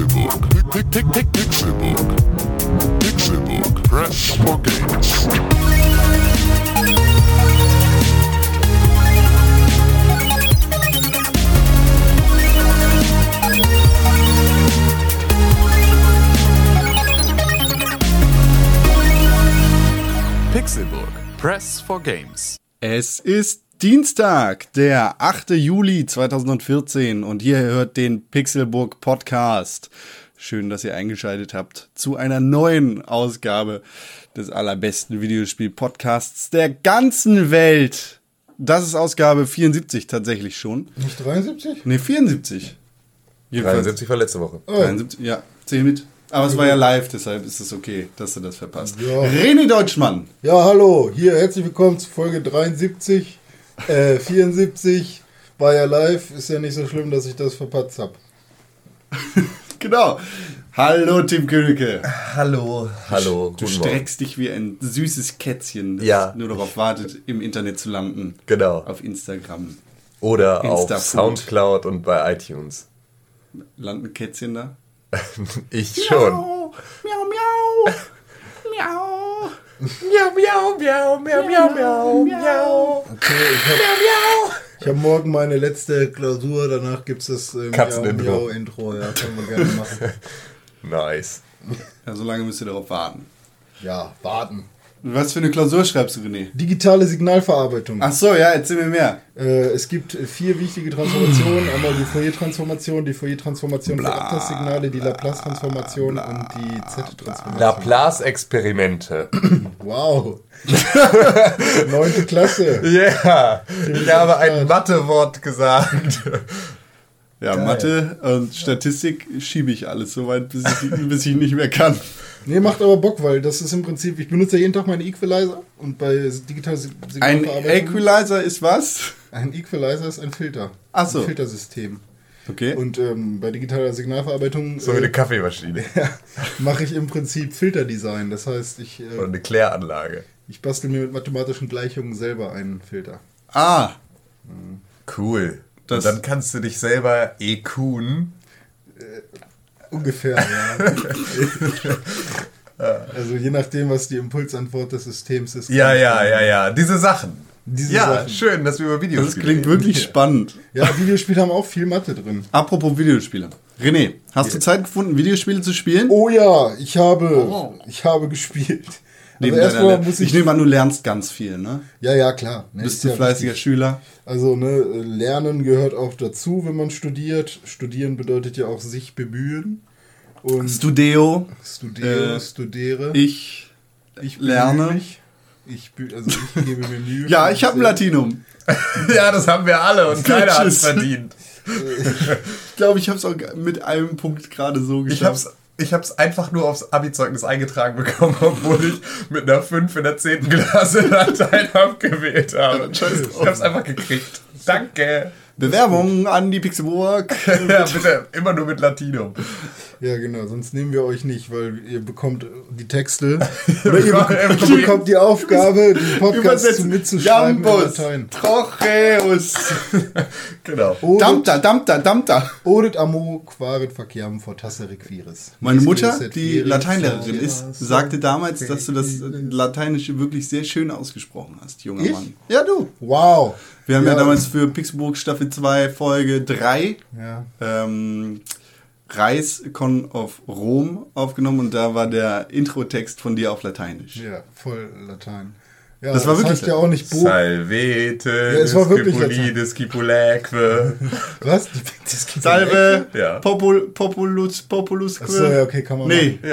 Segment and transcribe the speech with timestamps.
[0.00, 0.48] Pixelbook.
[1.32, 2.08] Pixelbook.
[3.00, 3.84] Pixelbook.
[3.84, 5.10] Press for games.
[20.52, 21.12] Pixelburg.
[21.36, 22.56] Press for Games.
[22.80, 25.52] Es ist Dienstag, der 8.
[25.52, 29.88] Juli 2014 und ihr hört den Pixelburg Podcast.
[30.36, 33.80] Schön, dass ihr eingeschaltet habt zu einer neuen Ausgabe
[34.36, 38.20] des allerbesten Videospiel-Podcasts der ganzen Welt.
[38.58, 40.88] Das ist Ausgabe 74 tatsächlich schon.
[40.96, 41.86] Nicht 73?
[41.86, 42.76] Ne, 74.
[43.50, 44.60] Jedenfalls 73 war letzte Woche.
[44.66, 46.04] 73, ja, zähl mit.
[46.28, 48.96] Aber es war ja live, deshalb ist es okay, dass du das verpasst.
[49.00, 49.22] Ja.
[49.22, 50.28] René Deutschmann.
[50.42, 53.39] Ja, hallo, hier, herzlich willkommen zu Folge 73,
[53.88, 55.22] äh, 74.
[55.58, 58.12] War ja live, ist ja nicht so schlimm, dass ich das verpatzt habe.
[59.82, 60.20] Genau.
[60.76, 62.02] Hallo Tim Königke.
[62.36, 62.90] Hallo.
[63.08, 63.54] Hallo.
[63.56, 63.88] Du guten Morgen.
[63.88, 66.34] streckst dich wie ein süßes Kätzchen, das Ja.
[66.36, 68.34] nur darauf wartet, im Internet zu landen.
[68.44, 68.80] Genau.
[68.80, 69.78] Auf Instagram.
[70.20, 71.02] Oder auf Insta-Food.
[71.38, 72.88] Soundcloud und bei iTunes.
[73.78, 74.76] Landen Kätzchen da?
[75.70, 76.30] Ich schon.
[76.34, 77.94] Miau, miau, miau.
[78.76, 79.19] Miau,
[79.80, 83.04] miau, miau, miau, miau, miau, miau.
[83.12, 88.24] Okay, ich habe ich hab morgen meine letzte Klausur, danach gibt es das äh, Katzenintro.
[88.24, 88.94] Miau- Miau-Intro.
[88.94, 90.12] Ja, können wir gerne machen.
[90.82, 91.42] Nice.
[92.06, 93.26] Ja, so lange müsst ihr darauf warten.
[93.82, 94.64] Ja, warten.
[95.02, 96.48] Was für eine Klausur schreibst du, René?
[96.52, 97.98] Digitale Signalverarbeitung.
[98.02, 99.22] Ach so, ja, erzähl mir mehr.
[99.34, 101.70] Äh, es gibt äh, vier wichtige Transformationen.
[101.74, 107.58] Einmal die Fourier-Transformation, die Fourier-Transformation für Abtastsignale, die Laplace-Transformation und die Z-Transformation.
[107.58, 109.28] Laplace-Experimente.
[109.78, 110.40] Wow.
[111.90, 112.82] Neunte Klasse.
[112.86, 113.62] Ja.
[113.90, 116.22] Ich habe ein Mathewort gesagt.
[117.40, 121.70] Ja, Mathe und Statistik schiebe ich alles so weit, bis ich, bis ich nicht mehr
[121.70, 121.98] kann.
[122.46, 125.62] Nee, macht aber Bock, weil das ist im Prinzip, ich benutze jeden Tag meine Equalizer
[125.78, 126.88] und bei digitaler Si-
[127.20, 127.70] Ein Signalverarbeitung.
[127.96, 129.12] Equalizer ist was?
[129.30, 130.70] ein Equalizer ist ein Filter.
[130.92, 131.20] Ach so.
[131.20, 132.00] Ein Filtersystem.
[132.48, 132.74] Okay.
[132.74, 135.84] Und ähm, bei digitaler Signalverarbeitung So wie eine äh, Kaffeemaschine.
[136.58, 138.30] mache ich im Prinzip Filterdesign.
[138.30, 140.24] Das heißt, ich, Oder äh, eine Kläranlage.
[140.48, 143.20] ich bastel mir mit mathematischen Gleichungen selber einen Filter.
[143.48, 143.90] ah,
[145.16, 145.60] Cool.
[145.86, 148.32] Das- und dann kannst du dich selber EQen.
[149.90, 150.36] Ungefähr,
[152.78, 153.06] ja.
[153.14, 155.68] also je nachdem, was die Impulsantwort des Systems ist.
[155.68, 156.70] Ja, ja, ja, ja.
[156.70, 157.32] Diese Sachen.
[157.66, 158.28] Diese ja, Sachen.
[158.28, 160.56] schön, dass wir über Videos das klingt wirklich spannend.
[160.72, 162.44] Ja, Videospiele haben auch viel Mathe drin.
[162.52, 163.50] Apropos Videospiele.
[163.80, 166.08] René, hast du Zeit gefunden, Videospiele zu spielen?
[166.10, 167.74] Oh ja, ich habe, Oh.
[167.86, 168.86] ich habe gespielt.
[169.42, 171.80] Also Neben deiner erstmal Le- muss ich ich, nehme an, du lernst ganz viel, ne?
[172.02, 172.68] ja, ja, klar.
[172.74, 173.62] Ne, Bist ist du ja fleißiger wichtig.
[173.62, 174.00] Schüler?
[174.26, 177.58] Also, ne, Lernen gehört auch dazu, wenn man studiert.
[177.64, 179.80] Studieren bedeutet ja auch sich bemühen.
[180.42, 181.48] Und Studeo.
[181.64, 183.10] studiere, äh, studiere.
[183.14, 183.70] Ich,
[184.20, 184.92] ich lerne.
[184.92, 185.20] Mich.
[185.66, 187.26] Ich, also ich gebe mir Mühe.
[187.28, 188.44] Ja, ich habe ein Latinum.
[189.14, 190.80] Ja, das haben wir alle und keiner hat Tschüss.
[190.82, 191.34] verdient.
[191.66, 195.20] Ich glaube, ich habe es auch mit einem Punkt gerade so geschafft.
[195.20, 199.96] Ich hab's, ich hab's einfach nur aufs Abi-Zeugnis eingetragen bekommen, obwohl ich mit einer 5
[199.96, 200.48] in der 10.
[200.48, 202.90] Klasse Latein abgewählt habe.
[202.92, 204.42] Ich hab's einfach gekriegt.
[204.66, 205.32] Danke.
[205.56, 207.34] Bewerbung an die Pixelburg.
[207.68, 209.34] Ja, bitte, immer nur mit Latinum.
[210.00, 213.38] Ja, genau, sonst nehmen wir euch nicht, weil ihr bekommt die Texte.
[213.84, 217.98] Oder ihr, bekommt- bekommt- die Aufgabe, den Podcast zu mitzuschreiben in Jambus.
[217.98, 218.30] Latein.
[218.30, 219.54] Trocheus.
[220.62, 220.94] Genau.
[221.00, 222.50] Odet, Dampta, dampta, dampta.
[222.64, 225.52] odet amo quarit faciam fortasse requiris.
[225.58, 231.58] Meine Mutter, die Lateinlehrerin ist, sagte damals, dass du das Lateinische wirklich sehr schön ausgesprochen
[231.64, 232.12] hast, junger Ich?
[232.12, 232.34] Mann.
[232.48, 232.88] Ja, du.
[233.00, 233.54] Wow.
[233.86, 237.44] Wir haben ja, damals für Pixelburg Staffel 2 Folge 3 Ja.
[237.60, 238.42] ähm,
[239.10, 244.16] Reiskon of Rom aufgenommen und da war der Intro-Text von dir auf Lateinisch.
[244.16, 245.54] Ja, voll Latein.
[246.02, 247.18] Ja, Das war wirklich heißt ja auch nicht Bo.
[247.18, 250.94] Salvete, es war wirklich Scipulides, Scipuläque.
[251.40, 251.68] Was?
[252.40, 253.38] Salve, Ja.
[253.40, 255.20] Popul, Populus, Populus.
[255.20, 256.50] Achso, ja, okay, kann man Nee, machen.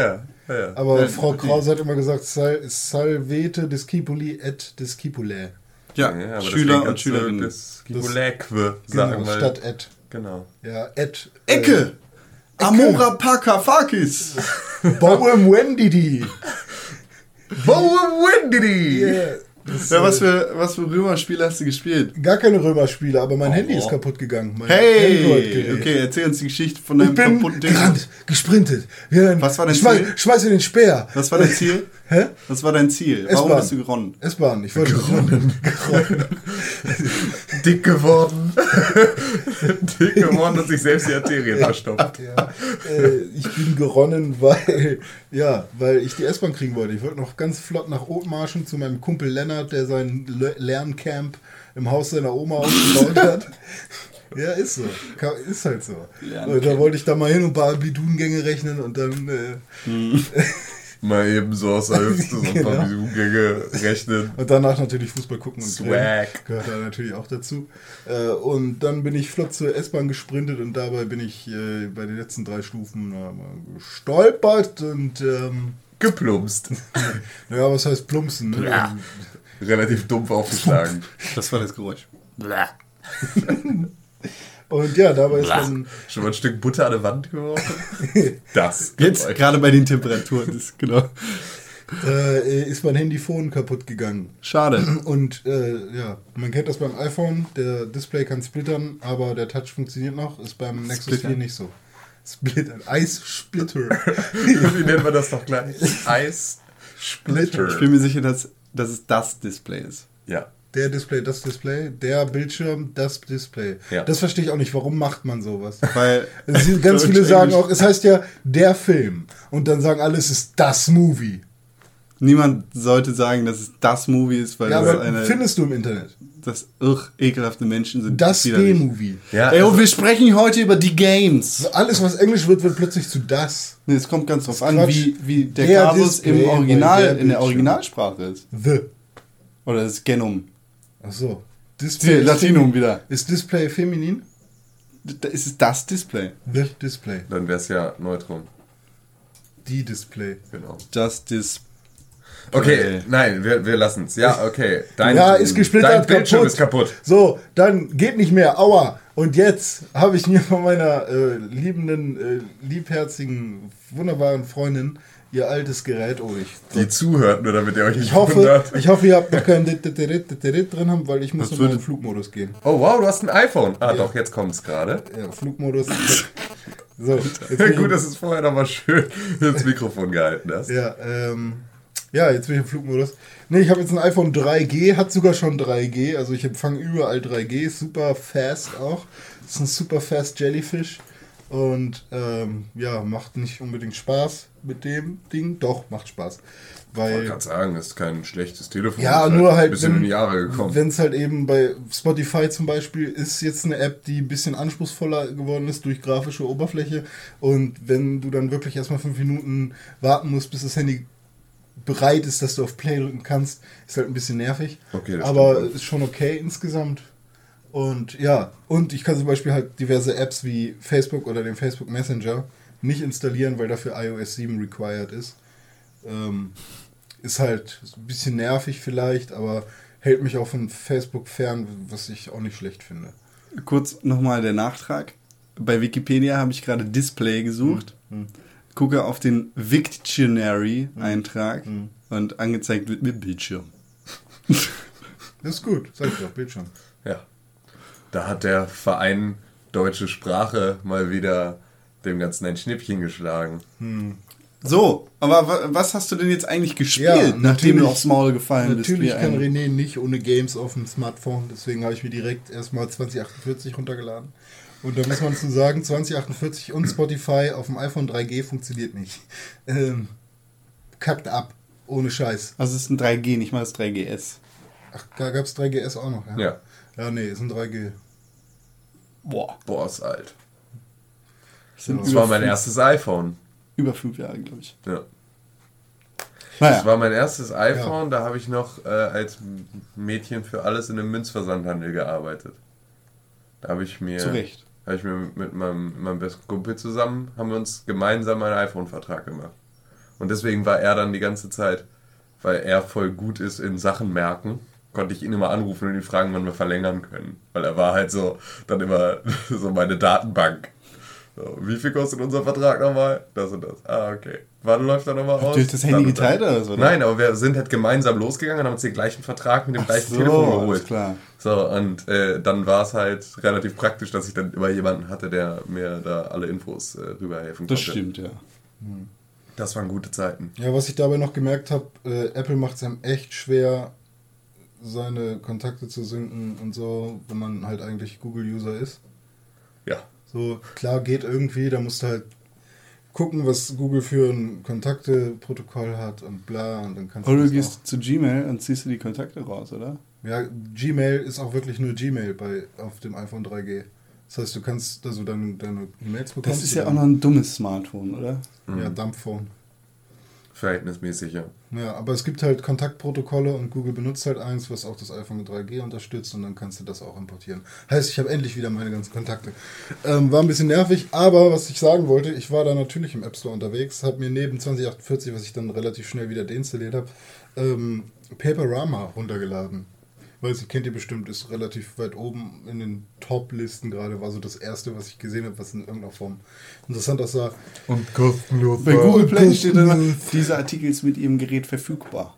[0.50, 0.71] Ja, ja.
[0.75, 1.48] Aber Ja, Frau okay.
[1.48, 5.50] Krause hat immer gesagt, Sal Salvete discipuli et discipulae.
[5.95, 7.42] ja, Ja, aber Schüler und Schülerinnen.
[7.42, 8.75] Das Scipuläque Genau,
[9.10, 9.33] sagen wir.
[9.38, 9.89] statt et.
[10.10, 10.45] Genau.
[10.63, 11.30] Ja, et.
[11.45, 11.94] Ecke!
[12.57, 14.33] Amora Pakafakis!
[15.00, 16.25] Bauem Wendidi.
[17.50, 19.00] Windidi!
[19.01, 19.36] Yeah.
[19.65, 22.13] Das, Ja, was für, was für Römerspiele hast du gespielt?
[22.24, 24.56] Gar keine Römerspiele, aber mein Handy ist kaputt gegangen.
[24.57, 25.74] Mein Hey!
[25.77, 27.74] Okay, erzähl uns die Geschichte von Ich deinem bin kaputten Ding.
[27.74, 28.88] gerannt, gesprintet.
[29.10, 30.13] Wie ein- Was war dein schmeiß, Ziel?
[30.15, 31.07] Schmeiße den Speer.
[31.13, 31.86] Was war dein Ziel?
[32.09, 32.27] Hä?
[32.48, 33.27] Was war dein Ziel?
[33.30, 34.15] Warum bist du geronnen?
[34.21, 35.54] S-Bahn, ich wollte geronnen.
[37.65, 38.54] Dick geworden.
[40.00, 42.19] Dick geworden und sich selbst die Arterien verstopft.
[42.19, 42.50] Ja,
[42.89, 45.00] äh, ich bin geronnen, weil,
[45.31, 46.94] ja, weil ich die S-Bahn kriegen wollte.
[46.94, 51.38] Ich wollte noch ganz flott nach Othmarschen zu meinem Kumpel Lennart, der sein Le Lerncamp
[51.75, 53.48] im Haus seiner Oma aufgebaut hat.
[54.36, 54.83] Ja, ist so.
[55.50, 56.07] Ist halt so.
[56.21, 56.56] Lerncamp.
[56.56, 59.89] Und da wollte ich da mal hin und ein paar Bidungänge rechnen und dann, äh,
[61.01, 63.07] Mal eben so aus der Hüfte so ein paar Genau.
[63.13, 64.31] Gänge rechnen.
[64.35, 66.45] und danach natürlich Fußball gucken und Swag.
[66.45, 67.69] Gehört da natürlich auch dazu.
[68.05, 72.05] Äh, und dann bin ich flott zur S-Bahn gesprintet und dabei bin ich äh, bei
[72.05, 73.13] den letzten drei Stufen
[73.75, 76.69] gestolpert und, ähm, Geplumpst.
[77.50, 78.51] naja, was heißt plumpsen?
[78.51, 78.65] Ne?
[78.69, 78.95] Ja.
[79.61, 81.03] Relativ dumpf aufgeschlagen.
[81.35, 82.07] Das war das Geräusch.
[84.69, 88.41] Und ja, dabei ist dann, Schon mal ein Stück Butter an die Wand geworfen?
[88.53, 88.93] Das.
[88.99, 91.09] Jetzt, gerade bei den Temperaturen, ist genau.
[92.05, 94.29] äh, ist mein Handyphone kaputt gegangen.
[94.41, 94.99] Schade.
[95.05, 99.71] Und äh, ja, man kennt das beim iPhone, der Display kann splittern, aber der Touch
[99.73, 101.31] funktioniert noch, ist beim Nexus Splittern?
[101.31, 101.69] 4 nicht so.
[102.25, 103.79] Splittern, Eissplitter.
[104.33, 105.77] Wie nennt man das doch gleich?
[106.05, 106.59] Eis
[106.99, 107.69] Splitter.
[107.69, 110.07] Ich bin mir sicher, dass, dass es das Display ist.
[110.25, 110.47] Ja.
[110.73, 113.77] Der Display, das Display, der Bildschirm, das Display.
[113.89, 114.03] Ja.
[114.03, 115.79] Das verstehe ich auch nicht, warum macht man sowas?
[115.93, 116.27] Weil
[116.81, 119.25] ganz viele sagen auch, es heißt ja der Film.
[119.49, 121.41] Und dann sagen alle, es ist das Movie.
[122.19, 125.63] niemand sollte sagen, dass es das Movie ist, weil Ja, das aber eine findest du
[125.63, 126.09] im Internet?
[126.43, 128.21] das irr ekelhafte Menschen sind.
[128.21, 128.43] Das.
[128.43, 129.17] B-Movie.
[129.33, 131.65] Ja, Ey, also- und wir sprechen heute über die Games.
[131.73, 133.77] Alles, was Englisch wird, wird plötzlich zu das.
[133.85, 134.95] Nee, es kommt ganz drauf an, Quatsch.
[134.95, 137.41] wie, wie der, Der Kasus im Original, der in der.
[137.41, 138.47] Originalsprache ist.
[138.51, 138.79] The.
[139.65, 140.45] Oder das Genum.
[141.07, 141.27] Ach so.
[141.80, 143.01] Hier, Display ist Latinum wieder.
[143.09, 144.24] Ist Display feminin?
[145.04, 146.31] Da ist es das Display.
[146.51, 147.21] The Display.
[147.30, 148.48] Dann wäre es ja Neutron.
[149.68, 150.38] Die Display.
[150.51, 150.77] Genau.
[150.92, 151.65] Das Display.
[152.51, 154.15] Okay, nein, wir, wir lassen es.
[154.15, 154.83] Ja, okay.
[154.95, 156.48] Dein, ja, ist gesplittert, Dein Bildschirm kaputt.
[156.48, 156.94] ist kaputt.
[157.04, 158.57] So, dann geht nicht mehr.
[158.60, 159.00] Aua.
[159.15, 165.00] Und jetzt habe ich mir von meiner äh, liebenden, äh, liebherzigen, wunderbaren Freundin
[165.31, 166.21] ihr altes Gerät.
[166.21, 168.75] Oh, ich, Die zuhört, nur damit ihr euch nicht ich hoffe, wundert.
[168.75, 172.31] ich hoffe, ihr habt noch keinen drin haben, weil ich muss Das in den Flugmodus
[172.31, 172.56] gehen.
[172.63, 173.75] Oh, wow, du hast ein iPhone.
[173.79, 175.03] Ah, doch, jetzt kommt es gerade.
[175.18, 175.88] Ja, Flugmodus.
[176.97, 179.06] so, jetzt Gut, dass du es vorher nochmal schön
[179.39, 180.69] ins Mikrofon gehalten hast.
[180.69, 181.53] Ja, ähm,
[182.12, 183.13] ja, jetzt bin ich im Flugmodus.
[183.50, 187.19] Ne, ich habe jetzt ein iPhone 3G, hat sogar schon 3G, also ich empfange überall
[187.19, 189.06] 3G, ist super fast auch.
[189.45, 191.00] Ist ein super fast Jellyfish
[191.50, 195.59] und ähm, ja, macht nicht unbedingt Spaß mit dem Ding.
[195.59, 196.39] Doch, macht Spaß.
[196.91, 199.03] Ich wollte Weil gerade sagen, ist kein schlechtes Telefon.
[199.03, 200.73] Ja, ist nur halt, Ein bisschen wenn- in die Jahre gekommen.
[200.75, 204.55] wenn es halt eben bei Spotify zum Beispiel ist jetzt eine App, die ein bisschen
[204.55, 207.03] anspruchsvoller geworden ist durch grafische Oberfläche.
[207.39, 211.05] Und wenn du dann wirklich erstmal fünf Minuten warten musst, bis das Handy
[211.85, 214.77] bereit ist, dass du auf Play drücken kannst, ist halt ein bisschen nervig.
[214.93, 215.75] Okay, das Aber stimmt.
[215.75, 217.01] ist schon okay insgesamt.
[217.71, 221.89] Und ja, und ich kann zum Beispiel halt diverse Apps wie Facebook oder den Facebook
[221.89, 222.45] Messenger
[222.81, 225.35] nicht installieren, weil dafür iOS 7 required ist.
[226.06, 226.53] Ähm,
[227.21, 229.65] ist halt ein bisschen nervig vielleicht, aber
[230.00, 233.13] hält mich auch von Facebook fern, was ich auch nicht schlecht finde.
[233.65, 235.13] Kurz nochmal der Nachtrag.
[235.59, 237.95] Bei Wikipedia habe ich gerade Display gesucht.
[238.75, 241.63] Gucke auf den Victionary-Eintrag
[242.09, 243.65] und angezeigt wird mit Bildschirm.
[245.44, 246.65] Das ist gut, sag ich doch, Bildschirm.
[247.06, 247.24] Ja.
[248.12, 249.35] Da hat der Verein
[249.71, 251.59] Deutsche Sprache mal wieder
[252.07, 253.62] dem Ganzen ein Schnippchen geschlagen.
[254.63, 258.05] So, aber wa- was hast du denn jetzt eigentlich gespielt, Ja, nachdem natürlich- du aufs
[258.05, 258.89] Maul gefallen bist?
[258.89, 262.89] Natürlich kann René nicht ohne Games auf dem Smartphone, deswegen habe ich mir direkt erstmal
[262.89, 264.29] 2048 runtergeladen.
[264.84, 269.20] Und da muss man zu sagen, 2048 und Spotify auf dem iPhone 3G funktioniert nicht.
[269.67, 270.08] Ähm,
[271.00, 271.53] kackt ab,
[271.86, 272.55] ohne Scheiß.
[272.58, 274.39] Also es ist ein 3G, nicht mal das 3GS.
[274.93, 276.38] Ach, da gab es 3GS auch noch, ja?
[276.38, 276.62] Ja.
[276.98, 277.91] Ja, nee, ist ein 3G.
[279.24, 279.58] Boah.
[279.65, 280.34] Boah, ist alt.
[281.77, 283.38] Das sind Das war mein fünf, erstes iPhone.
[283.77, 284.77] über fünf Jahre, glaube ich.
[284.86, 285.01] Ja.
[286.60, 289.38] Naja, Das war mein erstes iPhone, da habe ich noch äh, als
[289.96, 292.53] Mädchen für alles in einem Münzversandhandel gearbeitet.
[293.62, 294.65] Da habe ich mir, zu Recht.
[294.86, 299.25] habe ich mir mit meinem, meinem besten Kumpel zusammen, haben wir uns gemeinsam einen iPhone-Vertrag
[299.25, 299.51] gemacht.
[300.19, 301.86] Und deswegen war er dann die ganze Zeit,
[302.41, 304.60] weil er voll gut ist in Sachen merken,
[304.93, 307.39] konnte ich ihn immer anrufen und ihn fragen, wann wir verlängern können.
[307.53, 309.17] Weil er war halt so, dann immer
[309.50, 310.69] so meine Datenbank.
[311.38, 313.24] So, wie viel kostet unser Vertrag nochmal?
[313.36, 313.86] Das und das.
[313.86, 314.39] Ah, okay.
[314.63, 315.56] Wann läuft er nochmal aus?
[315.56, 316.86] euch das Handy geteilt oder so, oder?
[316.86, 319.86] Nein, aber wir sind halt gemeinsam losgegangen und haben uns den gleichen Vertrag mit dem
[319.86, 320.86] gleichen so, Telefon alles geholt.
[320.88, 321.15] klar.
[321.38, 325.29] So, und äh, dann war es halt relativ praktisch, dass ich dann immer jemanden hatte,
[325.29, 327.74] der mir da alle Infos äh, rüberhelfen konnte.
[327.75, 328.32] Das stimmt, ja.
[329.56, 330.51] Das waren gute Zeiten.
[330.58, 333.91] Ja, was ich dabei noch gemerkt habe, äh, Apple macht es einem echt schwer,
[334.82, 339.01] seine Kontakte zu synken und so, wenn man halt eigentlich Google-User ist.
[339.86, 339.98] Ja.
[340.31, 342.25] So, klar, geht irgendwie, da musst du halt
[343.13, 347.51] gucken, was Google für ein Kontakteprotokoll hat und bla und dann kannst Oder du das
[347.51, 349.98] gehst zu Gmail und ziehst du die Kontakte raus, oder?
[350.24, 350.43] Ja,
[350.75, 353.86] Gmail ist auch wirklich nur Gmail bei, auf dem iPhone 3G.
[354.27, 356.60] Das heißt, du kannst also deine, deine E-Mails bekommst.
[356.60, 358.41] Das ist du ja auch noch ein dummes Smartphone, oder?
[358.67, 359.48] Ja, Dumpphone.
[360.57, 361.43] Verhältnismäßig, ja.
[361.69, 365.37] Ja, aber es gibt halt Kontaktprotokolle und Google benutzt halt eins, was auch das iPhone
[365.37, 367.61] mit 3G unterstützt und dann kannst du das auch importieren.
[367.91, 369.51] Heißt, ich habe endlich wieder meine ganzen Kontakte.
[370.03, 373.21] Ähm, war ein bisschen nervig, aber was ich sagen wollte, ich war da natürlich im
[373.21, 377.07] App Store unterwegs, habe mir neben 2048, was ich dann relativ schnell wieder deinstalliert habe,
[377.55, 378.05] ähm,
[378.39, 379.85] Paperama runtergeladen.
[380.41, 384.39] Weiß ich, kennt ihr bestimmt, ist relativ weit oben in den Top-Listen gerade, war so
[384.39, 386.39] das erste, was ich gesehen habe, was in irgendeiner Form
[386.88, 387.51] interessant aussah.
[387.88, 388.84] Und kostenlos.
[388.84, 390.15] Bei Google Play steht dann, Mhm.
[390.32, 392.36] dieser Artikel ist mit Ihrem Gerät verfügbar.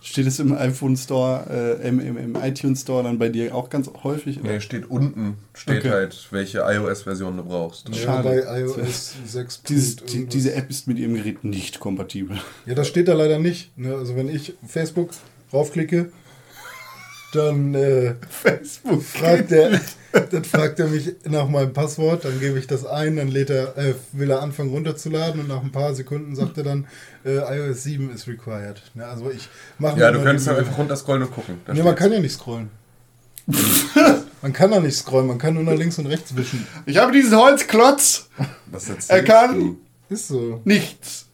[0.00, 3.68] Steht es im iPhone Store, äh, im, im, im iTunes Store dann bei dir auch
[3.68, 4.40] ganz häufig?
[4.40, 4.52] oder?
[4.52, 5.90] Nee, steht unten, steht Okay.
[5.90, 7.88] halt, welche iOS-Version du brauchst.
[7.88, 8.28] Ja, Schade.
[8.46, 9.62] bei iOS 6.
[9.64, 12.38] Dieses, die, diese App ist mit Ihrem Gerät nicht kompatibel.
[12.64, 13.76] Ja, das steht da leider nicht.
[13.76, 13.94] Ne?
[13.94, 15.10] Also wenn ich Facebook
[15.52, 16.12] raufklicke,
[17.34, 19.02] dann äh, Facebook.
[19.02, 19.80] fragt er,
[20.12, 23.76] dann fragt er mich nach meinem Passwort, dann gebe ich das ein, dann lädt er,
[23.76, 26.86] äh, will er anfangen runterzuladen und nach ein paar Sekunden sagt er dann,
[27.24, 28.82] äh, iOS 7 ist required.
[28.94, 29.06] Ne?
[29.06, 29.48] Also ich
[29.78, 31.60] mache Ja, du könntest die halt einfach runterscrollen und gucken.
[31.72, 32.70] Nee, man kann ja nicht scrollen.
[34.42, 36.66] man kann da nicht scrollen, man kann nur nach links und rechts wischen.
[36.86, 38.28] Ich habe diesen Holzklotz.
[38.66, 39.78] Was Er kann- du?
[40.08, 40.60] Ist so.
[40.64, 41.26] Nichts.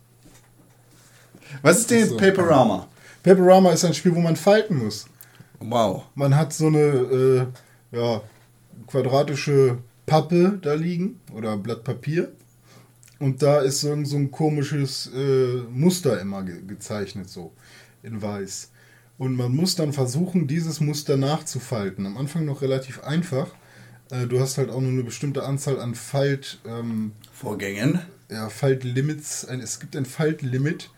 [1.63, 2.17] Was ist denn jetzt so.
[2.17, 2.87] Paperama?
[3.23, 5.07] Paperama ist ein Spiel, wo man falten muss.
[5.61, 6.05] Wow.
[6.15, 7.47] Man hat so eine äh,
[7.97, 8.23] ja,
[8.87, 12.33] quadratische Pappe da liegen oder Blatt Papier.
[13.19, 17.53] Und da ist so ein, so ein komisches äh, Muster immer ge gezeichnet, so
[18.03, 18.71] in weiß.
[19.19, 22.07] Und man muss dann versuchen, dieses Muster nachzufalten.
[22.07, 23.49] Am Anfang noch relativ einfach.
[24.11, 28.01] Äh, du hast halt auch nur eine bestimmte Anzahl an Falt, ähm, Vorgängen.
[28.31, 29.45] ja, Faltlimits.
[29.45, 30.91] Ein, es gibt ein Faltlimit.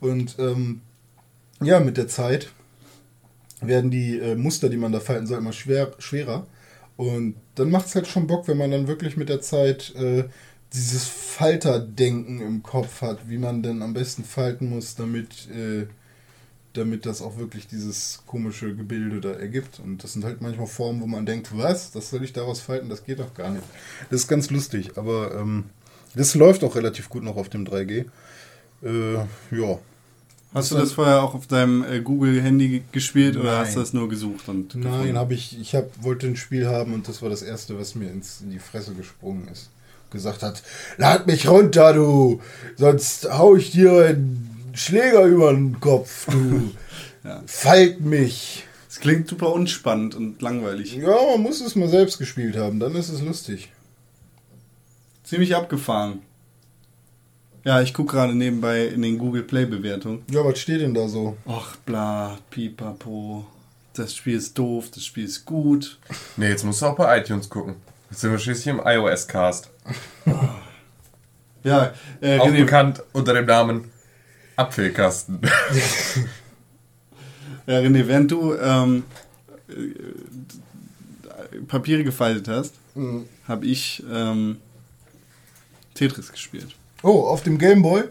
[0.00, 0.80] Und ähm,
[1.60, 2.48] ja, mit der Zeit
[3.60, 6.46] werden die äh, Muster, die man da falten soll, immer schwer, schwerer.
[6.96, 10.24] Und dann macht es halt schon Bock, wenn man dann wirklich mit der Zeit äh,
[10.72, 15.86] dieses Falterdenken im Kopf hat, wie man denn am besten falten muss, damit, äh,
[16.72, 19.78] damit das auch wirklich dieses komische Gebilde da ergibt.
[19.78, 22.88] Und das sind halt manchmal Formen, wo man denkt, was, das soll ich daraus falten,
[22.88, 23.64] das geht doch gar nicht.
[24.10, 25.64] Das ist ganz lustig, aber ähm,
[26.14, 28.06] das läuft auch relativ gut noch auf dem 3G.
[28.82, 29.78] Äh, ja.
[30.56, 33.66] Hast du das vorher auch auf deinem äh, Google-Handy ge- gespielt oder Nein.
[33.66, 34.48] hast du das nur gesucht?
[34.48, 37.78] Und Nein, habe ich, ich hab, wollte ein Spiel haben und das war das erste,
[37.78, 39.70] was mir ins, in die Fresse gesprungen ist.
[40.10, 40.62] Gesagt hat,
[40.98, 42.40] lad mich runter, du,
[42.76, 46.70] sonst hau ich dir einen Schläger über den Kopf, du.
[47.24, 47.42] Ja.
[47.46, 48.64] Falt mich.
[48.88, 50.94] Es klingt super unspannend und langweilig.
[50.94, 53.72] Ja, man muss es mal selbst gespielt haben, dann ist es lustig.
[55.24, 56.20] Ziemlich abgefahren.
[57.66, 60.22] Ja, ich gucke gerade nebenbei in den Google Play-Bewertungen.
[60.30, 61.36] Ja, was steht denn da so?
[61.46, 63.44] Och, bla, pipapo.
[63.92, 65.98] Das Spiel ist doof, das Spiel ist gut.
[66.36, 67.74] Nee, jetzt musst du auch bei iTunes gucken.
[68.08, 69.68] Jetzt sind wir schließlich im iOS-Cast.
[71.64, 73.90] Ja, äh, Auch René, bekannt unter dem Namen
[74.54, 75.40] Apfelkasten.
[77.66, 79.02] ja, René, während du ähm,
[79.68, 79.72] äh,
[81.66, 83.26] Papiere gefaltet hast, Mhm.
[83.48, 84.58] habe ich ähm,
[85.94, 86.68] Tetris gespielt.
[87.06, 88.02] Oh, auf dem Gameboy?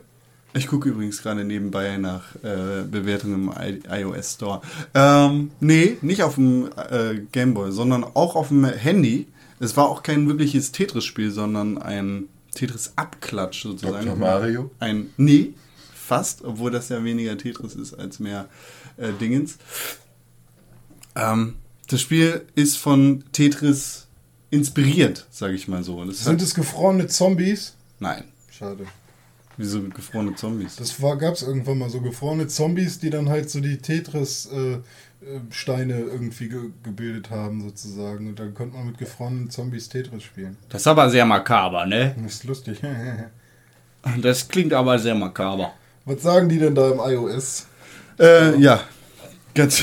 [0.54, 4.62] Ich gucke übrigens gerade nebenbei nach äh, Bewertungen im iOS Store.
[4.94, 9.28] Ähm, nee, nicht auf dem äh, Gameboy, sondern auch auf dem Handy.
[9.60, 14.06] Es war auch kein wirkliches Tetris-Spiel, sondern ein Tetris-Abklatsch sozusagen.
[14.06, 14.16] Dr.
[14.16, 14.72] Mario?
[14.80, 15.56] Ein, nee,
[15.94, 18.48] fast, obwohl das ja weniger Tetris ist als mehr
[18.96, 19.58] äh, Dingens.
[21.18, 21.56] Ähm,
[21.90, 24.08] das Spiel ist von Tetris
[24.52, 26.02] inspiriert, sage ich mal so.
[26.06, 27.74] Das Sind hat, es gefrorene Zombies?
[28.00, 28.24] nein,
[28.58, 28.86] Schade.
[29.58, 30.78] wieso gefrorene Zombies?
[30.78, 36.48] Das gab es irgendwann mal so gefrorene Zombies, die dann halt so die Tetris-Steine irgendwie
[36.48, 38.30] ge gebildet haben, sozusagen.
[38.30, 40.56] Und dann konnte man mit gefrorenen Zombies Tetris spielen.
[40.70, 42.16] Das ist aber sehr makaber, ne?
[42.22, 42.80] Das ist lustig.
[44.22, 45.74] Das klingt aber sehr makaber.
[46.06, 47.66] Was sagen die denn da im iOS?
[48.20, 48.80] Äh, ja,
[49.56, 49.82] ganz,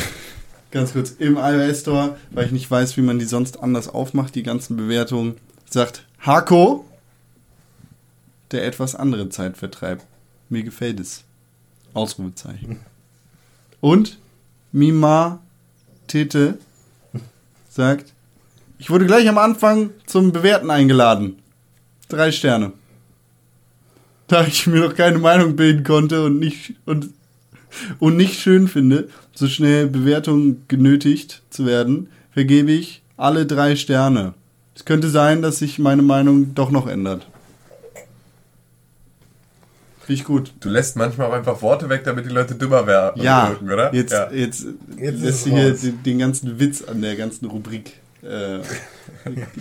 [0.71, 1.11] ganz kurz.
[1.19, 4.76] Im iOS Store, weil ich nicht weiß, wie man die sonst anders aufmacht, die ganzen
[4.76, 5.35] Bewertungen,
[5.69, 6.85] sagt Hako,
[8.52, 10.06] der etwas andere Zeit vertreibt.
[10.49, 11.25] Mir gefällt es.
[11.94, 12.80] Ausrufezeichen.
[13.80, 14.18] Und
[14.71, 15.40] Mima
[16.06, 16.59] Tete
[17.68, 18.12] sagt,
[18.78, 21.37] ich wurde gleich am Anfang zum Bewerten eingeladen.
[22.09, 22.73] Drei Sterne.
[24.26, 27.11] da ich mir noch keine Meinung bilden konnte und nicht, und,
[27.99, 34.35] und nicht schön finde, so schnell Bewertungen genötigt zu werden, vergebe ich alle drei Sterne.
[34.75, 37.26] Es könnte sein, dass sich meine Meinung doch noch ändert.
[40.12, 40.52] Finde ich gut.
[40.61, 43.95] Du lässt manchmal auch einfach Worte weg, damit die Leute dümmer werden, Ja, wirken, oder?
[43.95, 44.31] jetzt, ja.
[44.31, 44.66] jetzt,
[44.97, 47.95] Jetzt ist lässt sie hier den, den ganzen Witz an der ganzen Rubrik.
[48.23, 48.59] Äh,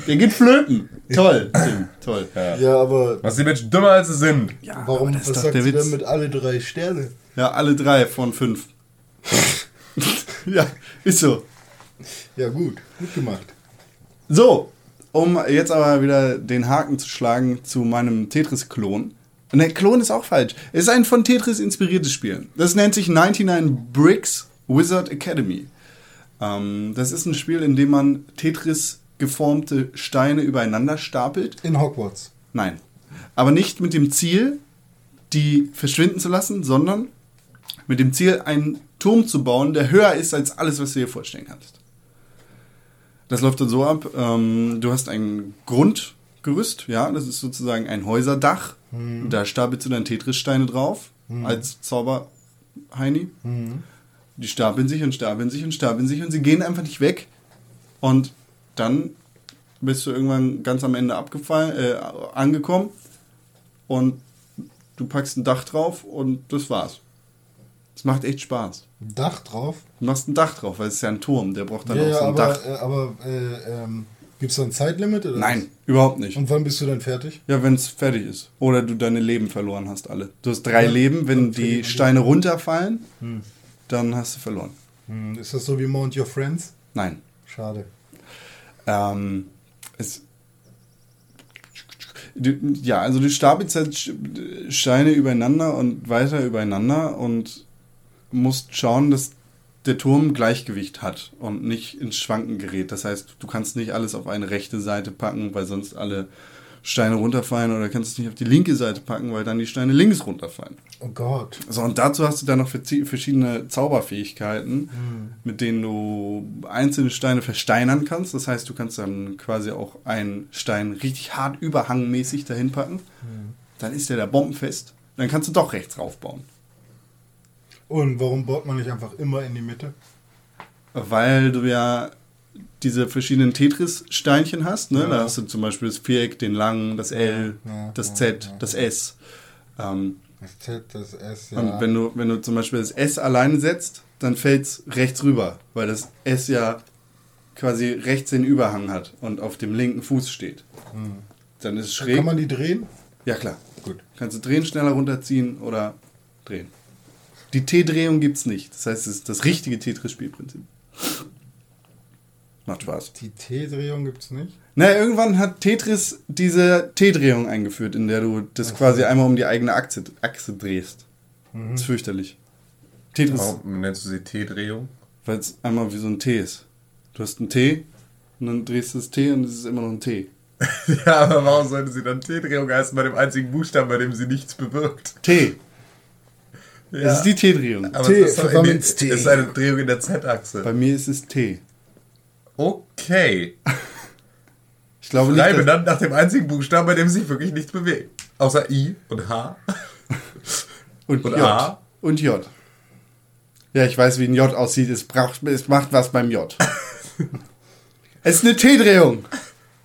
[0.08, 0.90] der geht flöten.
[1.14, 2.28] Toll, Tim, toll.
[2.60, 4.54] Ja, aber Was die Menschen dümmer als sie sind.
[4.86, 5.82] warum, das ist was sagt der Witz.
[5.84, 7.12] denn mit alle drei Sterne?
[7.36, 8.68] Ja, alle drei von fünf.
[10.46, 10.68] ja,
[11.04, 11.44] ist so.
[12.36, 13.46] Ja, gut, gut gemacht.
[14.30, 14.72] So,
[15.12, 19.14] um jetzt aber wieder den Haken zu schlagen zu meinem Tetris-Klon.
[19.54, 20.56] Ne, Klon ist auch falsch.
[20.72, 22.48] Es ist ein von Tetris inspiriertes Spiel.
[22.56, 25.68] Das nennt sich 99 Bricks Wizard Academy.
[26.40, 31.58] Ähm, das ist ein Spiel, in dem man Tetris geformte Steine übereinander stapelt.
[31.64, 32.32] In Hogwarts.
[32.54, 32.80] Nein.
[33.36, 34.60] Aber nicht mit dem Ziel,
[35.34, 37.08] die verschwinden zu lassen, sondern
[37.88, 41.08] mit dem Ziel, einen Turm zu bauen, der höher ist als alles, was du dir
[41.08, 41.80] vorstellen kannst.
[43.28, 45.54] Das läuft dann so ab, ähm, du hast ein
[46.44, 48.76] Grundgerüst, ja, das ist sozusagen ein Häuserdach.
[49.30, 51.12] Da stapelst du dann Tetris-Steine drauf,
[51.44, 53.30] als Zauberheini.
[54.38, 57.28] Die stapeln sich und stapeln sich und stapeln sich und sie gehen einfach nicht weg.
[58.00, 58.34] Und
[58.76, 59.12] dann
[59.82, 61.96] bist du irgendwann ganz am Ende abgefallen, äh,
[62.34, 62.90] angekommen
[63.88, 64.20] und
[64.96, 67.00] du packst ein Dach drauf und das war's.
[67.96, 68.86] Es macht echt Spaß.
[69.02, 69.78] Ein Dach drauf.
[70.00, 72.04] Du machst ein Dach drauf, weil es ist ja ein Turm, der braucht dann Ja,
[72.04, 72.66] auch ja, so ein aber, Dach.
[72.66, 74.06] äh, aber äh, ähm,
[74.42, 75.24] gibt es da ein Zeitlimit?
[75.28, 76.36] Oder Nein, überhaupt nicht.
[76.36, 77.42] Und wann bist du dann fertig?
[77.48, 78.50] Ja, wenn es fertig ist.
[78.58, 80.30] Oder du deine Leben verloren hast, alle.
[80.42, 83.06] Du hast drei Ja, Leben, wenn die man Steine runterfallen,
[83.88, 84.72] dann hast du verloren.
[85.08, 86.74] Hm, ist das so wie Mount Your Friends?
[86.96, 87.22] Nein.
[87.46, 87.86] Schade.
[88.88, 89.46] Ähm,
[90.00, 90.24] es,
[92.82, 94.14] ja, also du stapelst halt
[94.70, 97.66] Steine übereinander und weiter übereinander und
[98.32, 99.32] musst schauen, dass
[99.86, 102.92] der Turm Gleichgewicht hat und nicht ins Schwanken gerät.
[102.92, 106.28] Das heißt, du kannst nicht alles auf eine rechte Seite packen, weil sonst alle
[106.84, 109.94] Steine runterfallen oder kannst es nicht auf die linke Seite packen, weil dann die Steine
[109.94, 110.78] links runterfallen.
[111.00, 111.60] Oh Gott.
[111.70, 114.90] So, und dazu hast du dann noch verschiedene Zauberfähigkeiten,
[115.44, 118.34] mit denen du einzelne Steine versteinern kannst.
[118.34, 123.00] Das heißt, du kannst dann quasi auch einen Stein richtig hart überhangmäßig dahin packen.
[123.78, 124.94] Dann ist der da bombenfest.
[125.18, 126.42] Dann kannst du doch rechts raufbauen.
[127.92, 129.94] Und warum baut man nicht einfach immer in die Mitte?
[130.94, 132.10] Weil du ja
[132.84, 134.92] diese verschiedenen Tetris-Steinchen hast.
[134.92, 135.02] Ne?
[135.02, 135.08] Ja.
[135.10, 138.74] Da hast du zum Beispiel das Viereck, den langen, das L, Ja, das Z, das
[138.74, 139.18] S.
[139.78, 141.60] Ähm, Das Z, das S, ja.
[141.60, 145.24] Und wenn du, wenn du zum Beispiel das S alleine setzt, dann fällt es rechts
[145.24, 146.82] rüber, weil das S ja
[147.56, 150.64] quasi rechts den Überhang hat und auf dem linken Fuß steht.
[151.60, 152.16] Dann ist es schräg.
[152.16, 152.88] Kann man die drehen?
[153.26, 153.58] ja, klar.
[153.84, 153.98] Gut.
[154.18, 155.94] Kannst du drehen, schneller runterziehen oder
[156.46, 156.68] drehen.
[157.54, 158.74] Die T-Drehung gibt es nicht.
[158.74, 160.62] Das heißt, es ist das richtige Tetris-Spielprinzip.
[162.66, 163.14] Macht Spaß.
[163.14, 164.58] Die T-Drehung gibt es nicht.
[164.76, 169.46] Na, irgendwann hat Tetris diese T-Drehung eingeführt, in der du das quasi einmal um die
[169.46, 171.06] eigene Achse, Achse drehst.
[171.54, 172.38] Das ist fürchterlich.
[173.14, 173.40] Tetris.
[173.40, 174.88] Warum nennst du sie T-Drehung?
[175.26, 176.66] Weil es einmal wie so ein T ist.
[177.14, 177.84] Du hast ein T
[178.40, 180.28] und dann drehst du das T und es ist immer noch ein T.
[181.06, 184.28] Ja, aber warum sollte sie dann T-Drehung heißen bei dem einzigen Buchstaben, bei dem sie
[184.28, 185.16] nichts bewirkt?
[185.24, 185.56] T.
[186.92, 187.04] Ja.
[187.04, 187.86] Das ist die T-Drehung.
[187.94, 189.08] aber T, es ist, die, Versammlungs- es T.
[189.10, 190.62] ist eine Drehung in der Z-Achse.
[190.64, 191.62] Bei mir ist es T.
[192.58, 193.58] Okay.
[195.02, 198.22] Ich glaube nicht, dass, benannt nach dem einzigen Buchstaben, bei dem sich wirklich nichts bewegt.
[198.38, 199.56] Außer I und H.
[201.08, 201.42] und, und J.
[201.42, 201.82] A.
[202.02, 202.46] Und J.
[203.74, 204.90] Ja, ich weiß, wie ein J aussieht.
[204.90, 206.56] Es, braucht, es macht was beim J.
[208.24, 209.26] es ist eine T-Drehung.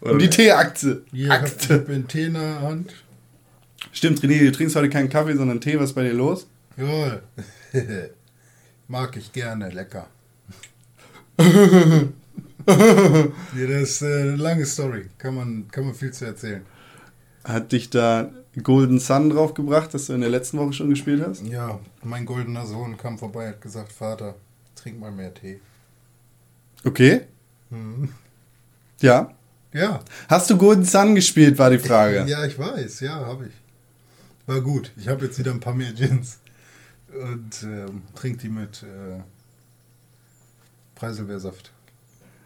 [0.01, 1.03] Um die T-Achse.
[1.13, 1.75] Ich ich Akte.
[1.75, 2.93] hab einen Tee in der Hand.
[3.93, 5.79] Stimmt, René, du trinkst heute keinen Kaffee, sondern Tee.
[5.79, 6.47] Was ist bei dir los?
[6.77, 7.23] Jawohl.
[8.89, 10.07] Mag ich gerne, lecker.
[11.39, 12.07] ja,
[12.67, 15.07] das ist eine lange Story.
[15.19, 16.65] Kann man, kann man viel zu erzählen.
[17.45, 18.31] Hat dich da
[18.63, 21.43] Golden Sun draufgebracht, das du in der letzten Woche schon gespielt hast?
[21.47, 24.35] Ja, mein goldener Sohn kam vorbei, hat gesagt, Vater,
[24.75, 25.61] trink mal mehr Tee.
[26.85, 27.23] Okay.
[29.01, 29.33] Ja.
[29.73, 32.25] Ja, Hast du Golden Sun gespielt, war die Frage.
[32.27, 33.53] ja, ich weiß, ja, habe ich.
[34.47, 34.91] War gut.
[34.97, 36.39] Ich habe jetzt wieder ein paar mehr Gins
[37.23, 39.21] und ähm, trink die mit äh,
[40.95, 41.73] Preiselbeersaft.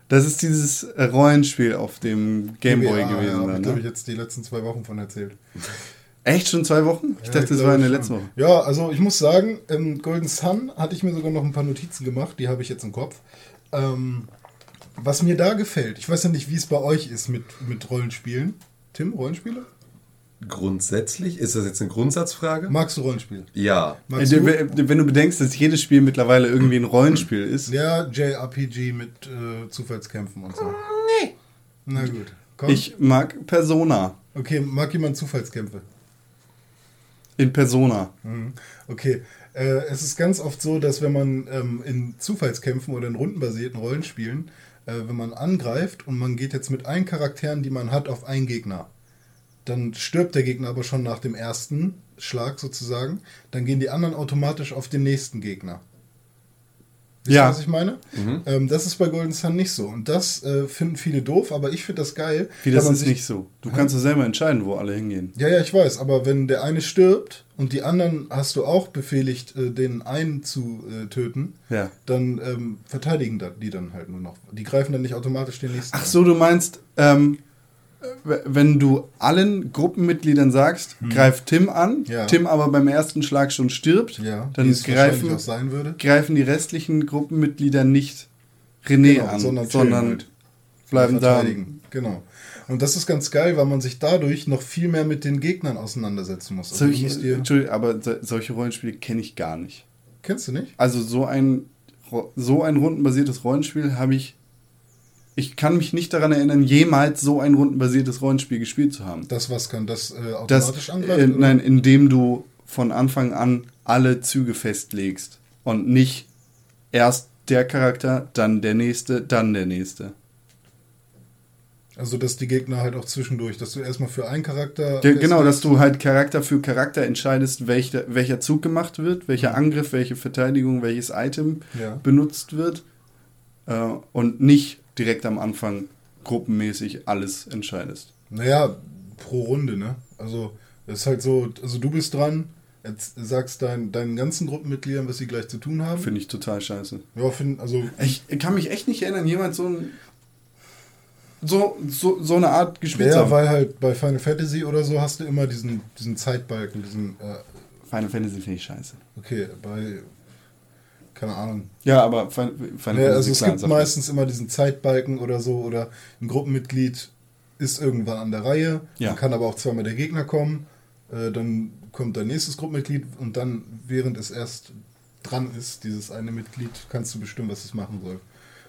[0.09, 3.33] Das ist dieses äh, Rollenspiel auf dem Gameboy GBA, gewesen.
[3.33, 3.79] Ja, habe ich, ne?
[3.79, 5.37] ich, jetzt die letzten zwei Wochen von erzählt.
[6.25, 7.17] Echt schon zwei Wochen?
[7.23, 8.29] Ich Ja, dachte, das war in der letzten Woche.
[8.37, 11.63] Ja, also ich muss sagen, ähm, Golden Sun hatte ich mir sogar noch ein paar
[11.63, 13.21] Notizen gemacht, die habe ich jetzt im Kopf.
[13.73, 14.29] Ähm,
[14.97, 17.89] was mir da gefällt, ich weiß ja nicht, wie es bei euch ist mit, mit
[17.89, 18.55] Rollenspielen.
[18.93, 19.65] Tim, Rollenspiele?
[20.49, 22.71] Grundsätzlich, ist das jetzt eine Grundsatzfrage?
[22.71, 23.45] Magst du Rollenspiel?
[23.53, 23.97] Ja.
[24.09, 24.47] Magst Äh, du?
[24.47, 27.71] wenn wenn du bedenkst, dass jedes Spiel mittlerweile irgendwie ein Rollenspiel ist.
[27.71, 30.65] Ja, JRPG mit äh, Zufallskämpfen und so.
[31.23, 31.35] Nee.
[31.85, 32.33] Na gut.
[32.57, 32.71] Komm.
[32.71, 34.15] Ich mag Persona.
[34.35, 35.83] Okay, mag jemand Zufallskämpfe?
[37.37, 38.11] In Persona.
[38.23, 38.53] Mhm.
[38.89, 39.23] Okay.
[39.53, 43.79] Äh, es ist ganz oft so, dass wenn man ähm, in Zufallskämpfen oder in rundenbasierten
[43.81, 44.51] Rollenspielen,
[44.87, 48.25] äh, wenn man angreift und man geht jetzt mit allen Charakteren, die man hat, auf
[48.25, 48.89] einen Gegner,
[49.65, 53.21] dann stirbt der Gegner aber schon nach dem ersten Schlag sozusagen.
[53.51, 55.81] Dann gehen die anderen automatisch auf den nächsten Gegner.
[57.25, 57.51] Wisst Ja.
[57.51, 57.99] was ich meine?
[58.47, 59.87] Ähm, das ist bei Golden Sun nicht so.
[59.89, 62.49] Und das äh, finden viele doof, aber ich finde das geil.
[62.65, 63.47] Wie das ist nicht so.
[63.61, 65.31] Du kannst ja selber entscheiden, wo alle hingehen.
[65.37, 68.89] ja, ja, ich weiß, aber wenn der eine stirbt und die anderen hast du auch
[68.89, 71.91] befehligt, äh, den einen zu äh, töten, Ja.
[72.07, 74.37] dann ähm, verteidigen die dann halt nur noch.
[74.53, 75.95] Die greifen dann nicht automatisch den nächsten.
[75.95, 77.39] Ach so, du meinst, ähm,
[78.25, 82.05] wenn du allen Gruppenmitgliedern sagst, greif Tim an, Hm.
[82.07, 82.27] Ja.
[82.27, 85.95] Tim aber beim ersten Schlag schon stirbt, Ja, dann greifen, auch sein würde.
[85.99, 88.29] greifen die restlichen Gruppenmitglieder nicht
[88.87, 90.27] René Genau, an, sondern sondern, halt.
[90.91, 91.45] bleiben da.
[91.91, 92.23] Genau.
[92.69, 95.77] Und das ist ganz geil, weil man sich dadurch noch viel mehr mit den Gegnern
[95.77, 96.71] auseinandersetzen muss.
[96.73, 99.87] Also Solche, Entschuldigung, aber so- solche Rollenspiele kenne ich gar nicht.
[100.23, 100.69] kennst du nicht?
[100.77, 101.63] Also so ein
[102.37, 104.37] so ein rundenbasiertes Rollenspiel habe ich.
[105.41, 109.27] Ich kann mich nicht daran erinnern, jemals so ein rundenbasiertes Rollenspiel gespielt zu haben.
[109.29, 111.19] Das was kann das äh, Das, automatisch angreift?
[111.21, 111.39] äh, oder?
[111.39, 116.27] nein, indem du von Anfang an alle Züge festlegst und nicht
[116.93, 120.13] erst der Charakter, dann der nächste, dann der nächste.
[121.97, 125.03] Also dass die Gegner halt auch zwischendurch, dass du erstmal für einen Charakter.
[125.05, 129.55] Ja, genau, dass du halt Charakter für Charakter entscheidest, welcher, welcher Zug gemacht wird, welcher
[129.55, 131.99] Angriff, welche Verteidigung, welches Item Ja.
[132.03, 132.85] benutzt wird
[133.67, 133.75] äh,
[134.13, 135.85] und nicht direkt am Anfang
[136.25, 138.13] gruppenmäßig alles entscheidest.
[138.29, 138.77] Naja,
[139.17, 139.97] pro Runde, ne?
[140.19, 140.53] Also,
[140.87, 142.51] es ist halt so, also du bist dran,
[142.85, 146.01] jetzt sagst dein, deinen ganzen Gruppenmitgliedern, was sie gleich zu tun haben.
[146.01, 147.01] Finde ich total scheiße.
[147.15, 149.91] ja, find, also, Ich kann mich echt nicht erinnern, jemand so ein
[151.43, 155.21] so, so, so eine Art gespielt ja, weil halt bei Final Fantasy oder so hast
[155.21, 157.37] du immer diesen, diesen Zeitbalken, diesen, äh,
[157.89, 158.95] Final Fantasy finde ich scheiße.
[159.17, 160.01] okay, bei,
[161.15, 161.71] keine Ahnung.
[161.85, 165.91] Ja, aber Final, Ja, Fantasy also es gibt meistens immer diesen Zeitbalken oder so, oder
[166.21, 167.11] ein Gruppenmitglied
[167.59, 169.09] ist irgendwann an der Reihe, Ja.
[169.11, 170.67] dann kann aber auch zweimal der Gegner kommen,
[171.13, 174.73] äh, dann kommt dein nächstes Gruppenmitglied und dann, während es erst
[175.23, 178.21] dran ist, dieses eine Mitglied, kannst du bestimmen, was es machen soll.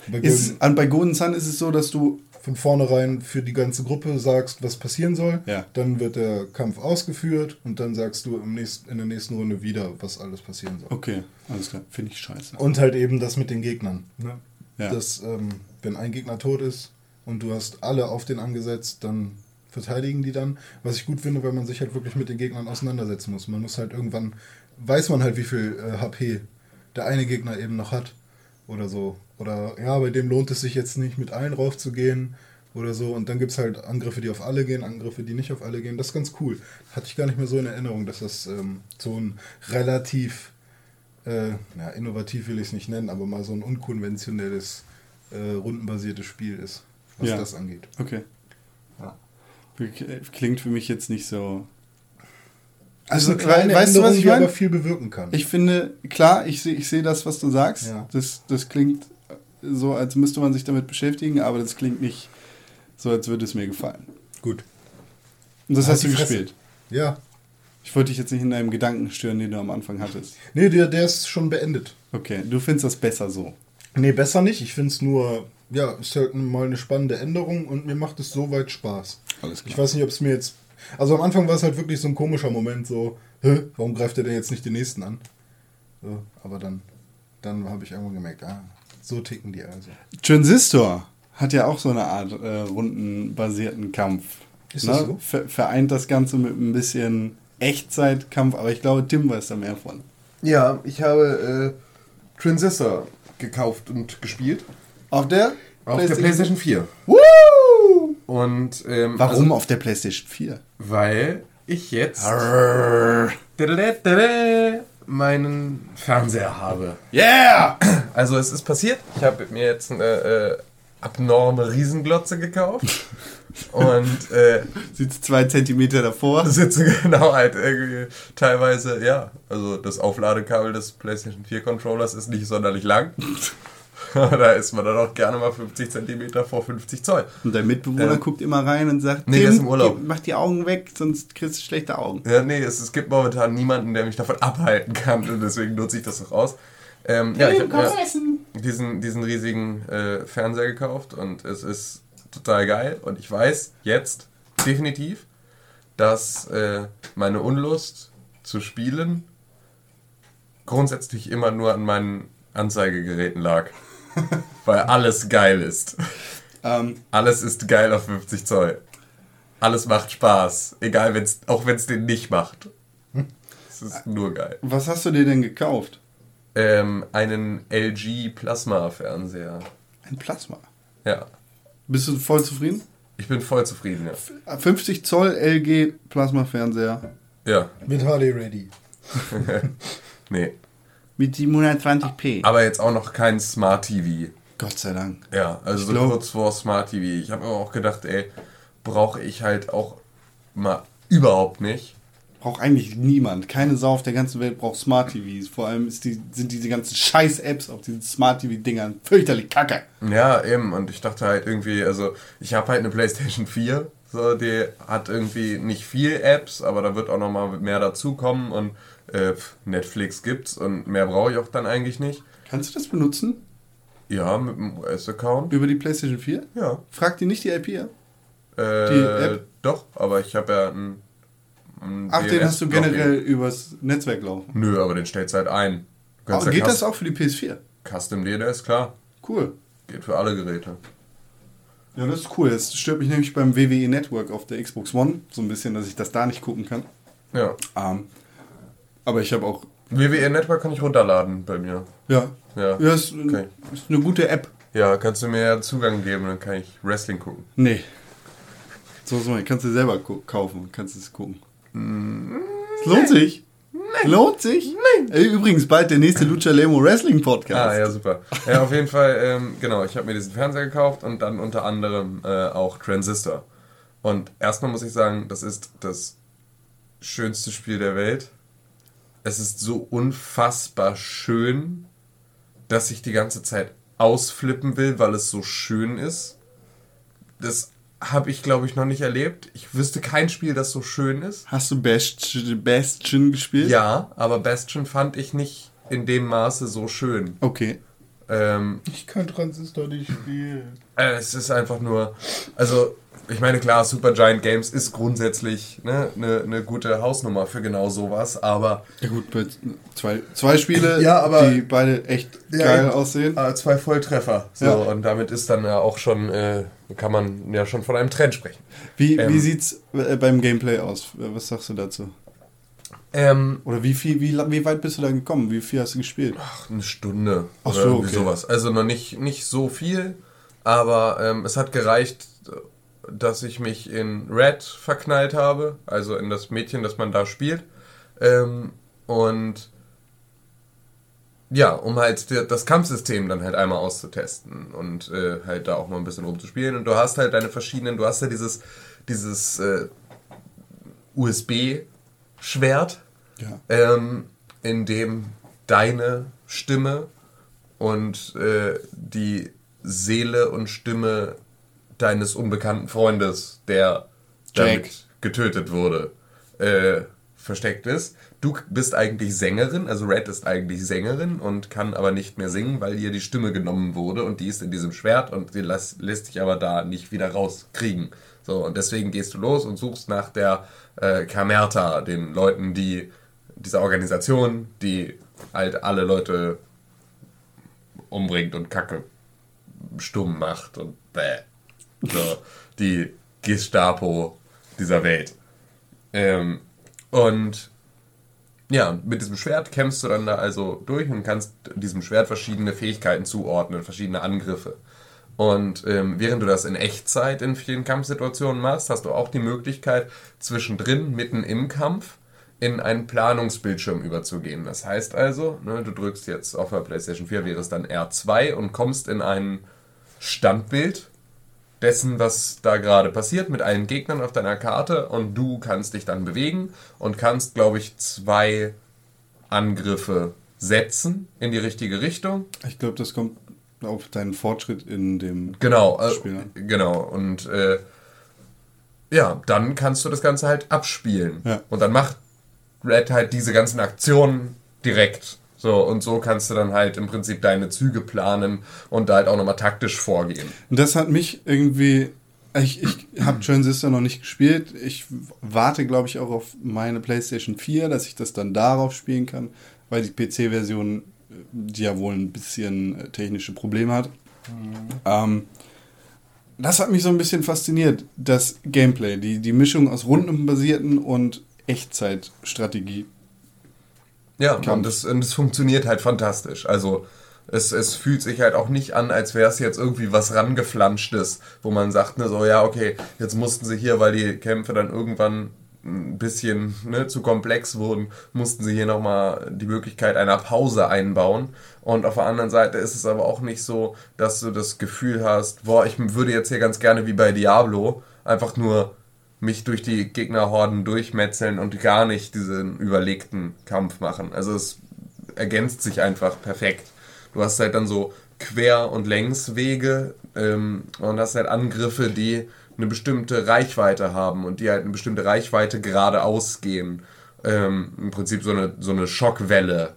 [0.08, 0.26] Bei mal.
[0.26, 3.54] Ist, Golden, an, bei Golden Sun ist es so, dass du von vornherein für die
[3.54, 5.66] ganze Gruppe sagst, was passieren soll, Ja.
[5.74, 9.62] dann wird der Kampf ausgeführt und dann sagst du im nächsten, in der nächsten Runde
[9.62, 10.88] wieder, was alles passieren soll.
[10.92, 12.58] Okay, alles klar, finde ich scheiße.
[12.58, 14.06] Und halt eben das mit den Gegnern.
[14.18, 14.38] Ne?
[14.78, 14.92] Ja.
[14.92, 15.50] Dass, ähm,
[15.84, 16.92] wenn ein Gegner tot ist
[17.26, 19.32] und du hast alle auf den angesetzt, dann
[19.70, 20.58] verteidigen die dann.
[20.84, 23.48] Was ich gut finde, weil man sich halt wirklich mit den Gegnern auseinandersetzen muss.
[23.48, 24.34] Man muss halt irgendwann,
[24.80, 26.42] weiß man halt, wie viel äh, HP
[26.96, 28.14] der eine Gegner eben noch hat.
[28.68, 29.18] Oder so.
[29.42, 32.36] Oder ja, bei dem lohnt es sich jetzt nicht, mit allen raufzugehen.
[32.74, 33.14] Oder so.
[33.14, 35.82] Und dann gibt es halt Angriffe, die auf alle gehen, Angriffe, die nicht auf alle
[35.82, 35.98] gehen.
[35.98, 36.58] Das ist ganz cool.
[36.96, 40.52] Hatte ich gar nicht mehr so in Erinnerung, dass das ähm, so ein relativ
[41.26, 44.84] äh, ja, innovativ will ich es nicht nennen, aber mal so ein unkonventionelles,
[45.32, 46.84] äh, rundenbasiertes Spiel ist,
[47.18, 47.38] was Ja.
[47.38, 47.88] das angeht.
[48.00, 48.22] Okay.
[49.00, 49.18] Ja.
[50.32, 51.68] Klingt für mich jetzt nicht so.
[53.10, 54.46] Also kleine weißt du, was ich meine?
[54.46, 55.30] aber viel bewirken kann.
[55.34, 57.88] Ich finde, klar, ich sehe ich seh das, was du sagst.
[57.88, 58.08] Ja.
[58.14, 59.06] Das, das klingt
[59.62, 62.30] so, als müsste man sich damit beschäftigen, aber das klingt nicht
[62.98, 64.06] so, als würde es mir gefallen.
[64.42, 64.64] Gut.
[65.68, 66.54] Und das Halt hast du gespielt.
[66.90, 67.18] Ja.
[67.84, 70.36] Ich wollte dich jetzt nicht in deinem Gedanken stören, den du am Anfang hattest.
[70.54, 71.96] Nee, der, der ist schon beendet.
[72.12, 73.54] Okay, du findest das besser so.
[73.96, 74.62] Nee, besser nicht.
[74.62, 78.32] Ich finde es nur, ja, ist halt mal eine spannende Änderung und mir macht es
[78.32, 79.20] soweit Spaß.
[79.42, 80.56] Alles Ich weiß nicht, ob es mir jetzt.
[80.98, 84.18] Also am Anfang war es halt wirklich so ein komischer Moment, so, Hä, warum greift
[84.20, 85.20] er denn jetzt nicht den nächsten an?
[86.04, 86.82] So, aber dann,
[87.42, 88.64] dann habe ich irgendwann gemerkt, ah,
[89.02, 89.90] so ticken die also.
[90.22, 94.24] Transistor hat ja auch so eine Art äh, rundenbasierten Kampf.
[94.74, 94.78] Ne?
[94.78, 95.18] Ist das so?
[95.20, 99.76] Ver vereint das Ganze mit ein bisschen Echtzeitkampf, aber ich glaube, Tim weiß da mehr
[99.76, 100.02] von.
[100.42, 104.64] Ja, ich habe äh, Transistor gekauft und gespielt.
[105.10, 105.54] Auf der?
[105.86, 106.88] Auf der PlayStation 4.
[107.08, 107.18] Woo!
[108.28, 110.60] Und ähm, Warum Also, auf der PlayStation 4?
[110.78, 112.26] weil ich jetzt
[115.06, 116.98] meinen Fernseher habe.
[117.14, 117.78] Yeah!
[118.14, 119.00] Also es ist passiert.
[119.16, 120.58] Ich habe mir jetzt eine äh,
[121.02, 123.06] abnorme Riesenglotze gekauft.
[123.72, 126.46] und äh, Sitzt zwei Zentimeter davor.
[126.50, 132.48] sitze genau halt irgendwie teilweise, ja, also das Aufladekabel des PlayStation 4 Controllers ist nicht
[132.48, 133.12] sonderlich lang.
[134.32, 137.26] da ist man dann auch gerne mal 50 Zentimeter vor 50 Zoll.
[137.44, 138.16] Und dein Mitbewohner Ja.
[138.16, 139.98] guckt immer rein und sagt, Nee, der ist im Urlaub.
[139.98, 142.24] geh- mach die Augen weg, sonst kriegst du schlechte Augen.
[142.30, 145.98] Ja, nee, es, es gibt momentan niemanden, der mich davon abhalten kann und deswegen nutze
[145.98, 146.56] ich das auch aus.
[147.06, 147.92] Ähm, ja, ich habe mir
[148.62, 154.28] diesen, diesen riesigen äh, Fernseher gekauft und es ist total geil und ich weiß jetzt
[154.66, 155.26] definitiv,
[155.98, 158.12] dass äh, meine Unlust
[158.44, 159.24] zu spielen
[160.66, 163.70] grundsätzlich immer nur an meinen Anzeigegeräten lag.
[164.66, 165.98] Weil alles geil ist.
[166.64, 168.82] Ähm, Alles ist geil auf 50 Zoll.
[169.60, 170.78] Alles macht Spaß.
[170.80, 172.70] Egal, wenn's, auch wenn es den nicht macht.
[173.70, 174.60] Es ist nur geil.
[174.62, 176.00] was hast du dir denn gekauft?
[176.54, 179.60] Ähm, einen LG Plasma-Fernseher.
[180.04, 180.60] Ein Plasma.
[181.04, 181.26] Ja.
[181.88, 182.82] Bist du voll zufrieden?
[183.18, 184.08] Ich bin voll zufrieden,
[184.46, 184.58] ja.
[184.58, 187.12] 50 Zoll LG Plasma-Fernseher
[187.46, 187.70] Ja.
[187.88, 188.70] Mit HD Ready.
[190.30, 190.54] Nee.
[191.22, 192.44] Mit 720p.
[192.44, 194.32] Aber jetzt auch noch kein Smart TV.
[194.58, 195.18] Gott sei Dank.
[195.34, 197.24] Ja, also Ich so glaub- kurz vor Smart TV.
[197.24, 198.26] Ich habe aber auch gedacht, ey,
[198.84, 199.98] brauche ich halt auch
[200.56, 201.96] mal überhaupt nicht.
[202.40, 203.48] Braucht eigentlich niemand.
[203.48, 205.48] Keine Sau auf der ganzen Welt braucht Smart TVs.
[205.48, 209.84] Vor allem die, sind diese ganzen Scheiß-Apps auf diesen Smart TV-Dingern fürchterlich kacke.
[210.10, 210.74] Ja, eben.
[210.74, 213.92] Und ich dachte halt irgendwie, also ich habe halt eine PlayStation 4.
[214.12, 218.52] So, die hat irgendwie nicht viel Apps, aber da wird auch noch mal mehr dazukommen
[218.52, 218.72] und
[219.14, 219.34] äh,
[219.66, 222.24] Netflix gibt's und mehr brauche ich auch dann eigentlich nicht.
[222.50, 223.42] Kannst du das benutzen?
[224.10, 225.54] Ja, mit dem US-Account.
[225.54, 226.44] Über die PlayStation 4?
[226.56, 226.80] Ja.
[226.90, 227.90] Frag die nicht die IP ab.
[228.58, 229.48] Äh, Die App?
[229.62, 231.02] Doch, aber ich habe ja einen.
[231.80, 234.52] einen Ach, den hast du generell übers Netzwerk laufen.
[234.54, 235.86] Nö, aber den stellst du halt ein.
[236.26, 237.58] Kannst ja geht das auch für die PS4?
[237.84, 238.96] Custom DNS, klar.
[239.28, 239.54] Cool.
[239.88, 240.78] Geht für alle Geräte.
[241.96, 242.50] Ja, das ist cool.
[242.50, 245.88] Das stört mich nämlich beim WWE Network auf der Xbox One so ein bisschen, dass
[245.88, 246.84] ich das da nicht gucken kann.
[247.34, 247.56] Ja.
[247.76, 248.06] Ähm,
[249.06, 249.64] aber ich habe auch.
[249.90, 251.84] WWE Network kann ich runterladen bei mir.
[252.08, 252.30] Ja.
[252.56, 252.78] Ja.
[252.80, 253.46] Ja, ist, Okay.
[253.74, 254.48] ist eine gute App.
[254.74, 257.44] Ja, kannst du mir ja Zugang geben, dann kann ich Wrestling gucken.
[257.58, 257.84] Nee.
[259.04, 261.42] So mal, kannst du selber kaufen, kannst es gucken.
[261.74, 263.44] Es lohnt sich.
[264.06, 264.74] Lohnt sich?
[265.10, 267.76] Ey, Übrigens, bald der nächste Lucha Lemo Wrestling Podcast.
[267.76, 268.22] Ah, ja, super.
[268.48, 271.66] Ja, auf jeden Fall, ähm, genau, ich habe mir diesen Fernseher gekauft und dann unter
[271.66, 273.44] anderem äh, auch Transistor.
[274.02, 276.16] Und erstmal muss ich sagen, das ist das
[277.02, 278.30] schönste Spiel der Welt.
[279.24, 281.86] Es ist so unfassbar schön,
[282.68, 286.40] dass ich die ganze Zeit ausflippen will, weil es so schön ist.
[287.40, 289.52] Das habe ich, glaube ich, noch nicht erlebt.
[289.54, 291.48] Ich wüsste kein Spiel, das so schön ist.
[291.48, 293.70] Hast du Bastion, Bastion gespielt?
[293.70, 297.38] Ja, aber Bastion fand ich nicht in dem Maße so schön.
[297.42, 297.80] Okay.
[298.32, 300.80] Ähm, Ich kann Transistor nicht spielen.
[300.96, 302.16] Äh, Es ist einfach nur,
[302.56, 302.96] also
[303.30, 308.42] ich meine klar, Supergiant Games ist grundsätzlich eine ne, ne gute Hausnummer für genau sowas,
[308.42, 309.26] aber Ja gut,
[309.96, 313.38] zwei, zwei Spiele, Ja, aber- die beide echt Ja, geil aussehen.
[313.38, 314.50] äh, zwei Volltreffer.
[314.54, 314.74] So, Ja.
[314.76, 316.64] und damit ist dann ja auch schon, äh,
[316.98, 318.62] kann man ja schon von einem Trend sprechen.
[318.98, 321.10] Wie, ähm, wie sieht's äh, beim Gameplay aus?
[321.14, 322.10] Was sagst du dazu?
[323.14, 325.52] Ähm, Oder wie viel, wie, wie weit bist du da gekommen?
[325.52, 326.36] Wie viel hast du gespielt?
[326.40, 328.16] ach, eine Stunde Ach oder so, irgendwie okay.
[328.16, 328.46] sowas.
[328.46, 330.16] Also noch nicht, nicht so viel,
[330.64, 332.28] aber ähm, es hat gereicht,
[333.12, 337.64] dass ich mich in Red verknallt habe, also in das Mädchen, das man da spielt.
[338.22, 338.72] Ähm,
[339.08, 339.70] und
[341.50, 345.98] ja, um halt das Kampfsystem dann halt einmal auszutesten und äh, halt da auch mal
[345.98, 346.78] ein bisschen rumzuspielen.
[346.78, 348.62] Und du hast halt deine verschiedenen, du hast ja dieses,
[349.10, 349.90] dieses äh,
[352.42, 353.00] USB-Schwert,
[353.40, 353.60] Ja.
[353.70, 354.26] ähm,
[354.64, 355.26] in dem
[355.68, 357.08] deine Stimme
[357.78, 359.52] und äh, die
[359.84, 361.36] Seele und Stimme
[361.98, 364.08] deines unbekannten Freundes, der
[364.54, 364.68] Jack.
[364.68, 366.12] damit getötet wurde,
[366.60, 367.02] äh,
[367.36, 368.16] versteckt ist.
[368.42, 372.82] Du bist eigentlich Sängerin, also Red ist eigentlich Sängerin und kann aber nicht mehr singen,
[372.82, 376.02] weil ihr die Stimme genommen wurde und die ist in diesem Schwert und die lässt,
[376.02, 378.10] lässt sich aber da nicht wieder rauskriegen.
[378.44, 383.12] So, und deswegen gehst du los und suchst nach der äh, Kamerta, den Leuten, die
[383.56, 385.20] dieser Organisation, die
[385.54, 386.58] halt alle Leute
[388.10, 389.04] umbringt und Kacke
[389.98, 391.40] stumm macht und bäh.
[392.02, 392.42] So,
[392.80, 394.38] die Gestapo
[394.80, 395.36] dieser Welt.
[396.14, 396.62] Ähm,
[397.12, 397.70] und
[398.70, 402.74] ja, mit diesem Schwert kämpfst du dann da also durch und kannst diesem Schwert verschiedene
[402.74, 404.78] Fähigkeiten zuordnen, verschiedene Angriffe.
[405.38, 409.40] Und ähm, während du das in Echtzeit in vielen Kampfsituationen machst, hast du auch die
[409.40, 412.18] Möglichkeit, zwischendrin, mitten im Kampf,
[412.60, 414.64] in einen Planungsbildschirm überzugehen.
[414.64, 418.54] Das heißt also, ne, du drückst jetzt auf der PlayStation 4 wäre es dann R2
[418.54, 419.60] und kommst in ein
[420.20, 421.10] Standbild
[421.82, 426.06] dessen, was da gerade passiert, mit allen Gegnern auf deiner Karte und du kannst dich
[426.06, 428.76] dann bewegen und kannst, glaube ich, zwei
[429.50, 432.46] Angriffe setzen in die richtige Richtung.
[432.68, 433.41] Ich glaube, das kommt
[433.82, 436.34] auf deinen Fortschritt in dem Genau, äh, Spiel.
[436.34, 436.46] ne?
[436.56, 437.00] genau.
[437.02, 437.80] Und äh,
[439.12, 441.42] ja, dann kannst du das Ganze halt abspielen.
[441.44, 441.62] Ja.
[441.70, 442.18] Und dann macht
[442.84, 445.38] Red halt diese ganzen Aktionen direkt.
[445.58, 449.28] So, und so kannst du dann halt im Prinzip deine Züge planen und da halt
[449.28, 450.48] auch nochmal taktisch vorgehen.
[450.70, 452.10] Und das hat mich irgendwie.
[452.58, 454.74] Ich, ich habe Transistor noch nicht gespielt.
[454.84, 455.06] Ich
[455.42, 459.52] warte, glaube ich, auch auf meine PlayStation 4, dass ich das dann darauf spielen kann,
[459.90, 461.04] weil die PC-Version äh,
[461.52, 464.10] die ja wohl ein bisschen äh, technische Probleme hat.
[465.06, 465.46] Ähm,
[466.58, 471.44] das hat mich so ein bisschen fasziniert, das Gameplay, die, die Mischung aus rundenbasierten und
[471.68, 473.06] Echtzeitstrategie.
[474.38, 476.66] Ja, und das, und das funktioniert halt fantastisch.
[476.68, 477.06] Also
[477.48, 481.40] es, es fühlt sich halt auch nicht an, als wäre es jetzt irgendwie was rangeflanschtes,
[481.62, 484.90] wo man sagt, ne, so, ja, okay, jetzt mussten sie hier, weil die Kämpfe dann
[484.90, 485.52] irgendwann
[485.84, 491.50] ein bisschen ne, zu komplex wurden, mussten sie hier nochmal die Möglichkeit einer Pause einbauen.
[491.82, 495.24] Und auf der anderen Seite ist es aber auch nicht so, dass du das Gefühl
[495.24, 498.96] hast, boah, ich würde jetzt hier ganz gerne wie bei Diablo einfach nur
[499.40, 504.34] mich durch die Gegnerhorden durchmetzeln und gar nicht diesen überlegten Kampf machen.
[504.34, 504.78] Also es
[505.36, 506.88] ergänzt sich einfach perfekt.
[507.34, 512.48] Du hast halt dann so Quer- und Längswege ähm, und hast halt Angriffe, die
[512.82, 517.04] eine bestimmte Reichweite haben und die halt eine bestimmte Reichweite geradeaus gehen.
[517.44, 519.94] Ähm, Im Prinzip so eine, so eine Schockwelle,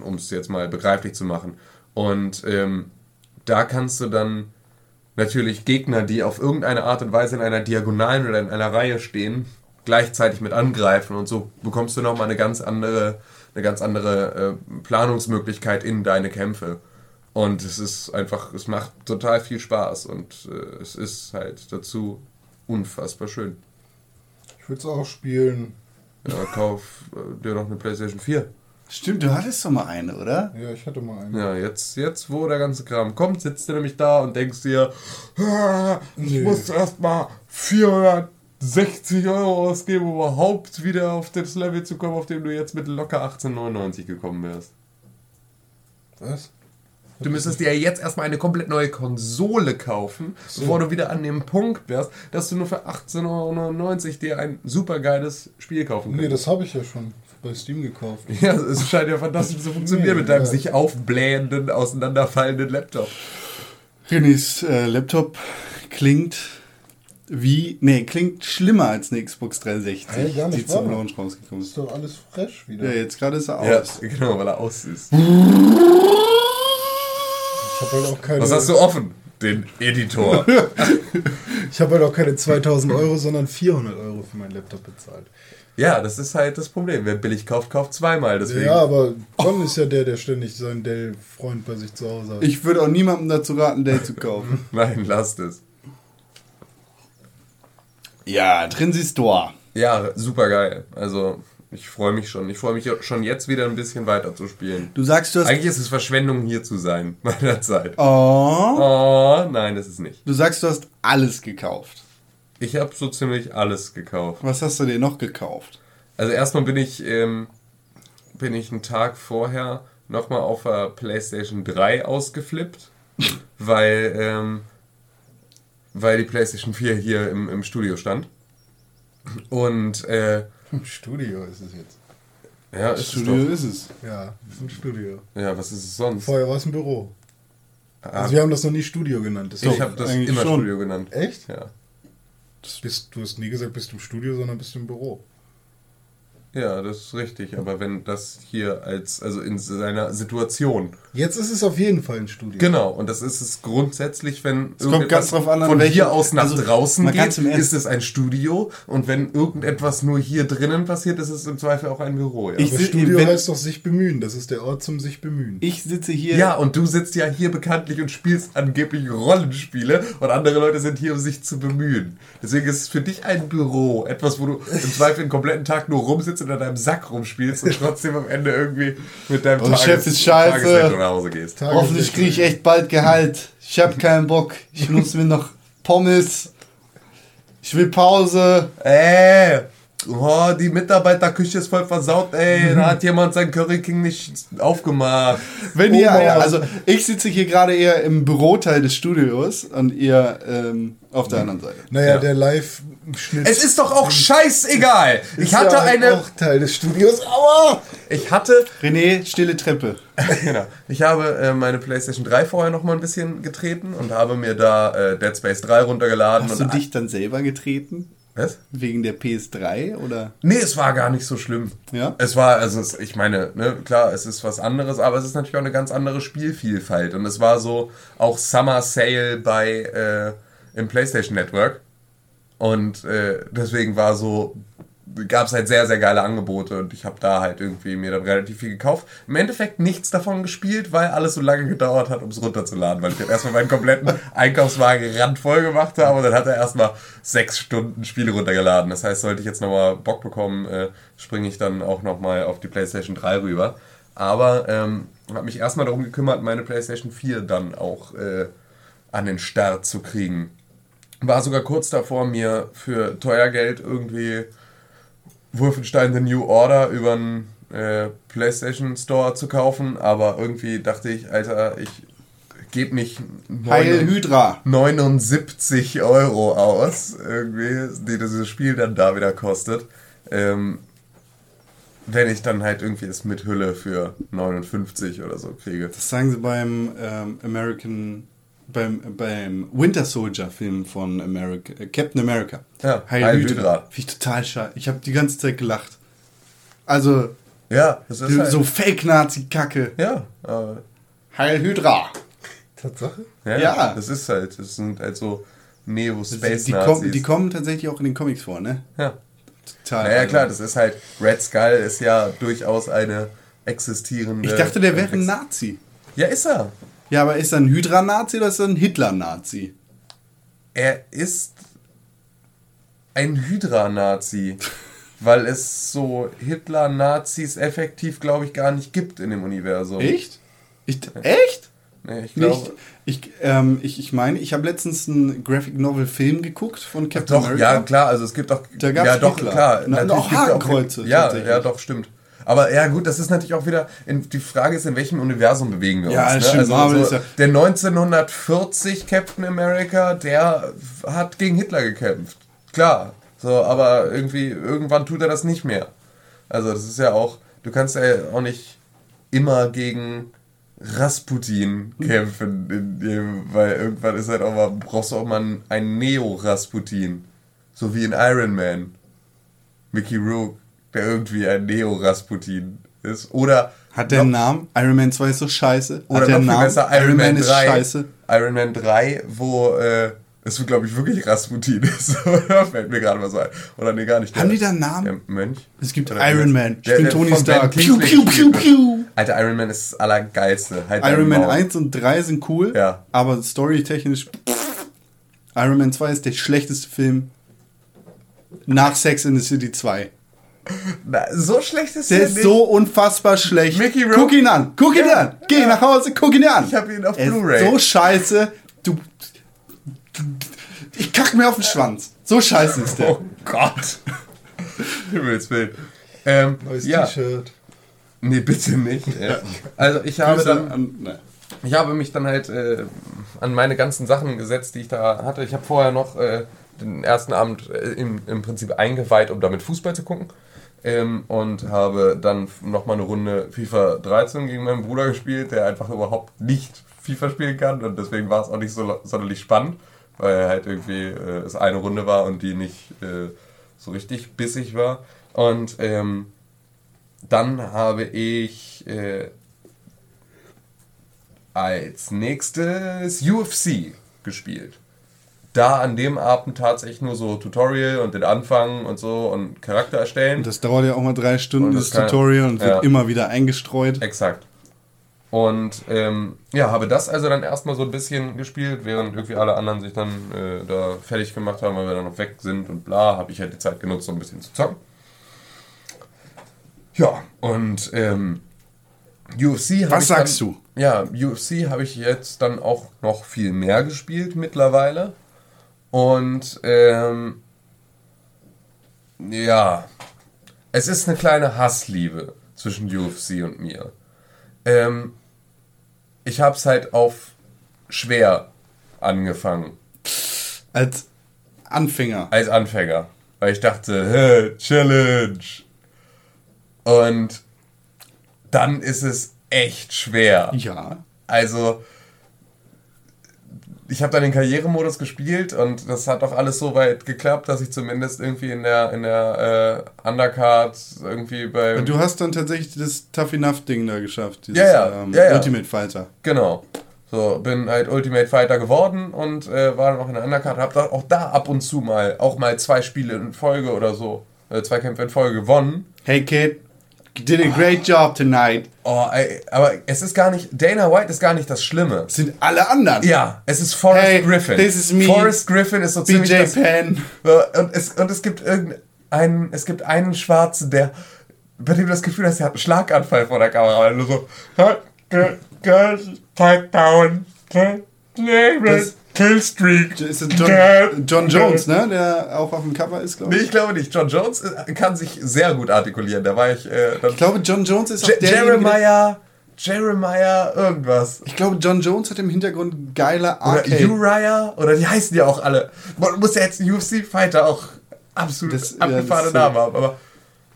[0.00, 1.58] um es jetzt mal begreiflich zu machen.
[1.94, 2.90] Und ähm,
[3.44, 4.52] da kannst du dann
[5.16, 8.98] natürlich Gegner, die auf irgendeine Art und Weise in einer Diagonalen oder in einer Reihe
[8.98, 9.46] stehen,
[9.84, 13.20] gleichzeitig mit angreifen und so bekommst du nochmal eine ganz andere,
[13.54, 16.80] eine ganz andere äh, Planungsmöglichkeit in deine Kämpfe.
[17.36, 22.22] Und es ist einfach, es macht total viel Spaß und äh, es ist halt dazu
[22.66, 23.58] unfassbar schön.
[24.58, 25.74] Ich würde es auch spielen.
[26.26, 26.80] Ja, kauf
[27.14, 28.48] äh, dir doch eine Playstation 4.
[28.88, 30.54] Stimmt, du hattest doch mal eine, oder?
[30.58, 31.36] Ja, ich hatte mal einen.
[31.36, 34.90] Ja, jetzt, jetzt, wo der ganze Kram kommt, sitzt du nämlich da und denkst dir,
[35.38, 36.40] "Ah, ich Nee.
[36.40, 42.42] muss erstmal 460 Euro ausgeben, um überhaupt wieder auf das Level zu kommen, auf dem
[42.44, 44.72] du jetzt mit locker 18,99 gekommen wärst.
[46.18, 46.50] Was?
[47.20, 51.22] Du müsstest dir ja jetzt erstmal eine komplett neue Konsole kaufen, bevor du wieder an
[51.22, 56.12] dem Punkt wärst, dass du nur für 18,99 Euro dir ein super geiles Spiel kaufen
[56.12, 56.32] Nee, kannst.
[56.32, 58.24] das habe ich ja schon bei Steam gekauft.
[58.40, 60.46] Ja, es scheint ja fantastisch zu funktionieren Nee, mit deinem ja.
[60.46, 63.08] sich aufblähenden, auseinanderfallenden Laptop.
[64.10, 65.38] Renés äh, Laptop
[65.90, 66.36] klingt
[67.28, 67.78] wie.
[67.80, 70.90] Nee, klingt schlimmer als eine Xbox 360, Hä, gar nicht die zum.
[70.90, 71.78] Launch rausgekommen Ist ist.
[71.78, 72.84] doch alles fresh wieder.
[72.84, 73.98] Ja, jetzt gerade ist er Ja, aus.
[74.00, 75.12] genau, weil er aus ist.
[77.78, 78.40] Ich habe halt auch keine.
[78.40, 79.14] Was hast du offen?
[79.42, 80.44] Den Editor.
[81.70, 85.26] Ich habe halt auch keine 2000 Euro, sondern 400 Euro für meinen Laptop bezahlt.
[85.76, 87.04] ja, das ist halt das Problem.
[87.04, 88.38] Wer billig kauft, kauft zweimal.
[88.38, 88.66] Deswegen.
[88.66, 92.44] Ja, aber John ist ja der, der ständig seinen Dell-Freund bei sich zu Hause hat.
[92.44, 94.64] Ich würde auch niemandem dazu raten, Dell zu kaufen.
[94.72, 95.62] Nein, lasst es.
[98.24, 99.52] ja, Transistor.
[99.74, 100.84] Ja, super geil.
[100.94, 102.48] Also, ich freue mich schon.
[102.48, 104.90] Ich freue mich schon jetzt wieder ein bisschen weiter zu spielen.
[104.94, 105.48] Du sagst, du hast.
[105.48, 107.94] Eigentlich ist es Verschwendung, hier zu sein, meiner Zeit.
[107.96, 108.76] Oh.
[108.78, 110.26] Oh, nein, das ist nicht.
[110.26, 112.02] Du sagst, du hast alles gekauft.
[112.58, 114.38] Ich habe so ziemlich alles gekauft.
[114.42, 115.80] Was hast du dir noch gekauft?
[116.16, 117.48] Also erstmal bin ich, ähm,
[118.34, 122.90] bin ich einen Tag vorher nochmal auf der PlayStation 3 ausgeflippt,
[123.58, 124.60] weil, ähm,
[125.92, 128.28] weil die PlayStation 4 hier im, im Studio stand.
[129.50, 131.98] Und äh, Im Studio ist es jetzt.
[132.72, 133.50] ja, ist es Studio doch.
[133.52, 133.88] ist es.
[134.02, 135.20] Ja, ist ein Studio.
[135.34, 136.24] Ja, was ist es sonst?
[136.24, 137.12] Vorher war es ein Büro.
[138.02, 139.52] Ah, Also wir haben das noch nie Studio genannt.
[139.52, 140.54] Das ich habe das immer schon.
[140.60, 141.12] Studio genannt.
[141.12, 141.48] Echt?
[141.48, 141.66] Ja.
[142.82, 145.22] Bist, du hast nie gesagt, bist du im Studio, sondern bist du im Büro.
[146.52, 147.56] Ja, das ist richtig.
[147.58, 150.96] Aber wenn das hier als, also in seiner Situation.
[151.16, 152.58] Jetzt ist es auf jeden Fall ein Studio.
[152.58, 155.92] Genau, und das ist es grundsätzlich, wenn Es kommt ganz drauf an, an von welchem-
[155.94, 158.70] hier aus nach also, draußen geht, ist es ein Studio.
[158.86, 162.50] Und wenn irgendetwas nur hier drinnen passiert, ist es im Zweifel auch ein Büro.
[162.50, 164.20] Ja, Ich- Aber Studio wenn- heißt doch sich bemühen.
[164.20, 165.56] Das ist der Ort zum sich bemühen.
[165.60, 166.36] Ich sitze hier.
[166.36, 170.98] ja und du sitzt ja hier bekanntlich und spielst angeblich Rollenspiele und andere Leute sind
[170.98, 172.18] hier, um sich zu bemühen.
[172.42, 174.06] Deswegen ist es für dich ein Büro.
[174.06, 177.64] Etwas, wo du im Zweifel den kompletten Tag nur rumsitzt und an deinem Sack rumspielst
[177.64, 178.96] und trotzdem am Ende irgendwie
[179.28, 180.92] mit deinem Und Chef ist scheiße.
[181.06, 181.60] Nach Hause gehst.
[181.62, 183.50] Hoffentlich kriege ich echt bald Gehalt.
[183.60, 184.54] Ich habe keinen Bock.
[184.72, 185.50] Ich muss mir noch
[185.84, 186.52] Pommes.
[187.62, 188.70] Ich will Pause.
[188.82, 189.60] Ey,
[190.08, 192.74] oh, die Mitarbeiterküche ist voll versaut, ey.
[192.74, 195.40] Da hat jemand sein Curry King nicht aufgemacht.
[195.74, 196.18] Wenn ihr, Oma.
[196.40, 201.40] also ich sitze hier gerade eher im Büroteil des Studios und ihr ähm, auf der
[201.40, 201.76] anderen Seite.
[201.90, 202.18] Naja, Ja.
[202.18, 202.82] der Live
[203.14, 203.48] Schnitt.
[203.48, 205.20] Es ist doch auch scheißegal.
[205.36, 206.14] Ich hatte ja eine.
[206.14, 207.20] auch Teil des Studios.
[207.24, 207.80] Aua!
[208.08, 208.64] Ich hatte.
[208.82, 209.94] René, stille Treppe.
[210.42, 210.66] genau.
[210.88, 214.54] Ich habe äh, meine PlayStation 3 vorher noch mal ein bisschen getreten und habe mir
[214.54, 216.48] da äh, Dead Space 3 runtergeladen.
[216.50, 218.10] Hast du und dich dann selber getreten?
[218.36, 218.58] Was?
[218.70, 220.32] Wegen der PS3 oder?
[220.42, 221.72] Nee, es war gar nicht so schlimm.
[221.90, 222.14] Ja?
[222.18, 225.34] Es war, also es, ich meine, ne, klar, es ist was anderes, aber es ist
[225.34, 227.14] natürlich auch eine ganz andere Spielvielfalt.
[227.14, 231.80] Und es war so auch Summer Sale bei äh, im PlayStation Network.
[232.58, 234.54] Und äh, deswegen war so,
[235.28, 238.22] gab es halt sehr, sehr geile Angebote und ich habe da halt irgendwie mir dann
[238.22, 239.06] relativ viel gekauft.
[239.28, 243.12] Im Endeffekt nichts davon gespielt, weil alles so lange gedauert hat, um es runterzuladen, weil
[243.12, 246.90] ich dann erstmal meinen kompletten Einkaufswagen randvoll gemacht habe und dann hat er erstmal
[247.22, 248.90] sechs Stunden Spiele runtergeladen.
[248.90, 252.58] Das heißt, sollte ich jetzt nochmal Bock bekommen, äh, springe ich dann auch nochmal auf
[252.58, 253.76] die PlayStation 3 rüber.
[254.16, 258.46] Aber ähm, habe mich erstmal darum gekümmert, meine PlayStation 4 dann auch äh,
[259.12, 260.50] an den Start zu kriegen.
[261.20, 264.46] War sogar kurz davor, mir für teuer Geld irgendwie
[265.58, 271.30] Wolfenstein The New Order über den äh, PlayStation Store zu kaufen, aber irgendwie dachte ich,
[271.30, 271.90] Alter, ich
[272.70, 273.20] gebe nicht
[273.68, 274.60] Heil neun- Hydra.
[274.64, 279.86] 79 Euro aus, irgendwie, die dieses Spiel dann da wieder kostet.
[280.30, 280.78] Ähm,
[282.08, 285.88] wenn ich dann halt irgendwie es mit Hülle für 59 oder so kriege.
[285.88, 288.28] Das sagen sie beim ähm, American,
[288.68, 292.60] beim, beim Winter Soldier Film von America, äh, Captain America.
[292.82, 293.86] Ja, Heil, Heil Hydra.
[293.90, 294.72] Finde ich total schade.
[294.74, 295.98] Ich habe die ganze Zeit gelacht.
[296.84, 297.30] Also,
[297.68, 299.92] Ja, das ist halt, so Fake-Nazi-Kacke.
[299.96, 300.82] Ja, aber
[301.36, 302.10] Heil Hydra.
[302.76, 303.24] Tatsache?
[303.44, 303.94] Ja, Ja.
[303.94, 305.44] das ist halt, das sind halt so
[305.86, 306.84] Die, Neo-Space-Nazis.
[306.84, 308.82] kommen, die kommen tatsächlich auch in den Comics vor, ne?
[308.98, 309.14] ja.
[309.84, 310.04] Total.
[310.04, 313.28] Naja, klar, das ist halt, Red Skull ist ja durchaus eine
[313.64, 314.48] existierende...
[314.48, 315.78] Ich dachte, der wäre ein Nazi.
[316.14, 316.70] Ja, ist er.
[317.10, 319.74] Ja, aber ist er ein Hydra-Nazi oder ist er ein Hitler-Nazi?
[320.74, 321.54] Er ist
[323.14, 324.58] ein Hydra-Nazi.
[325.20, 330.00] weil es so Hitler-Nazis effektiv, glaube ich, gar nicht gibt in dem Universum.
[330.00, 330.38] Echt?
[330.84, 331.70] Ich, echt?
[332.04, 332.72] Nee, ich glaube...
[333.08, 337.36] Ich, ähm, ich, ich meine, ich habe letztens einen Graphic Novel Film geguckt von Captain
[337.36, 337.74] Doch, America.
[337.74, 338.62] ja, klar, also es gibt auch.
[338.76, 339.52] Da gab's ja, doch, Hitler.
[339.52, 339.84] klar.
[339.86, 342.08] Na, gibt's Hakenkreuze, Ja, ja, doch, stimmt.
[342.46, 343.88] Aber ja, gut, das ist natürlich auch wieder.
[344.06, 346.34] In, die Frage ist, in welchem Universum bewegen wir Ja, uns?
[346.34, 346.40] ne?
[346.48, 350.72] stimmt, ist so, ja- der 1940 Captain America, der
[351.06, 352.38] hat gegen Hitler gekämpft.
[352.72, 353.14] Klar.
[353.38, 355.88] So, aber irgendwie, irgendwann tut er das nicht mehr.
[356.48, 357.38] Also, das ist ja auch.
[357.64, 358.78] Du kannst ja auch nicht
[359.32, 360.30] immer gegen
[360.80, 362.68] Rasputin kämpfen,
[363.00, 367.24] dem, weil irgendwann ist halt auch mal, brauchst du auch mal einen Neo-Rasputin.
[367.74, 368.94] So wie in Iron Man.
[369.92, 370.58] Mickey Rourke,
[370.96, 373.28] der irgendwie ein Neo-Rasputin ist.
[373.32, 374.68] Oder Hat der einen Namen?
[374.76, 376.02] Iron Man 2 ist so scheiße.
[376.08, 376.64] oder Hat der noch Namen?
[376.64, 377.66] besser, Iron, Man, ist 3.
[377.66, 378.04] scheiße.
[378.28, 380.10] Iron Man 3, wo äh,
[380.44, 382.16] es, glaube ich, wirklich Rasputin ist.
[382.72, 383.48] Fällt mir gerade mal so ein.
[383.76, 384.36] Oder nee, gar nicht.
[384.36, 385.04] Haben die da einen Namen?
[385.04, 385.58] Der Mönch?
[385.80, 386.76] Es gibt Oder Iron Man.
[386.80, 387.70] Ich der- bin Tony Stark.
[387.72, 389.04] Piu, piu, piu, piu.
[389.14, 390.82] Alter, Iron Man ist das Allergeilste.
[390.88, 391.50] Halt Iron Man Maul.
[391.50, 393.04] 1 und 3 sind cool, Ja.
[393.12, 394.28] aber storytechnisch.
[395.54, 397.30] Iron Man 2 ist der schlechteste Film
[398.66, 400.10] nach Sex in the City 2.
[401.04, 402.42] Na, so schlecht ist Der der ist nicht.
[402.42, 403.78] so unfassbar schlecht.
[403.78, 405.14] Mickey Rourke- guck ihn an, guck ihn Ja.
[405.20, 405.36] an.
[405.48, 406.64] Geh nach Hause, guck ihn an.
[406.66, 407.70] Ich hab ihn auf Blu-ray.
[407.70, 408.52] So scheiße.
[408.82, 408.96] Du,
[410.96, 412.12] ich kack mir auf den Schwanz.
[412.24, 413.10] So scheiße ist der.
[413.10, 413.98] Oh Gott.
[415.12, 415.70] Himmels Willen.
[416.24, 417.06] Ähm, Neues ja.
[417.06, 417.52] T-Shirt.
[418.20, 419.06] Nee, bitte nicht.
[419.20, 419.36] Äh,
[419.76, 421.18] Also ich habe dann an- ne.
[421.62, 422.84] Ich habe mich dann halt äh,
[423.40, 425.42] an meine ganzen Sachen gesetzt, die ich da hatte.
[425.44, 426.44] Ich habe vorher noch äh,
[426.80, 430.26] den ersten Abend äh, im, im Prinzip eingeweiht, um damit Fußball zu gucken.
[430.86, 435.88] Ähm, und habe dann nochmal eine Runde FIFA 13 gegen meinen Bruder gespielt, der einfach
[435.88, 437.82] überhaupt nicht FIFA spielen kann.
[437.82, 439.80] Und deswegen war es auch nicht so sonderlich spannend,
[440.16, 443.30] weil halt irgendwie äh, es eine Runde war und die nicht äh,
[443.78, 445.04] so richtig bissig war.
[445.32, 446.26] Und ähm,
[447.28, 449.30] dann habe ich äh,
[451.52, 454.78] als nächstes UFC gespielt.
[455.56, 459.98] Da an dem Abend tatsächlich nur so Tutorial und den Anfang und so und Charakter
[459.98, 460.42] erstellen.
[460.42, 462.80] Das dauert ja auch mal drei Stunden, Und das, das Tutorial, und wird ja.
[462.80, 464.02] immer wieder eingestreut.
[464.02, 464.46] Exakt.
[465.30, 469.54] Und ähm, ja, habe das also dann erstmal so ein bisschen gespielt, während irgendwie alle
[469.54, 472.84] anderen sich dann äh, da fertig gemacht haben, weil wir dann noch weg sind und
[472.84, 474.76] bla, habe ich halt die Zeit genutzt, so ein bisschen zu zocken.
[476.94, 478.40] Ja, und ähm,
[479.34, 480.80] UFC habe Was sagst dann, du?
[480.80, 485.14] Ja, UFC habe ich jetzt dann auch noch viel mehr gespielt mittlerweile.
[485.96, 487.42] Und ähm,
[489.18, 489.88] ja,
[490.70, 493.92] es ist eine kleine Hassliebe zwischen UFC und mir.
[494.66, 495.14] Ähm,
[496.24, 497.30] ich habe es halt auf
[497.88, 498.52] schwer
[499.00, 499.78] angefangen.
[500.74, 501.08] Als,
[501.64, 502.28] Anfänger.
[502.30, 503.08] als Anfänger.
[503.38, 505.38] Weil ich dachte, hä, Challenge.
[506.84, 507.40] Und
[508.50, 510.52] dann ist es echt schwer.
[510.52, 511.02] Ja.
[511.26, 511.82] Also,
[513.88, 517.60] ich habe dann den Karrieremodus gespielt und das hat auch alles so weit geklappt, dass
[517.60, 521.80] ich zumindest irgendwie in der, in der äh, Undercard irgendwie bei.
[521.80, 524.48] Du hast dann tatsächlich das Tough Enough Ding da geschafft.
[524.48, 525.34] Dieses, Ja, ja, ähm, ja, ja.
[525.34, 526.06] Ultimate Fighter.
[526.22, 526.64] Genau.
[527.10, 530.58] So, bin halt Ultimate Fighter geworden und äh, war dann auch in der Undercard.
[530.58, 533.94] Hab da, auch da ab und zu mal, auch mal zwei Spiele in Folge oder
[533.94, 535.86] so, äh, zwei Kämpfe in Folge gewonnen.
[536.02, 536.65] Hey Kid, you
[537.24, 538.68] did a great job tonight.
[538.84, 542.02] Oh, ey, aber es ist gar nicht, Dana White ist gar nicht das Schlimme.
[542.04, 543.02] Das sind alle anderen.
[543.02, 544.56] Ja, es ist Forrest Hey, Griffin.
[544.56, 545.04] this is me.
[545.04, 547.02] Forrest Griffin ist so ziemlich BJ das, Penn.
[547.24, 550.92] So, Und es, und es gibt irgendeinen, es gibt einen Schwarzen, der,
[551.58, 554.06] bei dem du das Gefühl hast, er hat einen Schlaganfall vor der Kamera, er nur
[554.06, 554.28] so,
[555.62, 556.02] Girls,
[556.34, 557.24] pipe down,
[558.64, 560.00] Das- Killstreak.
[560.00, 561.86] Ist das John, John Jones, ne?
[561.90, 563.44] Der auch auf dem Cover ist, glaube Nee, ich.
[563.46, 563.92] ich glaube nicht.
[563.94, 566.22] John Jones äh, kann sich sehr gut artikulieren.
[566.24, 569.16] Da war ich, äh, Ich glaube, John Jones ist auch Je- der- Jeremiah,
[569.58, 571.22] Jeremiah, irgendwas.
[571.24, 573.86] Ich glaube, John Jones hat im Hintergrund geile Oder Arcade.
[573.88, 575.70] Uriah, oder die heißen ja auch alle.
[575.98, 577.64] Man muss ja jetzt UFC-Fighter auch
[578.14, 579.96] absolut Das- ja, abgefahrene das- Namen haben, aber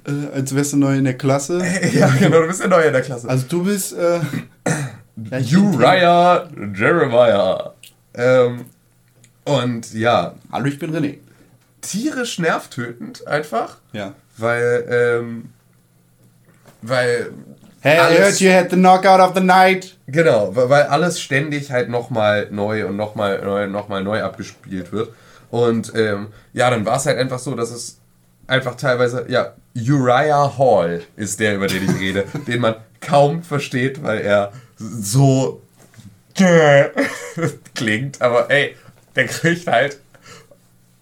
[0.06, 1.62] äh, als wärst du neu in der Klasse.
[1.92, 3.28] ja, genau, du bist ja neu in der Klasse.
[3.28, 4.20] Also du bist äh,
[5.30, 7.72] ja, ich Uriah Jeremiah.
[8.14, 8.66] Ähm,
[9.44, 11.18] und ja, Hallo, ich bin René.
[11.80, 14.14] tierisch nervtötend einfach, Ja.
[14.36, 15.50] weil, ähm,
[16.82, 17.32] weil
[17.82, 19.96] Hey, I Alles- heard you had the knockout of the night.
[20.06, 24.92] Genau, weil weil alles ständig halt nochmal neu und nochmal neu und nochmal neu abgespielt
[24.92, 25.14] wird.
[25.50, 27.98] Und ähm, ja, dann war es halt einfach so, dass es
[28.46, 34.02] einfach teilweise, ja, Uriah Hall ist der, über den ich rede, den man kaum versteht,
[34.02, 35.62] weil er so
[37.74, 38.20] klingt.
[38.20, 38.76] Aber ey,
[39.16, 39.98] der kriegt halt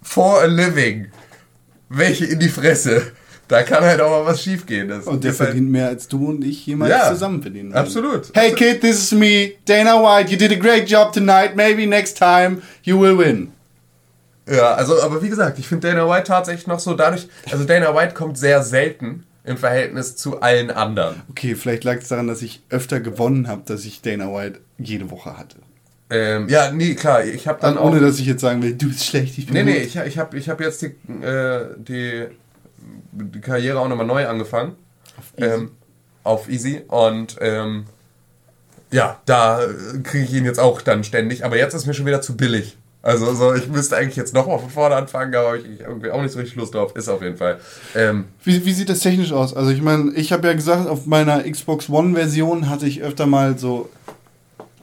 [0.03, 1.09] for a living
[1.91, 3.13] welche in die Fresse.
[3.49, 4.89] Da kann halt auch mal was schief gehen.
[4.89, 7.73] Das Und der halt- verdient mehr als du und ich jemals Ja, zusammen verdienen.
[7.73, 8.31] absolut.
[8.35, 10.31] Hey kid, this is me, Dana White.
[10.31, 11.57] You did a great job tonight.
[11.57, 13.53] Maybe next time you will win.
[14.47, 17.95] Ja, also, aber wie gesagt, ich finde Dana White tatsächlich noch so dadurch, also Dana
[17.95, 21.23] White kommt sehr selten im Verhältnis zu allen anderen.
[21.31, 25.11] Okay, vielleicht lag es daran, dass ich öfter gewonnen habe, dass ich Dana White jede
[25.11, 25.59] Woche hatte.
[26.11, 27.91] Ähm, ja, nee, klar, ich habe dann Dann, auch...
[27.91, 29.73] ohne dass ich jetzt sagen will, du bist schlecht, ich bin nee, gut.
[29.73, 30.87] nee, ich, ich habe ich hab jetzt die,
[31.23, 32.27] äh, die,
[33.13, 34.77] die Karriere auch nochmal neu angefangen.
[35.37, 35.73] Ähm,
[36.25, 36.83] auf Easy.
[36.89, 37.87] Und ähm,
[38.91, 39.61] ja, da
[40.03, 41.45] kriege ich ihn jetzt auch dann ständig.
[41.45, 42.77] Aber jetzt ist mir schon wieder zu billig.
[43.01, 46.21] Also so, ich müsste eigentlich jetzt nochmal von vorne anfangen, aber habe ich irgendwie auch
[46.21, 46.95] nicht so richtig Lust drauf.
[46.97, 47.59] Ist auf jeden Fall.
[47.95, 49.55] Ähm, Wie, wie sieht das technisch aus?
[49.55, 53.57] Also ich meine, ich habe ja gesagt, auf meiner Xbox One-Version hatte ich öfter mal
[53.57, 53.89] so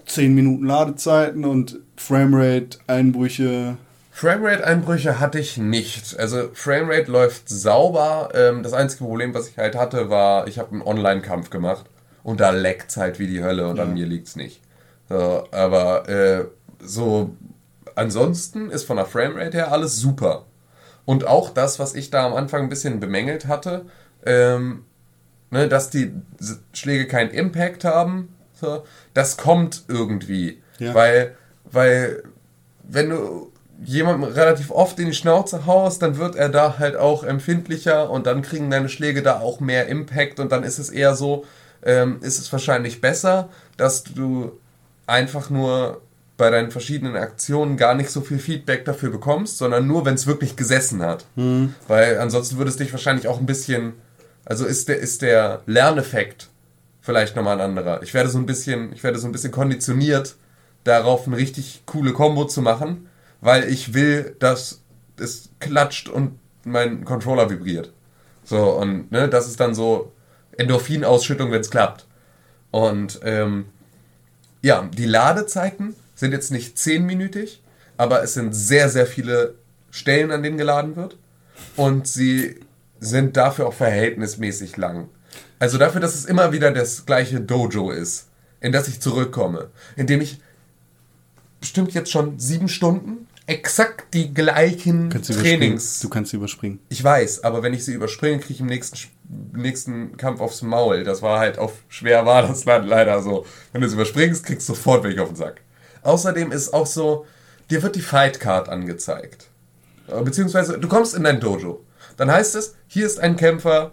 [0.06, 3.78] 10 Minuten Ladezeiten und Framerate-Einbrüche.
[4.12, 6.18] Framerate-Einbrüche hatte ich nicht.
[6.20, 8.30] Also Framerate läuft sauber.
[8.34, 11.86] Ähm, das einzige Problem, was ich halt hatte, war, ich habe einen Online-Kampf gemacht
[12.24, 14.62] und da leckt halt wie die Hölle und an mir liegt's nicht.
[15.10, 16.45] So, aber äh,
[16.80, 17.36] so
[17.95, 20.45] ansonsten ist von der Framerate her alles super.
[21.06, 23.86] Und auch das, was ich da am Anfang ein bisschen bemängelt hatte,
[24.26, 24.86] ähm,
[25.51, 26.14] ne, dass die
[26.74, 28.84] Schläge keinen Impact haben, so,
[29.14, 30.62] das kommt irgendwie.
[30.80, 30.93] Ja.
[30.93, 31.36] Weil,
[31.66, 32.24] weil,
[32.84, 33.51] wenn du
[33.84, 38.26] jemandem relativ oft in die Schnauze haust, dann wird er da halt auch empfindlicher und
[38.26, 41.45] dann kriegen deine Schläge da auch mehr Impact und dann ist es eher so,
[41.84, 44.53] ähm, ist es wahrscheinlich besser, dass du
[45.08, 46.01] einfach nur
[46.38, 50.28] bei deinen verschiedenen Aktionen gar nicht so viel Feedback dafür bekommst, sondern nur, wenn es
[50.28, 51.26] wirklich gesessen hat.
[51.88, 53.93] Weil ansonsten würde es dich wahrscheinlich auch ein bisschen,
[54.43, 56.49] also ist der, ist der Lerneffekt
[57.06, 58.01] vielleicht nochmal ein anderer.
[58.01, 60.36] Ich werde so ein bisschen, ich werde so ein bisschen konditioniert,
[60.84, 63.08] darauf eine richtig coole Combo zu machen,
[63.41, 64.82] weil ich will, dass
[65.18, 67.93] es klatscht und mein Controller vibriert.
[68.43, 70.14] So, und ne, das ist dann so
[70.58, 72.08] Endorphinausschüttung, wenn es klappt.
[72.72, 73.68] Und ähm,
[74.64, 77.60] ja, die Ladezeiten sind jetzt nicht 10-minütig,
[77.97, 79.56] aber es sind sehr, sehr viele
[79.91, 81.18] Stellen, an denen geladen wird.
[81.76, 82.60] Und sie
[82.99, 85.08] sind dafür auch verhältnismäßig lang.
[85.60, 88.28] Also dafür, dass es immer wieder das gleiche Dojo ist,
[88.62, 90.40] in das ich zurückkomme, in dem ich
[91.60, 95.32] bestimmt jetzt schon sieben Stunden exakt die gleichen Kannst.
[95.32, 96.00] Trainings.
[96.00, 96.80] Du kannst sie überspringen.
[96.90, 98.98] Ich weiß, aber wenn ich sie überspringe, kriege ich im nächsten,
[99.54, 101.04] nächsten Kampf aufs Maul.
[101.04, 103.46] Das war halt auf schwer war das Land leider so.
[103.72, 105.62] Wenn du es überspringst, kriegst du sofort welche auf den Sack.
[106.02, 107.26] Außerdem ist auch so,
[107.70, 109.48] dir wird die Fight Card angezeigt.
[110.08, 111.84] Äh, Beziehungsweise, du kommst in dein Dojo.
[112.18, 113.92] Dann heißt es, hier ist ein Kämpfer,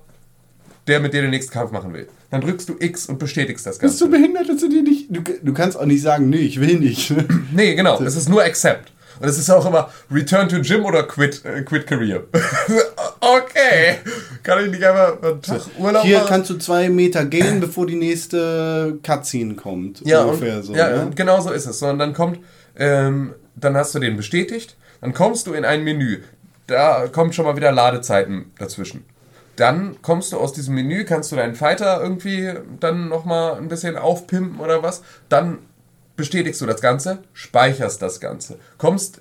[0.87, 2.09] der mit dir den nächsten Kampf machen will.
[2.30, 4.18] Dann drückst du X und bestätigst das Bist du Ganze.
[4.18, 5.07] behindert, dass du dir nicht.
[5.11, 7.12] Du, du kannst auch nicht sagen, nee, ich will nicht.
[7.55, 8.01] Nee, genau.
[8.03, 8.93] Es ist nur Accept.
[9.20, 12.24] Und es ist auch immer Return to Gym oder Quit, äh, quit Career.
[13.20, 13.99] okay.
[14.43, 16.28] Kann ich nicht einfach einen Tag Urlaub Hier machen?
[16.28, 20.01] kannst du zwei Meter gehen, bevor die nächste Cutscene kommt.
[20.05, 20.74] Ja, ungefähr und, so.
[20.74, 21.11] ja ne?
[21.14, 21.78] genau so ist es.
[21.78, 22.41] So, Und dann kommt,
[22.76, 26.22] ähm, dann hast du den bestätigt, dann kommst du in ein Menü.
[26.66, 29.05] Da kommt schon mal wieder Ladezeiten dazwischen.
[29.57, 33.96] Dann kommst du aus diesem Menü, kannst du deinen Fighter irgendwie dann nochmal ein bisschen
[33.96, 35.03] aufpimpen oder was.
[35.28, 35.59] Dann
[36.16, 38.59] bestätigst du das Ganze, speicherst das Ganze.
[38.78, 39.20] Kommst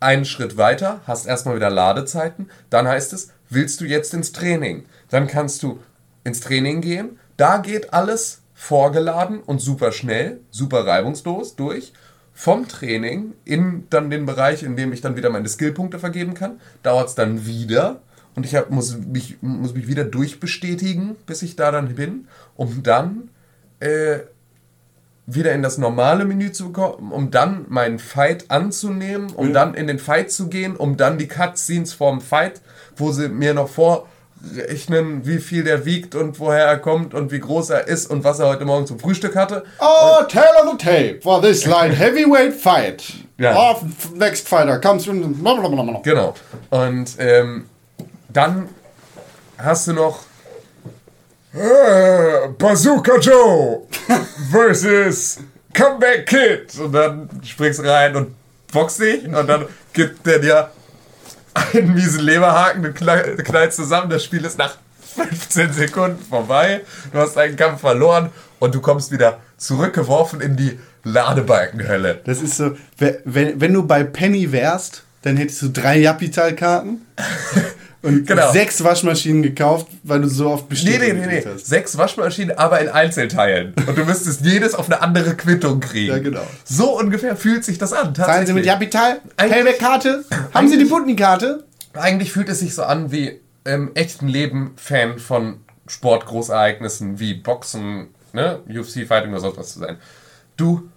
[0.00, 2.50] einen Schritt weiter, hast erstmal wieder Ladezeiten.
[2.70, 4.86] Dann heißt es, willst du jetzt ins Training?
[5.10, 5.80] Dann kannst du
[6.24, 7.18] ins Training gehen.
[7.36, 11.92] Da geht alles vorgeladen und super schnell, super reibungslos durch.
[12.34, 16.60] Vom Training in dann den Bereich, in dem ich dann wieder meine Skillpunkte vergeben kann,
[16.82, 18.00] dauert es dann wieder.
[18.34, 22.82] Und ich hab, muss, mich, muss mich wieder durchbestätigen, bis ich da dann bin, um
[22.82, 23.28] dann
[23.80, 24.20] äh,
[25.26, 29.86] wieder in das normale Menü zu kommen, um dann meinen Fight anzunehmen, um dann in
[29.86, 32.60] den Fight zu gehen, um dann die Cutscenes vorm Fight,
[32.96, 37.38] wo sie mir noch vorrechnen, wie viel der wiegt und woher er kommt und wie
[37.38, 39.64] groß er ist und was er heute Morgen zum Frühstück hatte.
[39.78, 43.04] Oh, tale of the tape for this light heavyweight fight.
[43.38, 43.70] Ja.
[43.70, 45.42] Of next fighter comes from.
[46.02, 46.34] Genau.
[46.70, 47.66] Und ähm,
[48.32, 48.68] dann
[49.58, 50.20] hast du noch
[51.54, 53.82] äh, Bazooka Joe
[54.50, 55.38] versus
[55.74, 56.78] Comeback Kid.
[56.80, 58.34] Und dann springst du rein und
[58.72, 60.70] boxst dich und dann gibt der dir
[61.54, 64.76] einen miesen Leberhaken, du du knallst zusammen, das Spiel ist nach
[65.14, 66.80] 15 Sekunden vorbei,
[67.12, 72.22] du hast einen Kampf verloren und du kommst wieder zurückgeworfen in die Ladebalkenhölle.
[72.24, 77.06] Das ist so, we- wenn, wenn du bei Penny wärst, dann hättest du drei Japital-Karten
[78.02, 78.50] und Genau.
[78.52, 81.36] sechs Waschmaschinen gekauft, weil du so oft Nee, bestätigt nee, nee, nee.
[81.36, 81.66] gedrückt hast.
[81.66, 83.74] Sechs Waschmaschinen, aber in Einzelteilen.
[83.86, 86.12] Und du müsstest jedes auf eine andere Quittung kriegen.
[86.12, 86.42] Ja, genau.
[86.64, 88.14] So ungefähr fühlt sich das an.
[88.14, 88.66] Zahlen Sie mit.
[88.66, 89.20] Japital?
[89.36, 90.24] Payback-Karte?
[90.52, 91.64] Haben Sie die Butni-Karte?
[91.94, 98.08] Eigentlich fühlt es sich so an wie im echten Leben Fan von Sportgroßereignissen wie Boxen,
[98.32, 99.96] ne, UFC Fighting oder sonst was zu sein.
[100.56, 100.88] Du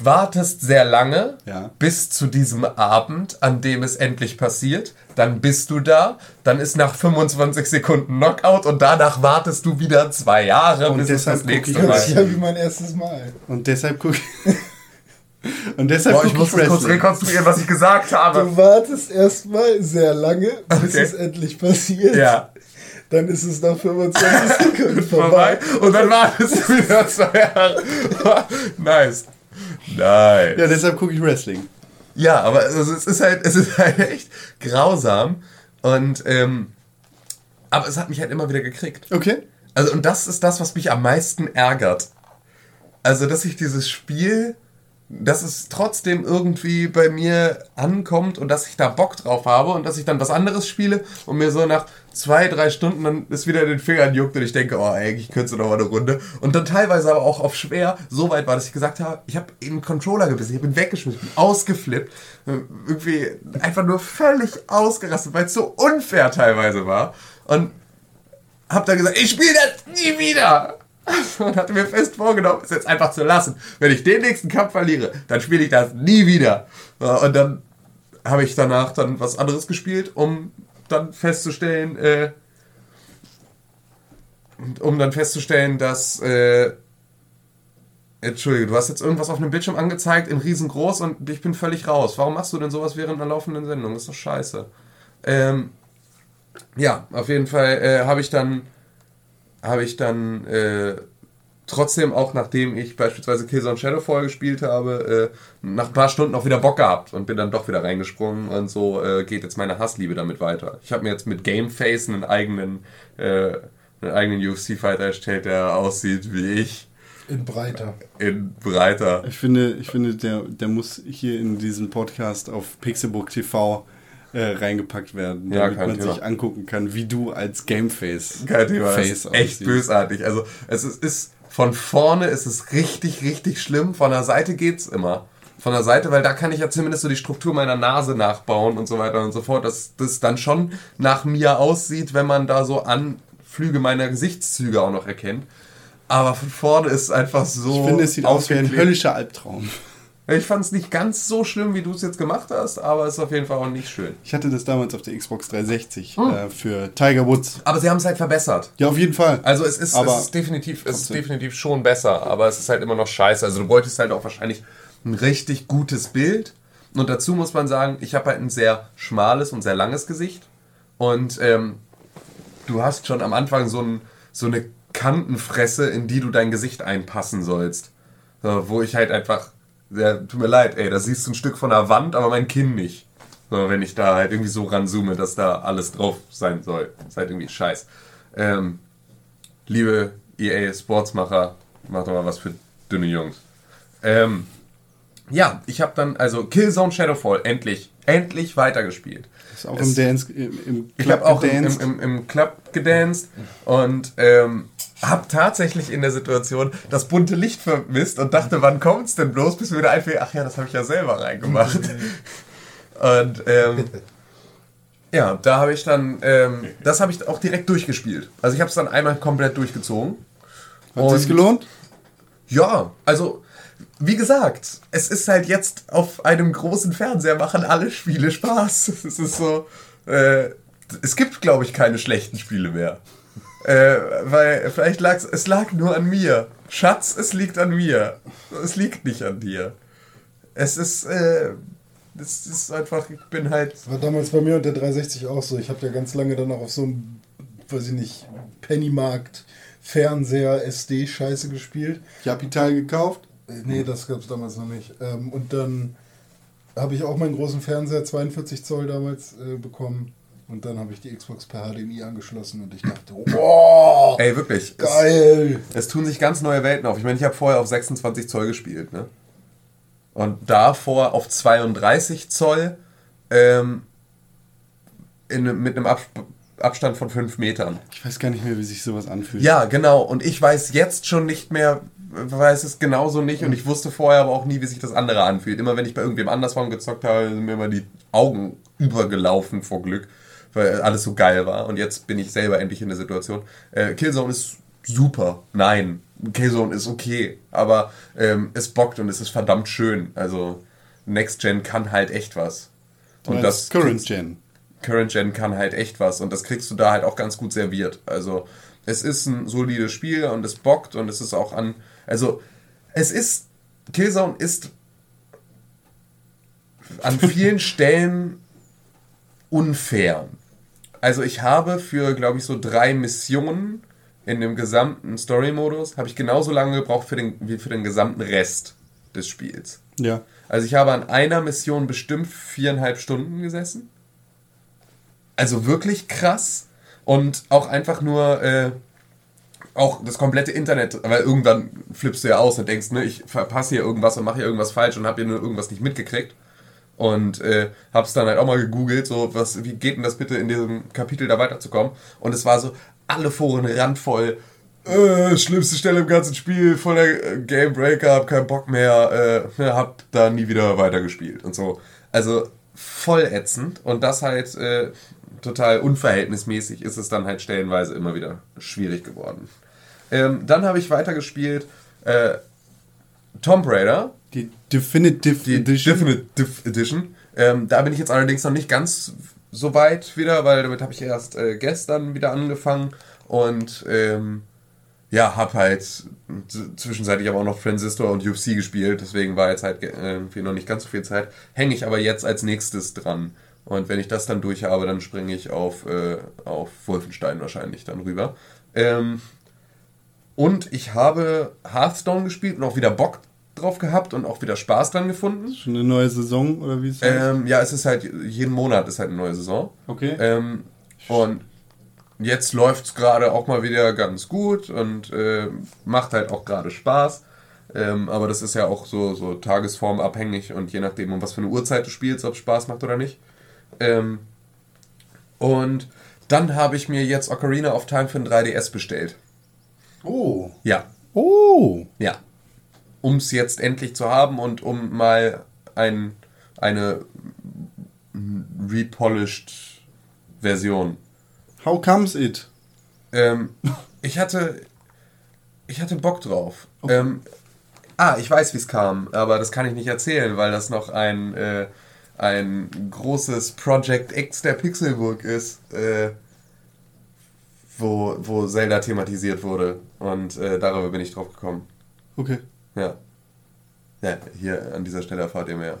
[0.00, 1.70] wartest sehr lange Ja.
[1.78, 4.94] bis zu diesem Abend, an dem es endlich passiert.
[5.14, 10.10] Dann bist du da, dann ist nach 25 Sekunden Knockout und danach wartest du wieder
[10.10, 13.32] zwei Jahre, Und bis es das nächste ich Mal ist ja wie mein erstes Mal.
[13.46, 14.14] Und deshalb guck
[15.76, 18.40] Und deshalb Boah, ich muss das kurz rekonstruieren, was ich gesagt habe.
[18.40, 21.00] Du wartest erstmal sehr lange, bis Okay.
[21.02, 22.16] es endlich passiert.
[22.16, 22.48] Ja.
[23.10, 24.26] Dann ist es nach 25
[24.74, 25.58] Sekunden Vorbei.
[25.60, 25.86] vorbei.
[25.86, 27.82] Und dann wartest du wieder zwei Jahre.
[28.78, 29.24] nice.
[29.86, 30.58] Nice.
[30.58, 31.68] Ja, deshalb gucke ich Wrestling.
[32.14, 34.30] Ja, aber also es ist halt, es ist halt echt
[34.60, 35.42] grausam.
[35.82, 36.72] Und ähm,
[37.70, 39.10] aber es hat mich halt immer wieder gekriegt.
[39.12, 39.42] Okay.
[39.74, 42.08] Also, und das ist das, was mich am meisten ärgert.
[43.02, 44.56] Also, dass ich dieses Spiel,
[45.20, 49.84] dass es trotzdem irgendwie bei mir ankommt und dass ich da Bock drauf habe und
[49.84, 53.46] dass ich dann was anderes spiele und mir so nach zwei, drei Stunden dann ist
[53.46, 56.20] wieder in den Fingern juckt und ich denke, oh, eigentlich du noch mal eine Runde.
[56.40, 59.36] Und dann teilweise aber auch auf schwer, so weit war, dass ich gesagt habe, ich
[59.36, 62.12] habe in den Controller gebissen, ich habe ihn weggeschmissen, bin ausgeflippt,
[62.46, 67.14] irgendwie einfach nur völlig ausgerastet, weil es so unfair teilweise war.
[67.46, 67.70] Und
[68.68, 70.78] hab dann gesagt, ich spiele das nie wieder.
[71.38, 73.56] Und hatte mir fest vorgenommen, es jetzt einfach zu lassen.
[73.78, 76.66] Wenn ich den nächsten Kampf verliere, dann spiele ich das nie wieder.
[76.98, 77.62] Und dann
[78.24, 80.52] habe ich danach dann was anderes gespielt, um
[80.88, 82.32] dann festzustellen, äh,
[84.80, 86.72] um dann festzustellen, dass äh,
[88.24, 91.86] Entschuldige, du hast jetzt irgendwas auf einem Bildschirm angezeigt in riesengroß und ich bin völlig
[91.86, 92.16] raus.
[92.16, 93.92] Warum machst du denn sowas während einer laufenden Sendung?
[93.92, 94.66] Das ist doch scheiße.
[95.24, 95.70] Ähm,
[96.76, 98.62] ja, auf jeden Fall äh, habe ich dann
[99.64, 100.94] habe ich dann äh,
[101.66, 106.44] trotzdem auch nachdem ich beispielsweise Killzone Shadowfall gespielt habe, äh, nach ein paar Stunden auch
[106.44, 109.78] wieder Bock gehabt und bin dann doch wieder reingesprungen und so äh, geht jetzt meine
[109.78, 110.78] Hassliebe damit weiter.
[110.82, 112.84] Ich habe mir jetzt mit Gameface einen eigenen
[113.16, 113.54] äh,
[114.00, 116.88] einen eigenen UFC Fighter erstellt, der aussieht wie ich
[117.28, 117.94] In breiter.
[118.18, 119.24] in breiter.
[119.26, 123.86] Ich finde, ich finde der, der muss hier in diesen Podcast auf Pixelbook TV
[124.34, 126.12] äh, reingepackt werden, Ja, damit man Thema.
[126.14, 130.24] sich angucken kann, wie du als Gameface Kein Thema, Face ist echt bösartig.
[130.24, 133.94] Also es ist, ist von vorne ist es richtig, richtig schlimm.
[133.94, 135.26] Von der Seite geht's immer.
[135.60, 138.76] Von der Seite, weil da kann ich ja zumindest so die Struktur meiner Nase nachbauen
[138.76, 142.46] und so weiter und so fort, dass das dann schon nach mir aussieht, wenn man
[142.48, 145.44] da so Anflüge meiner Gesichtszüge auch noch erkennt.
[146.08, 147.80] Aber von vorne ist es einfach so.
[147.80, 149.70] Ich finde, es sieht aus wie ein höllischer Albtraum.
[150.26, 153.14] Ich fand es nicht ganz so schlimm, wie du es jetzt gemacht hast, aber es
[153.14, 154.14] ist auf jeden Fall auch nicht schön.
[154.24, 156.30] Ich hatte das damals auf der Xbox 360 Hm.
[156.34, 157.60] äh, für Tiger Woods.
[157.64, 158.70] Aber sie haben es halt verbessert.
[158.78, 159.40] Ja, auf jeden Fall.
[159.42, 162.70] Also es ist, Aber es ist definitiv, es ist definitiv schon besser, aber es ist
[162.70, 163.44] halt immer noch scheiße.
[163.44, 164.64] Also du bräuchtest halt auch wahrscheinlich
[165.04, 166.54] ein richtig gutes Bild
[166.96, 170.46] Und dazu muss man sagen, ich habe halt ein sehr schmales und sehr langes Gesicht.
[170.96, 171.74] Und ähm,
[172.66, 174.00] du hast schon am Anfang so, ein,
[174.32, 174.64] so eine
[174.94, 177.90] Kantenfresse, in die du dein Gesicht einpassen sollst.
[178.42, 179.50] So, wo ich halt einfach,
[179.94, 182.48] ja, tut mir leid, ey, da siehst du ein Stück von der Wand, aber mein
[182.48, 183.06] Kinn nicht.
[183.50, 186.92] So, wenn ich da halt irgendwie so ranzoome, dass da alles drauf sein soll.
[187.06, 187.86] Ist halt irgendwie scheiß.
[188.36, 188.78] Ähm,
[189.66, 191.56] liebe EA Sportsmacher,
[191.88, 192.54] macht doch mal was für
[192.90, 193.40] dünne Jungs.
[194.02, 194.46] Ähm,
[195.30, 199.28] ja, ich habe dann also Killzone Shadowfall endlich, endlich weitergespielt.
[199.54, 203.28] Ist auch im Dance, im, im Ich habe auch im, im, im, Club gedanced
[203.64, 204.68] und ähm,
[205.02, 209.56] habe tatsächlich in der Situation das bunte Licht vermisst und dachte, wann kommt's denn bloß,
[209.56, 211.78] bis mir wieder einfiel, ach ja, das habe ich ja selber reingemacht.
[213.00, 213.84] und ähm,
[215.12, 218.30] ja, da habe ich dann, ähm, das habe ich auch direkt durchgespielt.
[218.42, 220.16] Also ich habe es dann einmal komplett durchgezogen.
[220.96, 221.66] Hat sich's gelohnt?
[222.48, 223.43] Ja, also
[223.98, 228.92] wie gesagt, es ist halt jetzt auf einem großen Fernseher machen alle Spiele Spaß.
[229.04, 229.66] Es ist so,
[230.06, 230.50] äh,
[231.02, 232.98] es gibt glaube ich keine schlechten Spiele mehr.
[233.64, 236.48] Äh, weil vielleicht lag es lag nur an mir.
[236.68, 238.20] Schatz, es liegt an mir.
[238.62, 239.72] Es liegt nicht an dir.
[240.54, 241.52] Es ist, äh,
[242.18, 245.42] es ist einfach, ich bin halt Das war damals bei mir und der 360 auch
[245.42, 245.58] so.
[245.58, 247.20] Ich habe ja ganz lange dann auch auf so einem,
[247.68, 248.26] weiß ich nicht,
[248.60, 249.44] Pennymarkt
[249.80, 252.00] Fernseher SD-Scheiße gespielt.
[252.22, 253.28] Capital gekauft?
[253.48, 254.94] Äh, Nee, das gab es damals noch nicht.
[255.00, 255.96] Ähm, und dann
[256.76, 260.12] habe ich auch meinen großen Fernseher, 42 Zoll damals, äh, bekommen.
[260.46, 264.76] Und dann habe ich die Xbox per HDMI angeschlossen und ich dachte, wow, Ey, wirklich.
[264.76, 265.60] geil.
[265.70, 266.98] Es, es tun sich ganz neue Welten auf.
[266.98, 269.06] Ich meine, ich habe vorher auf 26 Zoll gespielt, ne?
[270.12, 272.76] Und davor auf 32 Zoll
[273.30, 273.82] ähm,
[275.28, 276.10] in, mit einem Absp
[276.60, 277.80] Abstand von 5 Metern.
[277.92, 279.42] Ich weiß gar nicht mehr, wie sich sowas anfühlt.
[279.42, 280.02] Ja, genau.
[280.02, 281.80] Und ich weiß jetzt schon nicht mehr,
[282.14, 283.42] weiß es genauso nicht.
[283.42, 285.58] Und ich wusste vorher aber auch nie, wie sich das andere anfühlt.
[285.58, 289.82] Immer wenn ich bei irgendwem anders gezockt habe, sind mir immer die Augen übergelaufen vor
[289.82, 290.08] Glück,
[290.52, 291.66] weil alles so geil war.
[291.66, 293.42] Und jetzt bin ich selber endlich in der Situation.
[293.72, 295.42] Äh, Killzone ist super.
[295.52, 296.02] Nein,
[296.32, 297.38] Killzone ist okay.
[297.50, 300.12] Aber ähm, es bockt und es ist verdammt schön.
[300.14, 300.62] Also
[301.06, 302.70] Next Gen kann halt echt was.
[303.26, 304.36] Und das Current Gen.
[304.82, 307.52] Current Gen kann halt echt was und das kriegst du da halt auch ganz gut
[307.52, 308.00] serviert.
[308.06, 308.46] Also
[308.86, 311.74] es ist ein solides Spiel und es bockt und es ist auch an,
[312.06, 312.42] also
[312.92, 313.46] es ist,
[313.92, 314.70] Killzone ist
[317.02, 318.40] an vielen Stellen
[319.50, 320.28] unfair.
[321.00, 323.82] Also ich habe für, glaube ich, so drei Missionen
[324.26, 328.22] in dem gesamten Story-Modus, habe ich genauso lange gebraucht für den, wie für den gesamten
[328.22, 328.74] Rest
[329.14, 329.80] des Spiels.
[329.98, 330.22] Ja.
[330.48, 333.90] Also ich habe an einer Mission bestimmt viereinhalb Stunden gesessen.
[335.36, 336.68] Also wirklich krass.
[337.04, 338.70] Und auch einfach nur, äh,
[339.74, 343.74] auch das komplette Internet, weil irgendwann flippst du ja aus und denkst, ne, ich verpasse
[343.74, 346.34] hier irgendwas und mache hier irgendwas falsch und habe hier nur irgendwas nicht mitgekriegt.
[346.96, 350.36] Und äh, hab's dann halt auch mal gegoogelt, so, was, wie geht denn das bitte
[350.36, 351.90] in diesem Kapitel da weiterzukommen?
[352.20, 352.72] Und es war so,
[353.08, 354.38] alle Foren randvoll,
[354.84, 359.62] äh, schlimmste Stelle im ganzen Spiel, voller äh, Game Breaker, hab keinen Bock mehr, äh,
[359.64, 361.80] hab da nie wieder weitergespielt und so.
[362.12, 364.90] Also voll ätzend und das halt äh,
[365.44, 369.48] total unverhältnismäßig ist es dann halt stellenweise immer wieder schwierig geworden.
[370.10, 371.66] Ähm, dann habe ich weitergespielt
[372.04, 372.34] äh,
[373.42, 375.94] Tomb Raider, Die Definitive die Edition.
[375.94, 377.14] Definitive Edition.
[377.36, 379.12] Ähm, da bin ich jetzt allerdings noch nicht ganz
[379.50, 382.90] so weit wieder, weil damit habe ich erst äh, gestern wieder angefangen
[383.28, 384.42] und ähm,
[385.10, 386.04] ja, habe halt
[386.76, 390.52] zwischenzeitlich aber auch noch Transistor und UFC gespielt, deswegen war jetzt halt äh, irgendwie noch
[390.52, 391.28] nicht ganz so viel Zeit.
[391.52, 393.32] Hänge ich aber jetzt als nächstes dran.
[393.64, 397.84] Und wenn ich das dann durch habe, dann springe ich auf, äh, auf Wolfenstein wahrscheinlich
[397.84, 398.36] dann rüber.
[398.74, 399.20] Ähm,
[400.36, 403.20] und ich habe Hearthstone gespielt und auch wieder Bock
[403.54, 405.54] drauf gehabt und auch wieder Spaß dran gefunden.
[405.54, 407.36] Schon eine neue Saison oder wie es heißt?
[407.36, 409.70] Ähm, ja, es ist halt, jeden Monat ist halt eine neue Saison.
[409.86, 410.16] Okay.
[410.18, 410.64] Ähm,
[411.08, 411.42] und
[412.18, 415.48] jetzt läuft es gerade auch mal wieder ganz gut und äh,
[415.84, 417.24] macht halt auch gerade Spaß.
[417.74, 421.40] Ähm, aber das ist ja auch so, so tagesformabhängig und je nachdem, um was für
[421.40, 423.18] eine Uhrzeit du spielst, ob es Spaß macht oder nicht.
[423.80, 424.20] Ähm,
[425.38, 425.88] und
[426.28, 429.16] dann habe ich mir jetzt Ocarina of Time für ein 3DS bestellt.
[430.02, 431.86] Oh, Ja, Oh.
[431.98, 432.16] ja.
[433.00, 435.44] Um es jetzt endlich zu haben und um mal
[435.74, 436.16] ein,
[436.58, 437.04] eine
[438.68, 439.52] repolished
[440.40, 440.96] Version.
[441.64, 442.48] How comes it?
[443.12, 443.50] Ähm,
[444.02, 444.62] ich hatte.
[445.66, 446.66] Ich hatte Bock drauf.
[446.88, 447.22] Ähm,
[447.96, 450.90] ah, ich weiß, wie es kam, aber das kann ich nicht erzählen, weil das noch
[450.90, 451.68] ein, äh,
[452.16, 456.12] ein großes Project X der Pixelburg ist, äh,
[457.78, 459.80] wo, wo Zelda thematisiert wurde.
[459.98, 461.66] Und äh, darüber bin ich drauf gekommen.
[462.16, 462.38] Okay.
[462.74, 462.96] Ja.
[464.00, 465.78] Ja, hier an dieser Stelle erfahrt ihr mehr.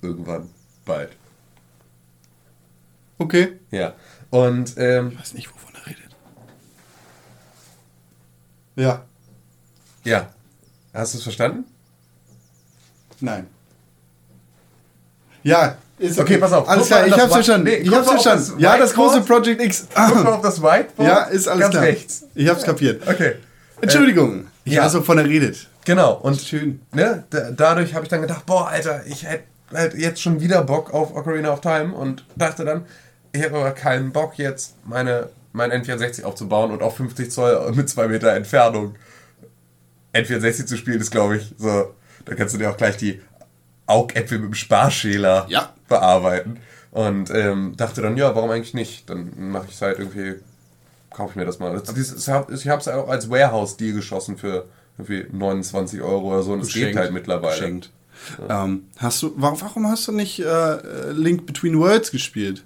[0.00, 0.48] irgendwann
[0.84, 1.12] bald.
[3.18, 3.58] Okay.
[3.70, 3.94] Ja.
[4.30, 6.16] Und ähm, Ich weiß nicht, wovon er redet.
[8.76, 9.04] Ja.
[10.04, 10.32] ja.
[10.92, 11.64] Hast du es verstanden?
[13.20, 13.46] Nein.
[15.42, 16.68] Ja, ist Okay, pass auf.
[16.68, 17.68] Alles klar, ich hab's verstanden.
[17.68, 18.54] Nee, ich hab's verstanden.
[18.58, 19.20] Ja, das große.
[19.20, 19.86] Project X.
[19.94, 21.08] Guck mal auf das Whiteboard.
[21.08, 21.84] Ja, ist alles Ganz klar.
[21.84, 22.24] rechts.
[22.34, 23.06] Ich hab's kapiert.
[23.06, 23.34] Okay.
[23.80, 24.46] Entschuldigung.
[24.64, 24.84] Ich ja.
[24.84, 25.68] weiß, wovon er redet.
[25.84, 26.14] Genau.
[26.14, 26.80] Und Schön.
[26.92, 30.62] ne, da, dadurch habe ich dann gedacht, boah, Alter, ich hätte halt jetzt schon wieder
[30.62, 32.84] Bock auf Ocarina of Time und dachte dann,
[33.32, 37.88] ich habe aber keinen Bock jetzt meine mein N64 aufzubauen und auf 50 Zoll mit
[37.88, 38.94] 2 Meter Entfernung
[40.14, 43.20] N64 zu spielen, ist glaube ich so, da kannst du dir auch gleich die
[43.92, 45.72] Augäpfel mit dem Sparschäler Ja.
[45.88, 46.58] bearbeiten.
[46.90, 49.08] Und ähm, dachte dann, ja, warum eigentlich nicht?
[49.08, 50.34] Dann mache ich es halt irgendwie,
[51.10, 51.72] kaufe ich mir das mal.
[51.72, 52.28] Das, dieses, ich
[52.68, 54.66] habe es auch als Warehouse-Deal geschossen für
[54.98, 57.54] irgendwie 29 Euro oder so und es geht halt mittlerweile.
[57.54, 57.90] Geschenkt.
[58.48, 62.62] Ähm, hast du, warum, warum hast du nicht äh, Link Between Worlds gespielt?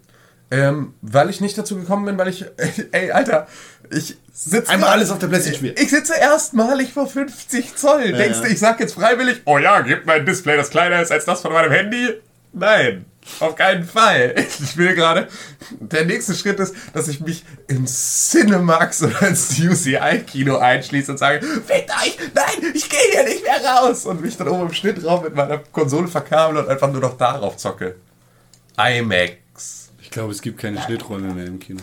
[0.50, 2.44] Ähm, weil ich nicht dazu gekommen bin, weil ich,
[2.92, 3.46] ey, Alter,
[3.90, 4.70] ich sitze.
[4.70, 5.74] Einmal alles auf der PlayStation spielen.
[5.78, 8.12] Ich sitze erstmalig vor 50 Zoll.
[8.12, 8.45] Denkst ja.
[8.45, 11.24] du, ich sag jetzt freiwillig, oh ja, gib mir ein Display, das kleiner ist als
[11.24, 12.11] das von meinem Handy?
[12.53, 13.07] Nein.
[13.41, 14.34] Auf keinen Fall.
[14.62, 15.28] Ich will gerade.
[15.80, 21.45] Der nächste Schritt ist, dass ich mich im Cinemax oder ins UCI-Kino einschließe und sage:
[21.45, 22.18] Fickt euch!
[22.34, 24.07] Nein, ich gehe hier nicht mehr raus!
[24.07, 27.57] Und mich dann oben im Schnittraum mit meiner Konsole verkabel und einfach nur noch darauf
[27.57, 27.97] zocke.
[28.78, 29.91] IMAX.
[30.01, 31.80] Ich glaube, es gibt keine Schnitträume mehr im Kino.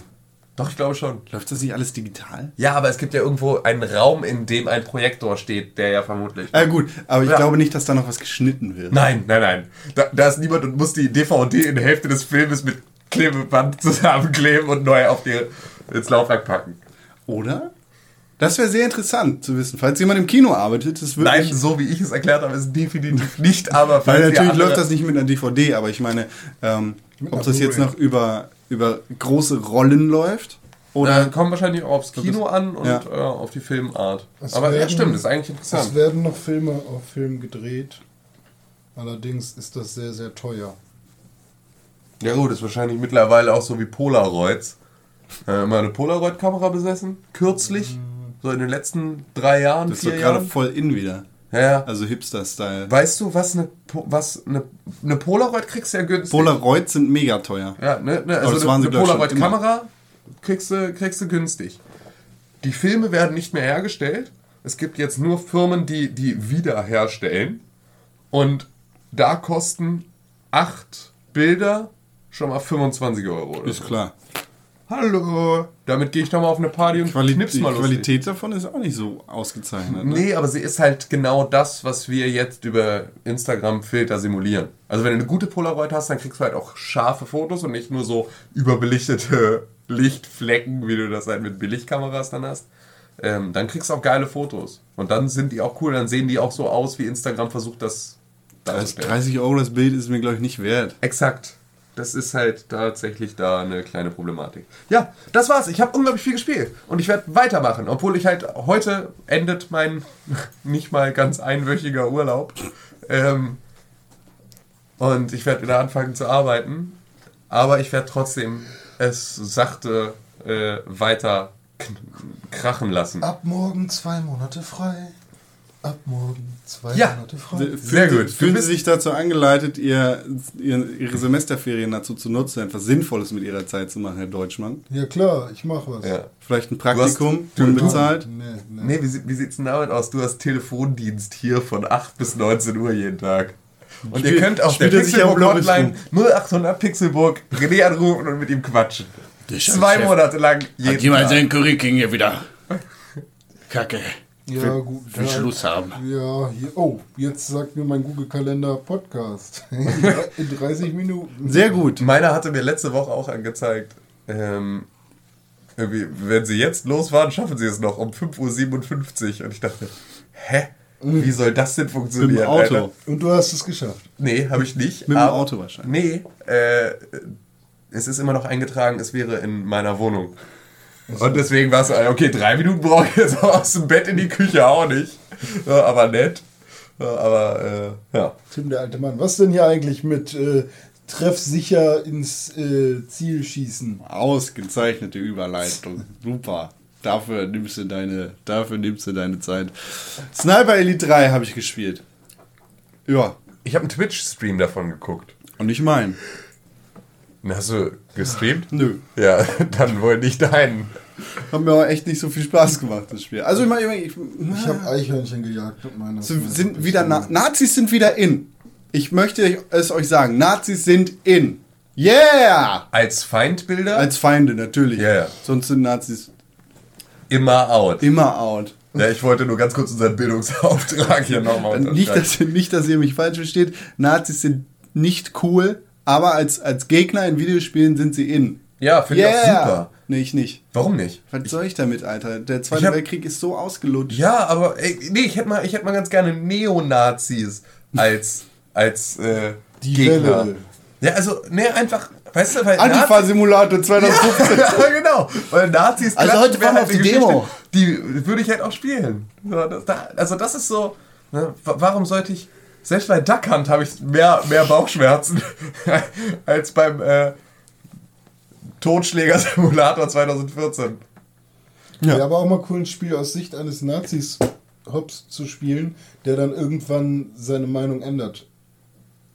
[0.56, 1.22] Doch, ich glaube schon.
[1.32, 2.52] Läuft das nicht alles digital?
[2.58, 6.04] Ja, aber es gibt ja irgendwo einen Raum, in dem ein Projektor steht, der ja
[6.04, 6.48] vermutlich.
[6.52, 7.38] Ah, gut, aber ich Ja.
[7.38, 8.94] glaube nicht, dass da noch was geschnitten wird.
[8.94, 9.68] Nein, nein, nein.
[9.96, 12.78] Da, da ist niemand und muss die DVD in der Hälfte des Filmes mit
[13.10, 15.40] Klebeband zusammenkleben und neu auf die,
[15.92, 16.78] ins Laufwerk packen.
[17.26, 17.72] Oder?
[18.38, 19.80] Das wäre sehr interessant zu wissen.
[19.80, 21.56] Falls jemand im Kino arbeitet, ist Nein, wirklich.
[21.56, 24.78] so wie ich es erklärt habe, ist definitiv nicht, aber Weil falls ihr natürlich läuft
[24.78, 26.28] das nicht mit einer DVD, aber ich meine,
[26.62, 26.96] ähm,
[27.32, 30.58] ob das jetzt noch über, über große Rollen läuft
[30.94, 31.26] Oder oder.
[31.32, 33.02] kommt wahrscheinlich auch aufs Kino an und Ja.
[33.12, 34.28] äh, auf die Filmart.
[34.40, 35.96] Es aber ja, werden- stimmt, ist eigentlich Es interessant.
[35.96, 38.02] werden noch Filme auf Film gedreht.
[38.96, 40.76] Allerdings ist das sehr, sehr teuer.
[42.22, 44.78] Ja gut, ist wahrscheinlich mittlerweile auch so wie Polaroids.
[45.48, 47.98] Äh, mal eine Polaroid-Kamera besessen, kürzlich,
[48.44, 51.26] so in den letzten drei Jahren, das ist vier gerade voll in wieder.
[51.54, 51.84] Ja, ja.
[51.84, 52.90] Also Hipster-Style.
[52.90, 54.64] Weißt du, was eine, was eine,
[55.04, 56.32] eine Polaroid kriegst du ja günstig.
[56.32, 57.76] Polaroid sind mega teuer.
[57.80, 59.84] Ja, ne, ne, also eine, waren sie, eine schon Polaroid-Kamera
[60.42, 61.80] kriegst du, kriegst du günstig.
[62.64, 64.32] Die Filme werden nicht mehr hergestellt.
[64.64, 67.60] Es gibt jetzt nur Firmen, die die wiederherstellen.
[68.32, 68.68] Und
[69.12, 70.06] da kosten
[70.52, 71.90] acht Bilder
[72.30, 73.60] schon mal 25 Euro.
[73.60, 73.86] Oder Ist so.
[73.86, 74.14] klar.
[74.96, 75.68] Hallo!
[75.88, 77.88] Damit gehe ich doch mal auf eine Party und Quali knips die mal lustig.
[77.90, 80.06] Qualität davon ist auch nicht so ausgezeichnet.
[80.06, 80.14] Ne?
[80.14, 84.68] Nee, aber sie ist halt genau das, was wir jetzt über Instagram-Filter simulieren.
[84.88, 87.72] Also wenn du eine gute Polaroid hast, dann kriegst du halt auch scharfe Fotos und
[87.72, 92.68] nicht nur so überbelichtete Lichtflecken, wie du das halt mit Billigkameras dann hast.
[93.22, 94.80] Ähm, dann kriegst du auch geile Fotos.
[94.96, 97.82] Und dann sind die auch cool, dann sehen die auch so aus, wie Instagram versucht,
[97.82, 98.20] das
[98.64, 99.10] Das darzustellen.
[99.10, 100.96] 30 Euro das Bild ist mir, glaube ich, nicht wert.
[101.02, 101.56] Exakt.
[101.96, 104.66] Das ist halt tatsächlich da eine kleine Problematik.
[104.90, 105.68] Ja, das war's.
[105.68, 106.76] Ich habe unglaublich viel gespielt.
[106.88, 110.04] Und ich werde weitermachen, obwohl ich halt heute endet mein
[110.64, 112.54] nicht mal ganz einwöchiger Urlaub.
[113.10, 113.58] Ähm,
[114.98, 116.98] und ich werde wieder anfangen zu arbeiten.
[117.50, 118.66] Aber ich werde trotzdem
[118.98, 120.14] es sachte
[120.46, 121.52] äh, weiter
[122.52, 123.24] krachen lassen.
[123.24, 125.12] Ab morgen zwei Monate frei.
[125.84, 127.14] Ab morgen zwei Ja.
[127.16, 127.68] Monate frei.
[127.76, 128.30] Sehr gut.
[128.32, 130.24] Fühlen Du Sie sich dazu angeleitet, ihr,
[130.58, 134.84] ihr, Ihre Semesterferien dazu zu nutzen, etwas Sinnvolles mit Ihrer Zeit zu machen, Herr Deutschmann?
[134.90, 136.06] Ja klar, ich mach was.
[136.06, 136.28] Ja.
[136.40, 138.28] Vielleicht ein Praktikum, Du hast- du- unbezahlt?
[138.30, 138.82] Nee, nee.
[138.98, 140.10] Nee, wie, wie sieht's denn damit aus?
[140.10, 143.54] Du hast Telefondienst hier von 8 bis 19 Uhr jeden Tag.
[144.10, 148.50] Und ihr Spiel- könnt auf der er Pixelburg Hotline 0800 Pixelburg René anrufen und mit
[148.50, 149.06] ihm quatschen.
[149.50, 149.60] Zwei
[149.98, 150.06] Chef.
[150.06, 151.30] Monate lang jeden Hat jemand Tag.
[151.32, 152.42] seinen Curryking hier wieder?
[153.70, 154.00] Kacke.
[154.46, 155.18] Ja, Will- gut.
[155.18, 155.28] will.
[155.28, 155.92] Schluss haben.
[156.06, 156.72] Ja, hier.
[156.76, 159.66] Oh, jetzt sagt mir mein Google-Kalender Podcast.
[160.38, 161.50] In 30 Minuten.
[161.50, 162.02] Sehr gut.
[162.02, 163.96] Meiner hatte mir letzte Woche auch angezeigt,
[164.28, 164.84] ähm,
[165.78, 169.46] irgendwie, wenn sie jetzt losfahren, schaffen sie es noch um 5.57 Uhr.
[169.46, 169.88] Und ich dachte,
[170.34, 170.68] hä?
[171.02, 172.32] Wie soll das denn funktionieren?
[172.34, 172.76] Mit dem Auto.
[172.76, 172.90] Alter?
[173.08, 174.10] Und du hast es geschafft.
[174.18, 175.08] Nee, habe ich nicht.
[175.08, 176.24] Mit dem Auto wahrscheinlich.
[176.48, 176.92] Nee, äh,
[177.92, 180.36] es ist immer noch eingetragen, es wäre in meiner Wohnung.
[181.08, 184.08] Und deswegen war es so, okay, drei Minuten brauche ich jetzt auch aus dem Bett
[184.08, 185.18] in die Küche auch nicht.
[185.68, 186.42] Aber nett.
[187.00, 188.36] Aber äh, ja.
[188.54, 189.20] Tim, der alte Mann.
[189.20, 190.66] Was denn hier eigentlich mit äh,
[191.08, 194.02] treffsicher ins äh, Ziel schießen?
[194.08, 196.04] Ausgezeichnete Überleitung.
[196.24, 196.70] Super.
[197.02, 199.68] Dafür nimmst du deine, dafür nimmst du deine Zeit.
[200.34, 202.02] Sniper Elite 3 habe ich gespielt.
[203.08, 203.36] Ja.
[203.66, 205.36] Ich habe einen Twitch-Stream davon geguckt.
[205.58, 206.18] Und ich mein.
[207.48, 208.72] Hast du gestreamt?
[208.72, 208.96] Nö.
[209.16, 209.46] Ja,
[209.78, 210.90] dann wohl nicht deinen.
[211.52, 213.42] Hat mir aber echt nicht so viel Spaß gemacht, das Spiel.
[213.42, 216.22] Also ich meine, ich, Ich habe Eichhörnchen gejagt mit meiner.
[216.22, 218.52] so, sind wieder Na Nazis sind wieder in.
[218.92, 221.60] Ich möchte es euch sagen, Nazis sind in.
[221.96, 222.88] Yeah!
[222.92, 225.00] Als Feindbilder Als Feinde natürlich.
[225.00, 225.28] Ja, ja.
[225.44, 226.32] Sonst sind Nazis
[227.30, 228.02] immer out.
[228.02, 228.74] immer out.
[228.96, 232.98] Ja, ich wollte nur ganz kurz unseren Bildungsauftrag hier nochmal Nicht dass, nicht, dass ihr
[232.98, 233.76] mich falsch versteht.
[233.98, 238.60] Nazis sind nicht cool, aber als, als Gegner in Videospielen sind sie in.
[238.80, 239.90] Ja, finde ich auch super.
[240.10, 240.64] Nee, ich nicht.
[240.74, 241.22] Warum nicht?
[241.32, 242.40] Was soll ich damit, Alter?
[242.40, 244.18] Der Zweite hab- Weltkrieg ist so ausgelutscht.
[244.20, 247.64] Ja, aber ey, nee, ich hätte mal, ich hätte mal ganz gerne Neonazis
[247.96, 248.44] als,
[248.74, 250.40] als äh, Die Gegner.
[250.40, 250.56] Welle.
[251.00, 254.58] Ja, also, nee, einfach, weißt du, weil Antifa-Simulator 2015.
[254.60, 255.30] ja, genau.
[255.52, 257.48] Weil Nazis Also heute wäre fahren wir halt auf die Demo.
[257.74, 259.26] Die würde ich halt auch spielen.
[260.16, 260.96] Also das ist so,
[261.32, 262.48] ne, wa- warum sollte ich,
[262.84, 265.42] selbst bei Duck Hunt habe ich mehr, mehr Bauchschmerzen
[266.46, 267.34] als beim äh,
[268.82, 270.98] Totschläger-Simulator 2014.
[272.02, 272.18] Ja.
[272.18, 274.38] Ja, aber auch mal cool, ein Spiel aus Sicht eines Nazis
[274.92, 278.46] Hops zu spielen, der dann irgendwann seine Meinung ändert.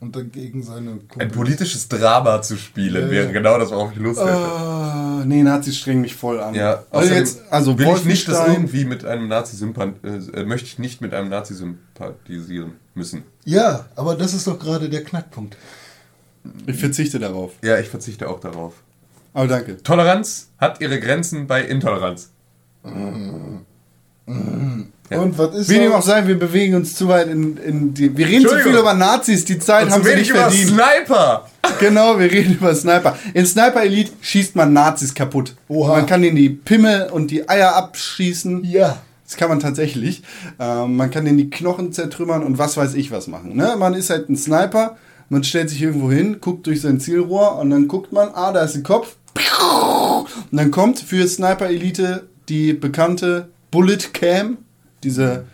[0.01, 3.31] Und dagegen seine Ein Kumpels- politisches Drama zu spielen Ja, wäre ja.
[3.33, 4.31] genau das, worauf ich Lust hätte.
[4.31, 6.55] Ah, nee, Nazis strengen mich voll an.
[6.55, 10.79] Ja, also jetzt, also will ich nicht, dass irgendwie mit einem Nazi äh, möchte ich
[10.79, 13.23] nicht mit einem Nazi sympathisieren müssen.
[13.43, 15.57] Ja, aber das ist doch gerade der Knackpunkt.
[16.65, 17.51] Ich verzichte darauf.
[17.61, 18.75] Ja, ich verzichte auch darauf.
[19.33, 19.83] Aber danke.
[19.83, 22.29] Toleranz hat ihre Grenzen bei Intoleranz.
[25.09, 25.19] Ja.
[25.19, 28.15] Und was ist Wie dem auch sein, wir bewegen uns zu weit in, in die.
[28.15, 30.69] Wir reden zu viel über Nazis, die Zeit Und haben wenig nicht über verdient.
[30.69, 31.49] Sniper.
[31.79, 33.17] Genau, wir reden über Sniper.
[33.33, 35.55] In Sniper Elite schießt man Nazis kaputt.
[35.67, 35.93] Oha.
[35.93, 38.63] Man kann denen die Pimmel und die Eier abschießen.
[38.63, 38.99] Ja.
[39.25, 40.23] Das kann man tatsächlich.
[40.59, 43.55] Ähm, man kann denen die Knochen zertrümmern und was weiß ich was machen.
[43.55, 43.75] Ne?
[43.77, 44.97] Man ist halt ein Sniper,
[45.29, 48.63] man stellt sich irgendwo hin, guckt durch sein Zielrohr und dann guckt man, ah, da
[48.63, 49.17] ist ein Kopf.
[49.35, 54.57] Und dann kommt für Sniper Elite die bekannte Bullet Cam,
[55.03, 55.45] diese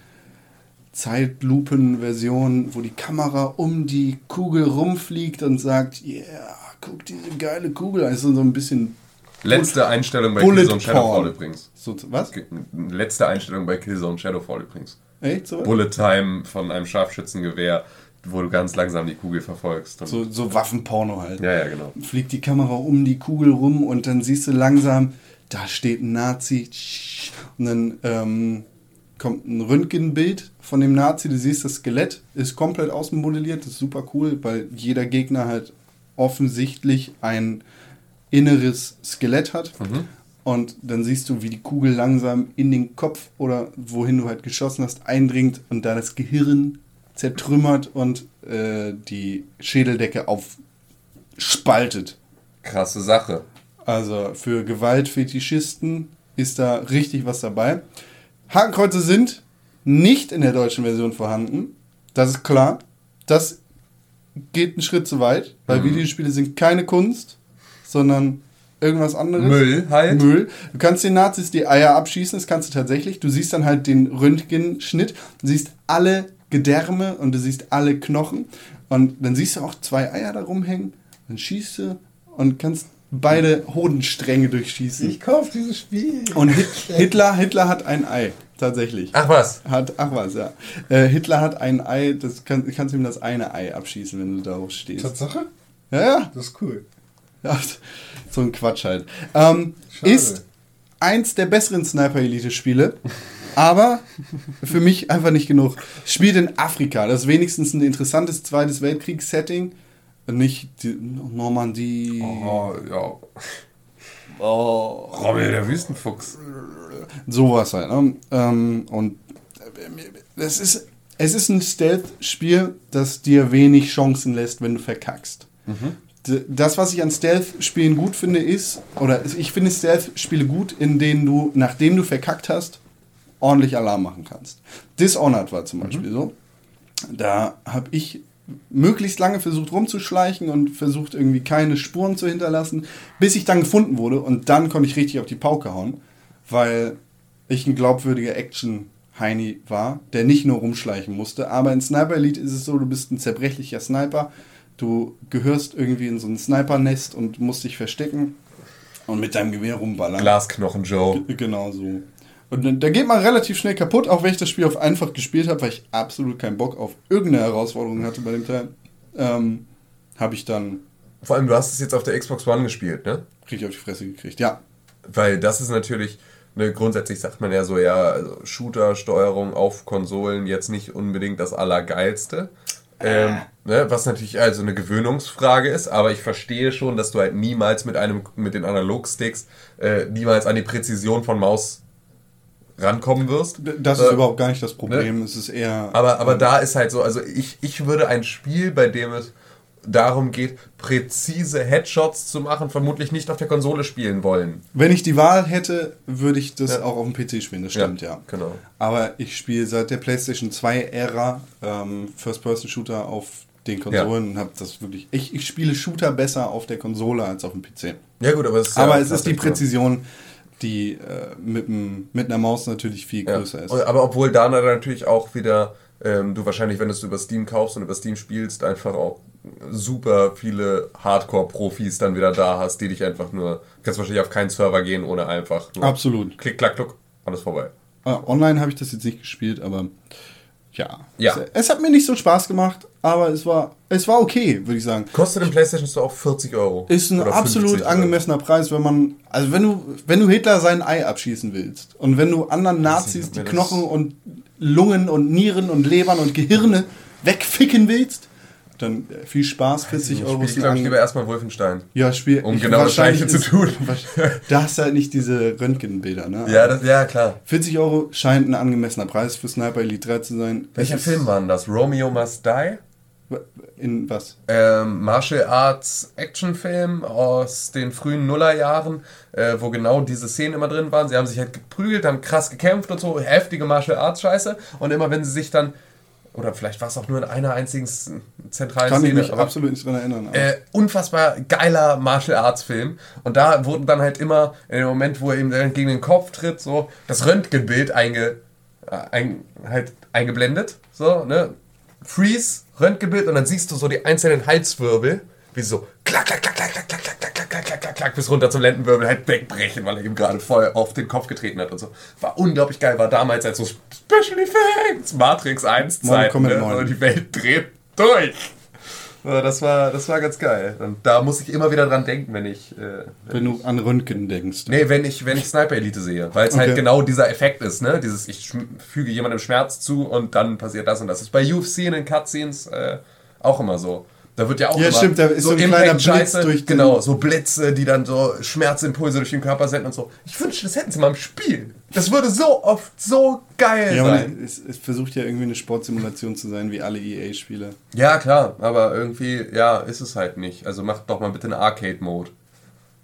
[0.91, 6.23] Zeitlupen-Version, wo die Kamera um die Kugel rumfliegt und sagt, yeah,
[6.79, 8.05] guck diese geile Kugel.
[8.05, 8.95] Also so ein bisschen
[9.45, 11.69] Letzte Einstellung bei Bullet Killzone Shadowfall übrigens.
[11.75, 12.31] so, was?
[12.89, 14.97] Letzte Einstellung bei Killzone Shadowfall übrigens.
[15.21, 15.61] Echt so?
[15.61, 17.85] Bullet Time von einem Scharfschützengewehr,
[18.25, 20.05] wo du ganz langsam die Kugel verfolgst.
[20.07, 21.41] So, so Waffenporno halt.
[21.41, 21.93] ja, ja, genau.
[22.01, 25.13] fliegt die Kamera um die Kugel rum und dann siehst du langsam,
[25.49, 26.69] da steht ein Nazi.
[27.57, 28.63] Und dann ähm,
[29.17, 31.29] kommt ein Röntgenbild von dem Nazi.
[31.29, 33.61] Du siehst, das Skelett ist komplett ausmodelliert.
[33.61, 35.73] Das ist super cool, weil jeder Gegner halt
[36.15, 37.63] offensichtlich ein
[38.31, 39.73] inneres Skelett hat.
[40.43, 44.43] Und dann siehst du, wie die Kugel langsam in den Kopf oder wohin du halt
[44.43, 46.77] geschossen hast, eindringt und da das Gehirn
[47.15, 52.17] zertrümmert und äh, die Schädeldecke aufspaltet.
[52.61, 53.43] Krasse Sache.
[53.85, 57.81] Also für Gewaltfetischisten ist da richtig was dabei.
[58.55, 59.43] Hakenkreuze sind
[59.83, 61.75] nicht in der deutschen Version vorhanden.
[62.13, 62.79] Das ist klar.
[63.25, 63.59] Das
[64.53, 67.37] geht einen Schritt zu weit, weil Videospiele sind keine Kunst,
[67.85, 68.41] sondern
[68.81, 69.45] irgendwas anderes.
[69.45, 70.21] Müll halt.
[70.21, 70.49] Müll.
[70.73, 73.19] Du kannst den Nazis die Eier abschießen, das kannst du tatsächlich.
[73.19, 78.45] Du siehst dann halt den Röntgenschnitt, du siehst alle Gedärme und du siehst alle Knochen.
[78.89, 80.93] Und dann siehst du auch zwei Eier da rumhängen.
[81.27, 81.99] Dann schießt du
[82.37, 85.09] und kannst beide Hodenstränge durchschießen.
[85.09, 86.23] Ich kauf dieses Spiel.
[86.35, 89.11] Und Hit Hitler, Hitler hat ein Ei, tatsächlich.
[89.13, 89.61] Ach was.
[89.65, 90.53] Hat, ach was, ja.
[90.89, 94.37] Äh, Hitler hat ein Ei, das kann, kannst du ihm das eine Ei abschießen, wenn
[94.37, 95.03] du darauf stehst.
[95.03, 95.45] Tatsache?
[95.91, 96.31] Ja, ja.
[96.33, 96.85] Das ist cool.
[97.43, 97.59] Ja,
[98.31, 99.05] so ein Quatsch halt.
[99.33, 100.43] Ähm, ist
[100.99, 102.97] eins der besseren Sniper-Elite-Spiele,
[103.55, 103.99] aber
[104.63, 105.77] für mich einfach nicht genug.
[106.05, 109.73] Spielt in Afrika, das ist wenigstens ein interessantes Zweites Weltkriegs-Setting.
[110.27, 112.19] Nicht die Normandie.
[112.23, 113.13] Oh, ja.
[114.39, 115.09] Oh.
[115.13, 116.37] Rommel, der Wüstenfuchs.
[117.27, 117.89] Sowas halt.
[117.89, 118.15] Ne?
[118.31, 119.17] Ähm, und
[120.35, 125.47] es ist, es ist ein Stealth-Spiel, das dir wenig Chancen lässt, wenn du verkackst.
[126.27, 130.99] D- Das, was ich an Stealth-Spielen gut finde, ist, oder ich finde Stealth-Spiele gut, in
[130.99, 132.79] denen du, nachdem du verkackt hast,
[133.39, 134.59] ordentlich Alarm machen kannst.
[134.99, 136.33] Dishonored war zum Beispiel so.
[137.11, 138.21] Da habe ich
[138.69, 142.85] möglichst lange versucht rumzuschleichen und versucht irgendwie keine Spuren zu hinterlassen,
[143.19, 146.01] bis ich dann gefunden wurde und dann konnte ich richtig auf die Pauke hauen,
[146.49, 146.97] weil
[147.47, 151.49] ich ein glaubwürdiger Action-Heini war, der nicht nur rumschleichen musste.
[151.49, 154.31] Aber in Sniper Elite ist es so, du bist ein zerbrechlicher Sniper,
[154.77, 158.35] du gehörst irgendwie in so ein Sniper-Nest und musst dich verstecken
[159.07, 160.21] und mit deinem Gewehr rumballern.
[160.21, 161.21] Glasknochen Joe.
[161.27, 162.01] Genau so.
[162.55, 165.47] Und da geht man relativ schnell kaputt, auch wenn ich das Spiel auf einfach gespielt
[165.49, 168.69] habe, weil ich absolut keinen Bock auf irgendeine Herausforderung hatte bei dem Teil.
[169.17, 169.67] Ähm,
[170.17, 170.79] habe ich dann
[171.23, 173.25] Vor allem, du hast es jetzt auf der Xbox One gespielt, ne?
[173.51, 174.39] richtig auf die Fresse gekriegt.
[174.39, 174.61] Ja,
[175.07, 176.17] Weil das ist natürlich,
[176.55, 181.53] ne, grundsätzlich sagt man ja so, ja, also Shooter-Steuerung auf Konsolen jetzt nicht unbedingt das
[181.53, 182.49] Allergeilste.
[182.99, 187.35] Ähm, ne, was natürlich also eine Gewöhnungsfrage ist, aber ich verstehe schon, dass du halt
[187.35, 189.47] niemals mit einem, mit den Analogsticks
[189.77, 191.84] äh, niemals an die Präzision von Maus
[192.77, 193.59] rankommen wirst.
[193.79, 195.23] das ist Äh, überhaupt gar nicht das Problem.
[195.23, 195.89] Es ist eher.
[195.93, 199.31] Aber, aber da ist halt so, also ich, ich würde ein Spiel, bei dem es
[199.87, 204.61] darum geht, präzise Headshots zu machen, vermutlich nicht auf der Konsole spielen wollen.
[204.73, 206.83] Wenn ich die Wahl hätte, würde ich das Ja.
[206.83, 208.19] auch auf dem PC spielen, das stimmt, ja.
[208.27, 208.53] Genau.
[208.79, 213.27] Aber ich spiele seit der PlayStation 2-Ära ähm, First-Person-Shooter auf
[213.67, 215.07] den Konsolen und habe das wirklich.
[215.11, 217.95] Ich, ich spiele Shooter besser auf der Konsole als auf dem PC.
[218.21, 219.97] Ja gut, aber es ist Aber ja es ist die tatsächlich so.
[220.61, 223.37] Die äh, mit, mit einer Maus natürlich viel Ja.
[223.37, 223.71] größer ist.
[223.71, 227.75] Aber obwohl da natürlich auch wieder, ähm, du wahrscheinlich, wenn du es über Steam kaufst
[227.77, 229.19] und über Steam spielst, einfach auch
[229.69, 234.49] super viele Hardcore-Profis dann wieder da hast, die dich einfach nur, kannst wahrscheinlich auf keinen
[234.49, 236.37] Server gehen, ohne einfach nur Absolut.
[236.37, 236.95] Klick, klack, kluck,
[237.25, 237.69] alles vorbei.
[238.05, 239.87] Äh, online habe ich das jetzt nicht gespielt, aber
[240.77, 240.99] ja.
[241.17, 241.37] Ja.
[241.53, 244.83] Es, hat mir nicht so Spaß gemacht, aber es war, es war okay, würde ich
[244.83, 245.05] sagen.
[245.13, 246.85] Kostet im PlayStation Store auch 40 Euro.
[246.89, 250.59] Ist ein absolut 50 oder- angemessener Preis, wenn man, also wenn du, wenn du Hitler
[250.59, 254.15] sein Ei abschießen willst und wenn du anderen Nazis die Knochen und
[254.59, 256.85] Lungen und Nieren und Lebern und Gehirne
[257.23, 258.27] wegficken willst,
[258.77, 261.81] dann viel Spaß, 40 Ich Euro ein glaube ich, lieber erstmal Wolfenstein.
[261.93, 262.41] Ja, Spiel.
[262.43, 263.69] Um ich- genau das Gleiche zu tun.
[264.49, 266.45] Da hast du halt nicht diese Röntgenbilder, ne?
[266.49, 267.39] Ja, das, ja, klar.
[267.45, 270.67] 40 Euro scheint ein angemessener Preis für Sniper Elite 3 zu sein.
[270.75, 271.67] Welcher Film war denn das?
[271.67, 272.77] Romeo Must Die?
[273.77, 274.37] In was?
[274.47, 279.01] ähm, Martial Arts Actionfilm aus den frühen Nullerjahren,
[279.31, 281.09] äh, wo genau diese Szenen immer drin waren.
[281.09, 284.57] Sie haben sich halt geprügelt, haben krass gekämpft und so, heftige Martial Arts Scheiße.
[284.77, 285.73] Und immer wenn sie sich dann,
[286.35, 289.41] oder vielleicht war es auch nur in einer einzigen zentralen Kann ich Szene, mich aber,
[289.41, 290.33] absolut nicht dran erinnern.
[290.33, 292.99] äh, unfassbar geiler Martial Arts Film.
[293.23, 296.31] Und da wurden dann halt immer, in dem Moment, wo er ihm gegen den Kopf
[296.31, 298.37] tritt, so das Röntgenbild einge,
[298.87, 300.75] äh, ein, halt eingeblendet.
[300.91, 301.53] So, ne?
[302.03, 305.21] Freeze, Röntgenbild und dann siehst du so die einzelnen Halswirbel,
[305.53, 308.49] wie so klack, klack, klack, klack, klack, klack, klack, klack, klack, klack, klack, bis runter
[308.49, 311.79] zum Lendenwirbel halt wegbrechen, weil er ihm gerade voll auf den Kopf getreten hat und
[311.79, 311.91] so.
[312.21, 316.57] War unglaublich geil, war damals als so Special Effects, Matrix 1 Mortal Zeit, ne?
[316.59, 316.77] 9.
[316.77, 318.51] so, die Welt dreht durch.
[319.23, 320.75] Das war, das war ganz geil.
[320.77, 322.77] Und da muss ich immer wieder dran denken, wenn ich.
[322.77, 324.65] Äh, wenn du an Röntgen denkst.
[324.67, 326.29] nee, wenn ich, wenn ich Sniper Elite sehe.
[326.35, 326.67] Weil es Okay.
[326.67, 327.99] halt genau dieser Effekt ist, ne?
[327.99, 331.23] Dieses, ich füge jemandem Schmerz zu und dann passiert das und das.
[331.23, 332.99] ist bei UFC in den Cutscenes äh,
[333.39, 334.05] auch immer so.
[334.37, 336.65] Da wird ja auch Ja, immer stimmt, da ist so ein kleiner Blitz Impact-Scheiße, durch
[336.65, 340.11] den- Genau, so Blitze, die dann so Schmerzimpulse durch den Körper senden und so.
[340.25, 341.73] Ich wünschte, das hätten sie mal im Spiel.
[341.93, 344.37] Das würde so oft so geil Ja, sein.
[344.43, 347.69] es, es versucht ja irgendwie eine Sportsimulation zu sein, wie alle EA-Spiele.
[347.93, 350.67] Ja, klar, aber irgendwie, ja, ist es halt nicht.
[350.67, 352.31] Also macht doch mal bitte einen Arcade-Mode,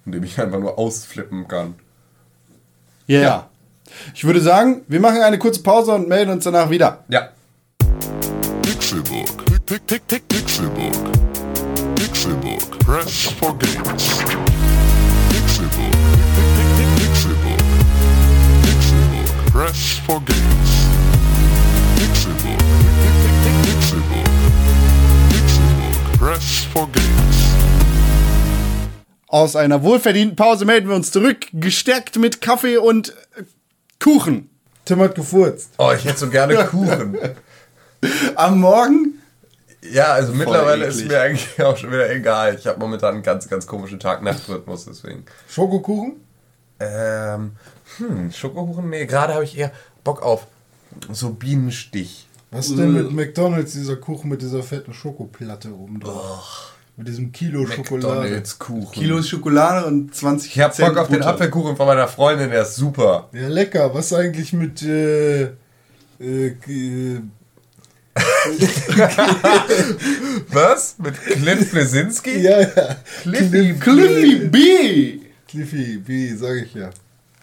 [0.05, 1.75] in dem ich einfach nur ausflippen kann.
[3.07, 3.21] Ja.
[3.21, 3.49] ja.
[4.13, 7.05] Ich würde sagen, wir machen eine kurze Pause und melden uns danach wieder.
[7.07, 7.29] Ja.
[8.63, 9.45] Pixelbook.
[9.65, 11.10] Pick, pick, pick, Pixelbook.
[12.91, 14.03] Press for games.
[15.31, 15.95] Pixelbook.
[16.99, 17.63] Pixelbook.
[18.65, 19.51] Pixelbook.
[19.53, 20.71] Press for games.
[21.95, 22.59] Pixelbook.
[23.63, 24.27] Pixelbook.
[25.29, 26.19] Pixelbook.
[26.19, 27.37] Press for games.
[29.27, 33.43] Aus einer wohlverdienten Pause melden wir uns zurück, gestärkt mit Kaffee und äh,
[34.01, 34.49] Kuchen.
[34.83, 35.69] Tim hat gefurzt.
[35.77, 37.17] Oh, ich hätte so gerne Kuchen.
[38.35, 39.10] Am Morgen
[39.91, 41.09] Ja, also mittlerweile ist eklig.
[41.09, 42.55] mir eigentlich auch schon wieder egal.
[42.55, 45.25] Ich habe momentan einen ganz, ganz komischen Tag-Nacht-Rhythmus, deswegen.
[45.49, 46.21] Schokokuchen?
[46.79, 47.51] Ähm,
[47.97, 48.89] hm, Schokokuchen?
[48.89, 49.71] Nee, gerade habe ich eher
[50.03, 50.47] Bock auf
[51.11, 52.27] so Bienenstich.
[52.51, 56.73] Was ist denn mit McDonalds, dieser Kuchen mit dieser fetten Schokoplatte oben drauf?
[56.97, 58.21] Mit diesem Kilo Schokolade.
[58.21, 58.91] McDonalds Kuchen.
[58.91, 61.23] Kilos Schokolade und 20 Ich hab Bock auf den.
[61.23, 63.29] Apfelkuchen von meiner Freundin, der ist super.
[63.31, 63.93] Ja, lecker.
[63.93, 65.43] Was eigentlich mit äh,
[66.19, 67.21] äh, äh,
[70.49, 70.95] Was?
[70.97, 72.39] Mit Clint Blesinski?
[72.41, 72.95] Ja, ja.
[73.21, 75.19] Cliffy Cliffy B!
[75.47, 76.89] Cliffy, B, sag ich ja.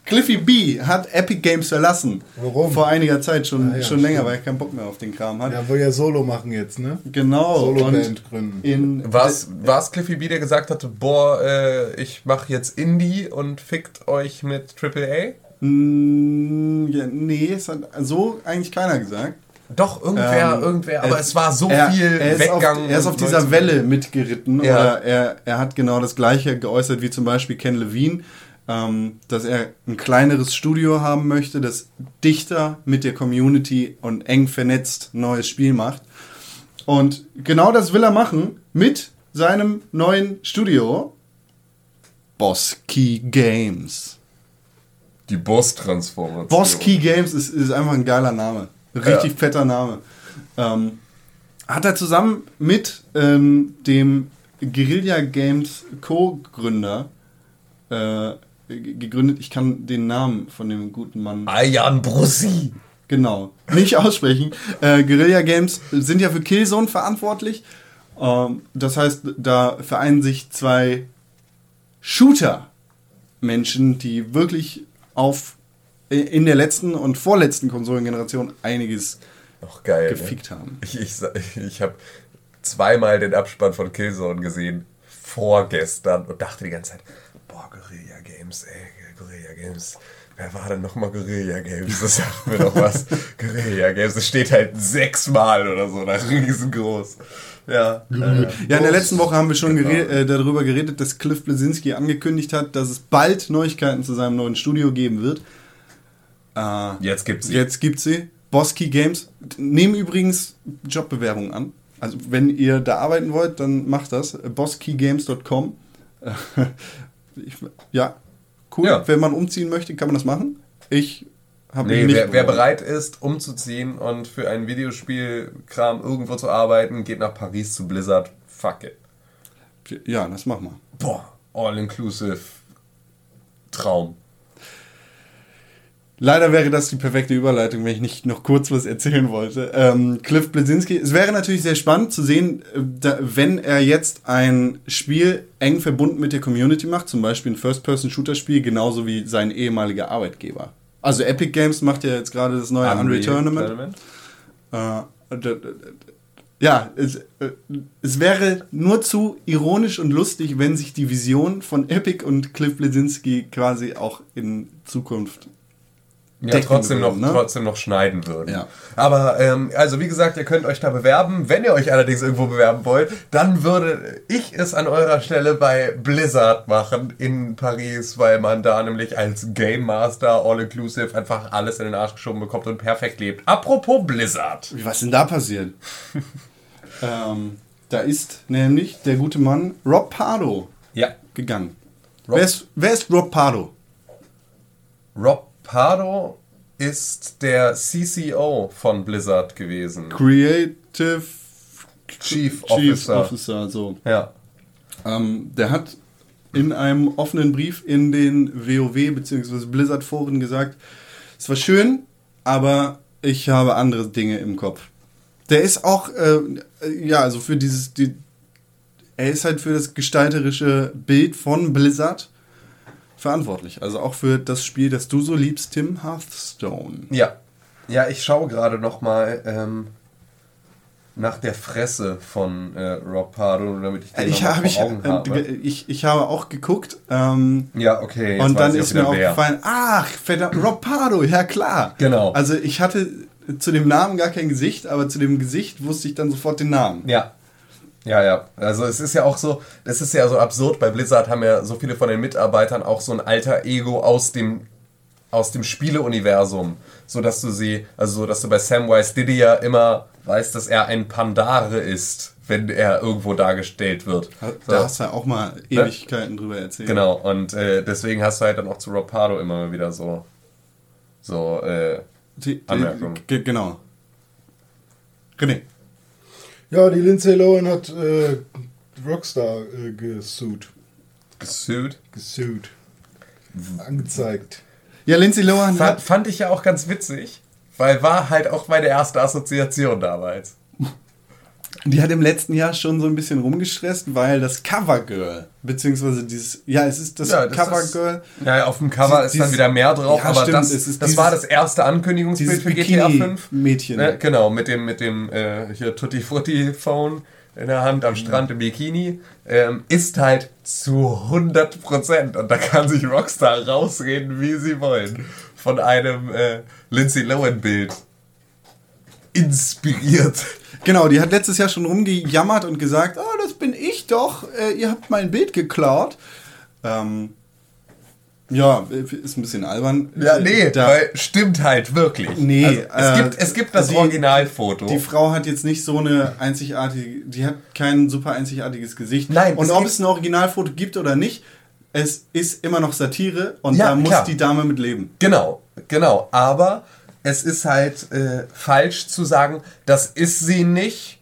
[0.05, 2.23] Cliffy B hat Epic Games verlassen.
[2.37, 2.73] Warum?
[2.73, 4.27] Vor einiger Zeit, schon, Ah, ja, schon länger, stimmt.
[4.29, 5.53] weil er keinen Bock mehr auf den Kram hat.
[5.53, 6.97] Ja, will ja Solo machen jetzt, ne?
[7.13, 7.59] Genau.
[7.61, 8.61] Solo-Band und gründen.
[8.63, 13.61] in War's, war's Cliffy B, der gesagt hatte, boah, äh, ich mach jetzt Indie und
[13.61, 15.35] fickt euch mit AAA?
[15.61, 19.35] Mm, ja, nee, es hat so eigentlich keiner gesagt.
[19.75, 22.77] Doch, irgendwer, Ähm, irgendwer, aber er- es war so er, viel er ist Weggang.
[22.85, 24.65] Auf, er ist auf dieser Leute- Welle mitgeritten.
[24.65, 24.75] Ja.
[24.81, 28.21] Oder er, er hat genau das Gleiche geäußert wie zum Beispiel Ken Levine,
[28.67, 31.89] ähm, dass er ein kleineres Studio haben möchte, das
[32.25, 36.03] dichter mit der Community und eng vernetzt ein neues Spiel macht.
[36.87, 41.15] Und genau das will er machen mit seinem neuen Studio
[42.39, 44.17] Boss Key Games.
[45.29, 46.49] Die Boss-Transformation.
[46.49, 48.69] Boss Key Games ist, ist einfach ein geiler Name.
[49.07, 49.37] Richtig Ja.
[49.39, 49.99] fetter Name.
[50.57, 50.99] Ähm,
[51.67, 54.29] hat er zusammen mit ähm, dem
[54.61, 57.09] Guerilla Games Co-Gründer
[57.91, 58.31] äh,
[58.69, 59.39] gegründet.
[59.41, 62.73] Ich kann den Namen von dem guten Mann Ayan Brussi.
[63.07, 64.51] genau nicht aussprechen.
[64.81, 67.63] Äh, Guerilla Games sind ja für Killzone verantwortlich.
[68.21, 71.05] Ähm, das heißt, da vereinen sich zwei
[72.01, 74.83] Shooter-Menschen, die wirklich
[75.15, 75.57] auf
[76.09, 79.19] in der letzten und vorletzten Konsolengeneration einiges
[79.61, 80.11] Noch geil.
[80.11, 80.79] gefickt haben.
[80.81, 80.89] Ne?
[80.93, 81.95] Ich, ich, ich habe
[82.63, 87.01] zweimal den Abspann von Killzone gesehen, vorgestern, und dachte die ganze Zeit,
[87.47, 89.99] boah, Guerilla Games, ey, Guerilla Games.
[90.37, 92.01] Wer war denn nochmal Guerilla Games?
[92.01, 93.07] Das sagt mir doch was.
[93.39, 97.17] Guerilla Games, das steht halt sechsmal oder so, da riesengroß.
[97.67, 98.07] Ja.
[98.11, 98.17] äh,
[98.69, 99.91] Ja, in der letzten Woche haben wir schon Genau.
[99.91, 104.57] äh, darüber geredet, dass Cliff Blesinski angekündigt hat, dass es bald Neuigkeiten zu seinem neuen
[104.57, 105.43] Studio geben wird.
[106.59, 107.55] Äh, Jetzt gibt's sie.
[107.55, 108.29] Jetzt gibt sie.
[108.51, 110.57] Boski Games nehmen übrigens
[110.89, 111.73] Jobbewerbungen an.
[112.01, 114.33] Also wenn ihr da arbeiten wollt, dann macht das.
[114.55, 115.77] boskeygames.com.
[117.37, 117.57] Ich-
[117.93, 118.17] ja,
[118.77, 118.87] cool.
[118.89, 119.07] Ja.
[119.07, 120.59] Wenn man umziehen möchte, kann man das machen.
[120.91, 121.25] Ich
[121.73, 122.17] habe Nee, nicht.
[122.17, 127.75] wer, wer bereit ist, umzuziehen und für ein Videospielkram irgendwo zu arbeiten, geht nach Paris
[127.75, 128.33] zu Blizzard.
[128.49, 130.09] Fuck it.
[130.09, 130.81] Ja, das machen wir.
[130.99, 132.41] Boah, all-inclusive
[133.71, 134.17] Traum.
[136.21, 139.71] Leider wäre das die perfekte Überleitung, wenn ich nicht noch kurz was erzählen wollte.
[139.73, 144.23] Ähm, Cliff Blesinski, es wäre natürlich sehr spannend zu sehen, äh, da, wenn er jetzt
[144.25, 149.53] ein Spiel eng verbunden mit der Community macht, zum Beispiel ein First-Person-Shooter-Spiel, genauso wie sein
[149.53, 150.73] ehemaliger Arbeitgeber.
[151.03, 153.97] Also Epic Games macht ja jetzt gerade das neue Unreal, Tournament.
[154.73, 155.03] Äh,
[156.61, 157.51] ja, es, äh,
[158.03, 162.77] es wäre nur zu ironisch und lustig, wenn sich die Vision von Epic und Cliff
[162.77, 165.49] Blesinski quasi auch in Zukunft
[166.41, 167.31] Ja, trotzdem noch, ne?
[167.33, 168.55] trotzdem noch schneiden würden.
[168.55, 168.69] Ja.
[168.95, 171.49] Aber, ähm, also wie gesagt, ihr könnt euch da bewerben.
[171.49, 175.91] Wenn ihr euch allerdings irgendwo bewerben wollt, dann würde ich es an eurer Stelle bei
[176.01, 181.87] Blizzard machen in Paris, weil man da nämlich als Game Master All-Inclusive einfach alles in
[181.87, 183.43] den Arsch geschoben bekommt und perfekt lebt.
[183.49, 184.69] Apropos Blizzard.
[184.77, 185.73] Wie, Was denn da passiert?
[187.03, 187.59] ähm,
[187.89, 191.09] da ist nämlich der gute Mann Rob Pardo Ja.
[191.35, 191.75] gegangen.
[192.29, 193.73] Rob- Wer, ist, wer ist Rob Pardo?
[195.17, 196.39] Rob Pardo
[196.79, 200.09] ist der CCO von Blizzard gewesen.
[200.09, 201.23] Creative
[202.09, 203.21] Chief Chief Officer.
[203.21, 203.99] Officer so.
[204.03, 204.33] Ja.
[205.05, 205.99] Ähm, der hat
[206.55, 209.67] in einem offenen Brief in den WoW bzw.
[209.67, 210.79] Blizzard Foren gesagt,
[211.39, 212.05] es war schön,
[212.45, 214.81] aber ich habe andere Dinge im Kopf.
[215.51, 216.41] Der ist auch, äh,
[216.99, 218.15] ja, also für dieses, die,
[219.19, 222.31] er ist halt für das gestalterische Bild von Blizzard
[223.19, 223.83] verantwortlich.
[223.83, 227.07] Also auch für das Spiel, das du so liebst, Tim Hearthstone.
[227.11, 227.35] Ja.
[227.89, 229.89] Ja, ich schaue gerade noch mal ähm,
[231.17, 235.03] nach der Fresse von äh, Rob Pardo, damit ich den Ich, noch hab, ich, Augen
[235.05, 235.39] habe.
[235.41, 236.99] äh, ich, ich habe auch geguckt.
[237.11, 238.41] Ähm, Ja, okay.
[238.41, 241.95] Und dann ist mir aufgefallen, ach, verdammt, Rob Pardo, ja klar.
[241.99, 242.33] Genau.
[242.33, 243.09] Also ich hatte
[243.59, 246.71] zu dem Namen gar kein Gesicht, aber zu dem Gesicht wusste ich dann sofort den
[246.71, 247.03] Namen.
[247.09, 247.33] Ja.
[248.09, 248.45] Ja, ja.
[248.57, 250.79] Also es ist ja auch so, das ist ja so absurd.
[250.81, 254.33] Bei Blizzard haben ja so viele von den Mitarbeitern auch so ein alter Ego aus
[254.33, 254.67] dem
[255.31, 259.55] aus dem Spieleuniversum, so dass du sie, also so dass du bei Samwise Diddy ja
[259.57, 264.31] immer weißt, dass er ein Pandare ist, wenn er irgendwo dargestellt wird.
[264.41, 264.85] Da So.
[264.85, 266.89] hast du ja auch mal Ewigkeiten drüber erzählt.
[266.89, 269.93] Genau, und äh, deswegen hast du halt dann auch zu Rob Pardo immer mal wieder
[269.93, 270.25] so,
[271.21, 272.01] so, äh,
[272.37, 273.13] Die, die, Anmerkung.
[273.27, 273.81] ge- Genau.
[275.39, 275.61] René.
[276.71, 278.37] Ja, die Lindsay Lohan hat äh,
[279.07, 280.69] Rockstar äh, gesued.
[281.39, 281.99] gesued.
[282.13, 282.69] Gesued.
[283.87, 284.63] Angezeigt.
[285.07, 286.01] Ja, Lindsay Lohan Fand, hat.
[286.03, 287.41] fand ich ja auch ganz witzig,
[287.79, 290.58] weil war halt auch meine erste Assoziation damals.
[291.85, 296.63] Die hat im letzten Jahr schon so ein bisschen rumgestresst, weil das Covergirl, beziehungsweise dieses,
[296.67, 299.69] ja, es ist das, Ja, das Covergirl, Ja, auf dem Cover ist dann Dieses- wieder
[299.69, 303.09] mehr drauf, Ja, aber stimmt, das, das dieses- war das erste Ankündigungsbild dieses für GTA
[303.11, 303.49] 5.
[303.51, 303.97] Bikini-Mädchen.
[303.97, 307.23] Ne, genau, mit dem, mit dem äh, hier Tutti Frutti Phone
[307.55, 309.21] in der Hand am Strand im Bikini.
[309.47, 315.25] Ähm, ist halt zu 100% und da kann sich Rockstar rausreden, wie sie wollen.
[315.55, 317.93] Von einem äh, Lindsay Lohan Bild.
[319.33, 320.45] Inspiriert.
[320.89, 324.73] Genau, die hat letztes Jahr schon rumgejammert und gesagt, oh, das bin ich doch, äh,
[324.73, 326.17] ihr habt mein Bild geklaut.
[326.83, 327.35] Ähm,
[328.51, 328.87] Ja,
[329.23, 330.09] ist ein bisschen albern.
[330.19, 332.31] Ja, nee, Da- weil stimmt halt wirklich.
[332.39, 334.87] Nee, also, es, äh, gibt, es gibt das die- Originalfoto.
[334.87, 339.29] Die Frau hat jetzt nicht so eine einzigartige, die hat kein super einzigartiges Gesicht.
[339.29, 341.45] Nein, und es ob es ein Originalfoto gibt oder nicht,
[341.93, 344.25] es ist immer noch Satire und Ja, da muss klar.
[344.25, 345.11] die Dame mit leben.
[345.19, 346.29] Genau, genau.
[346.31, 346.85] Aber
[347.29, 351.21] es ist halt äh, falsch zu sagen, das ist sie nicht.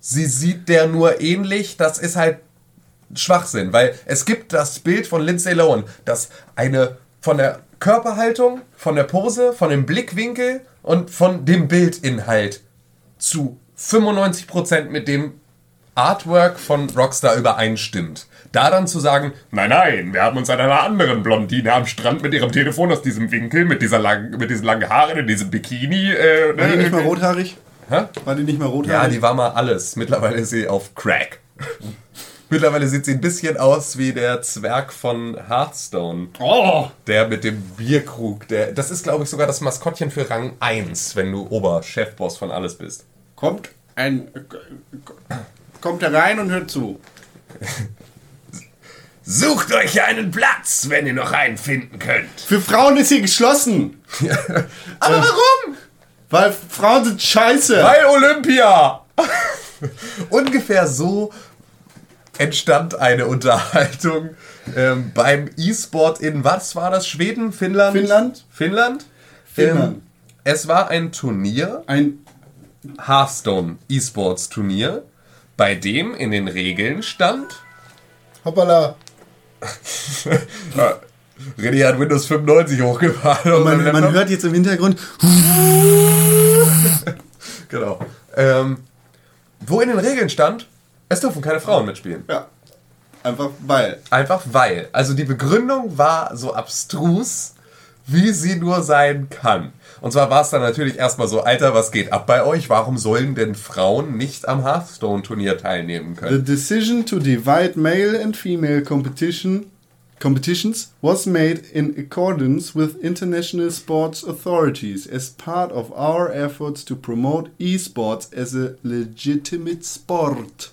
[0.00, 1.76] Sie sieht der nur ähnlich.
[1.76, 2.38] Das ist halt
[3.14, 8.96] Schwachsinn, weil es gibt das Bild von Lindsay Lohan, das eine von der Körperhaltung, von
[8.96, 12.62] der Pose, von dem Blickwinkel und von dem Bildinhalt
[13.18, 15.34] zu 95% mit dem
[15.94, 18.26] Artwork von Rockstar übereinstimmt.
[18.52, 22.22] Da dann zu sagen, nein, nein, wir haben uns an einer anderen Blondine am Strand
[22.22, 25.50] mit ihrem Telefon aus diesem Winkel, mit dieser langen, mit diesen langen Haaren, in diesem
[25.50, 26.12] Bikini.
[26.12, 27.56] Äh, War die nicht äh, mal rothaarig?
[27.88, 28.02] Hä?
[28.24, 29.12] War die nicht mal Ja, rothaarig?
[29.14, 29.96] die war mal alles.
[29.96, 31.40] Mittlerweile ist sie auf Crack.
[32.50, 36.28] Mittlerweile sieht sie ein bisschen aus wie der Zwerg von Hearthstone.
[36.38, 36.88] Oh!
[37.06, 38.46] Der mit dem Bierkrug.
[38.48, 42.50] Der, das ist, glaube ich, sogar das Maskottchen für Rang 1, wenn du Oberchefboss von
[42.50, 43.06] alles bist.
[43.36, 44.28] Kommt ein.
[45.82, 46.98] Kommt herein und hört zu.
[49.24, 52.40] Sucht euch einen Platz, wenn ihr noch einen finden könnt.
[52.40, 54.02] Für Frauen ist hier geschlossen.
[55.00, 55.76] Aber warum?
[56.30, 57.82] Weil Frauen sind scheiße.
[57.82, 59.04] Weil Olympia!
[60.30, 61.32] Ungefähr so
[62.38, 64.30] entstand eine Unterhaltung
[64.76, 67.06] ähm, beim E-Sport in, was war das?
[67.06, 67.52] Schweden?
[67.52, 67.92] Finnland?
[67.96, 68.44] Finnland?
[68.50, 69.06] Finnland?
[69.52, 69.96] Finnland.
[69.96, 70.02] Ähm,
[70.44, 72.24] es war ein Turnier, Ein.
[73.04, 75.04] Hearthstone E-Sports Turnier,
[75.56, 77.62] bei dem in den Regeln stand,
[78.44, 78.96] Hoppala.
[81.58, 83.52] René hat Windows 95 hochgefahren.
[83.52, 84.98] auf Man, man hört jetzt im Hintergrund.
[87.68, 87.98] Genau.
[88.36, 88.80] Ähm,
[89.60, 90.68] wo in den Regeln stand,
[91.08, 92.22] es dürfen keine Frauen mitspielen.
[92.28, 92.48] Ja.
[93.22, 93.98] Einfach weil.
[94.10, 94.90] Einfach weil.
[94.92, 97.54] Also die Begründung war so abstrus,
[98.06, 99.72] wie sie nur sein kann.
[100.02, 102.68] Und zwar war es dann natürlich erstmal so, Alter, was geht ab bei euch?
[102.68, 106.44] Warum sollen denn Frauen nicht am Hearthstone-Turnier teilnehmen The können?
[106.44, 109.66] decision to divide male and female competition
[110.18, 116.96] competitions was made in accordance with international sports authorities as part of our efforts to
[116.96, 120.71] promote esports as a legitimate sport.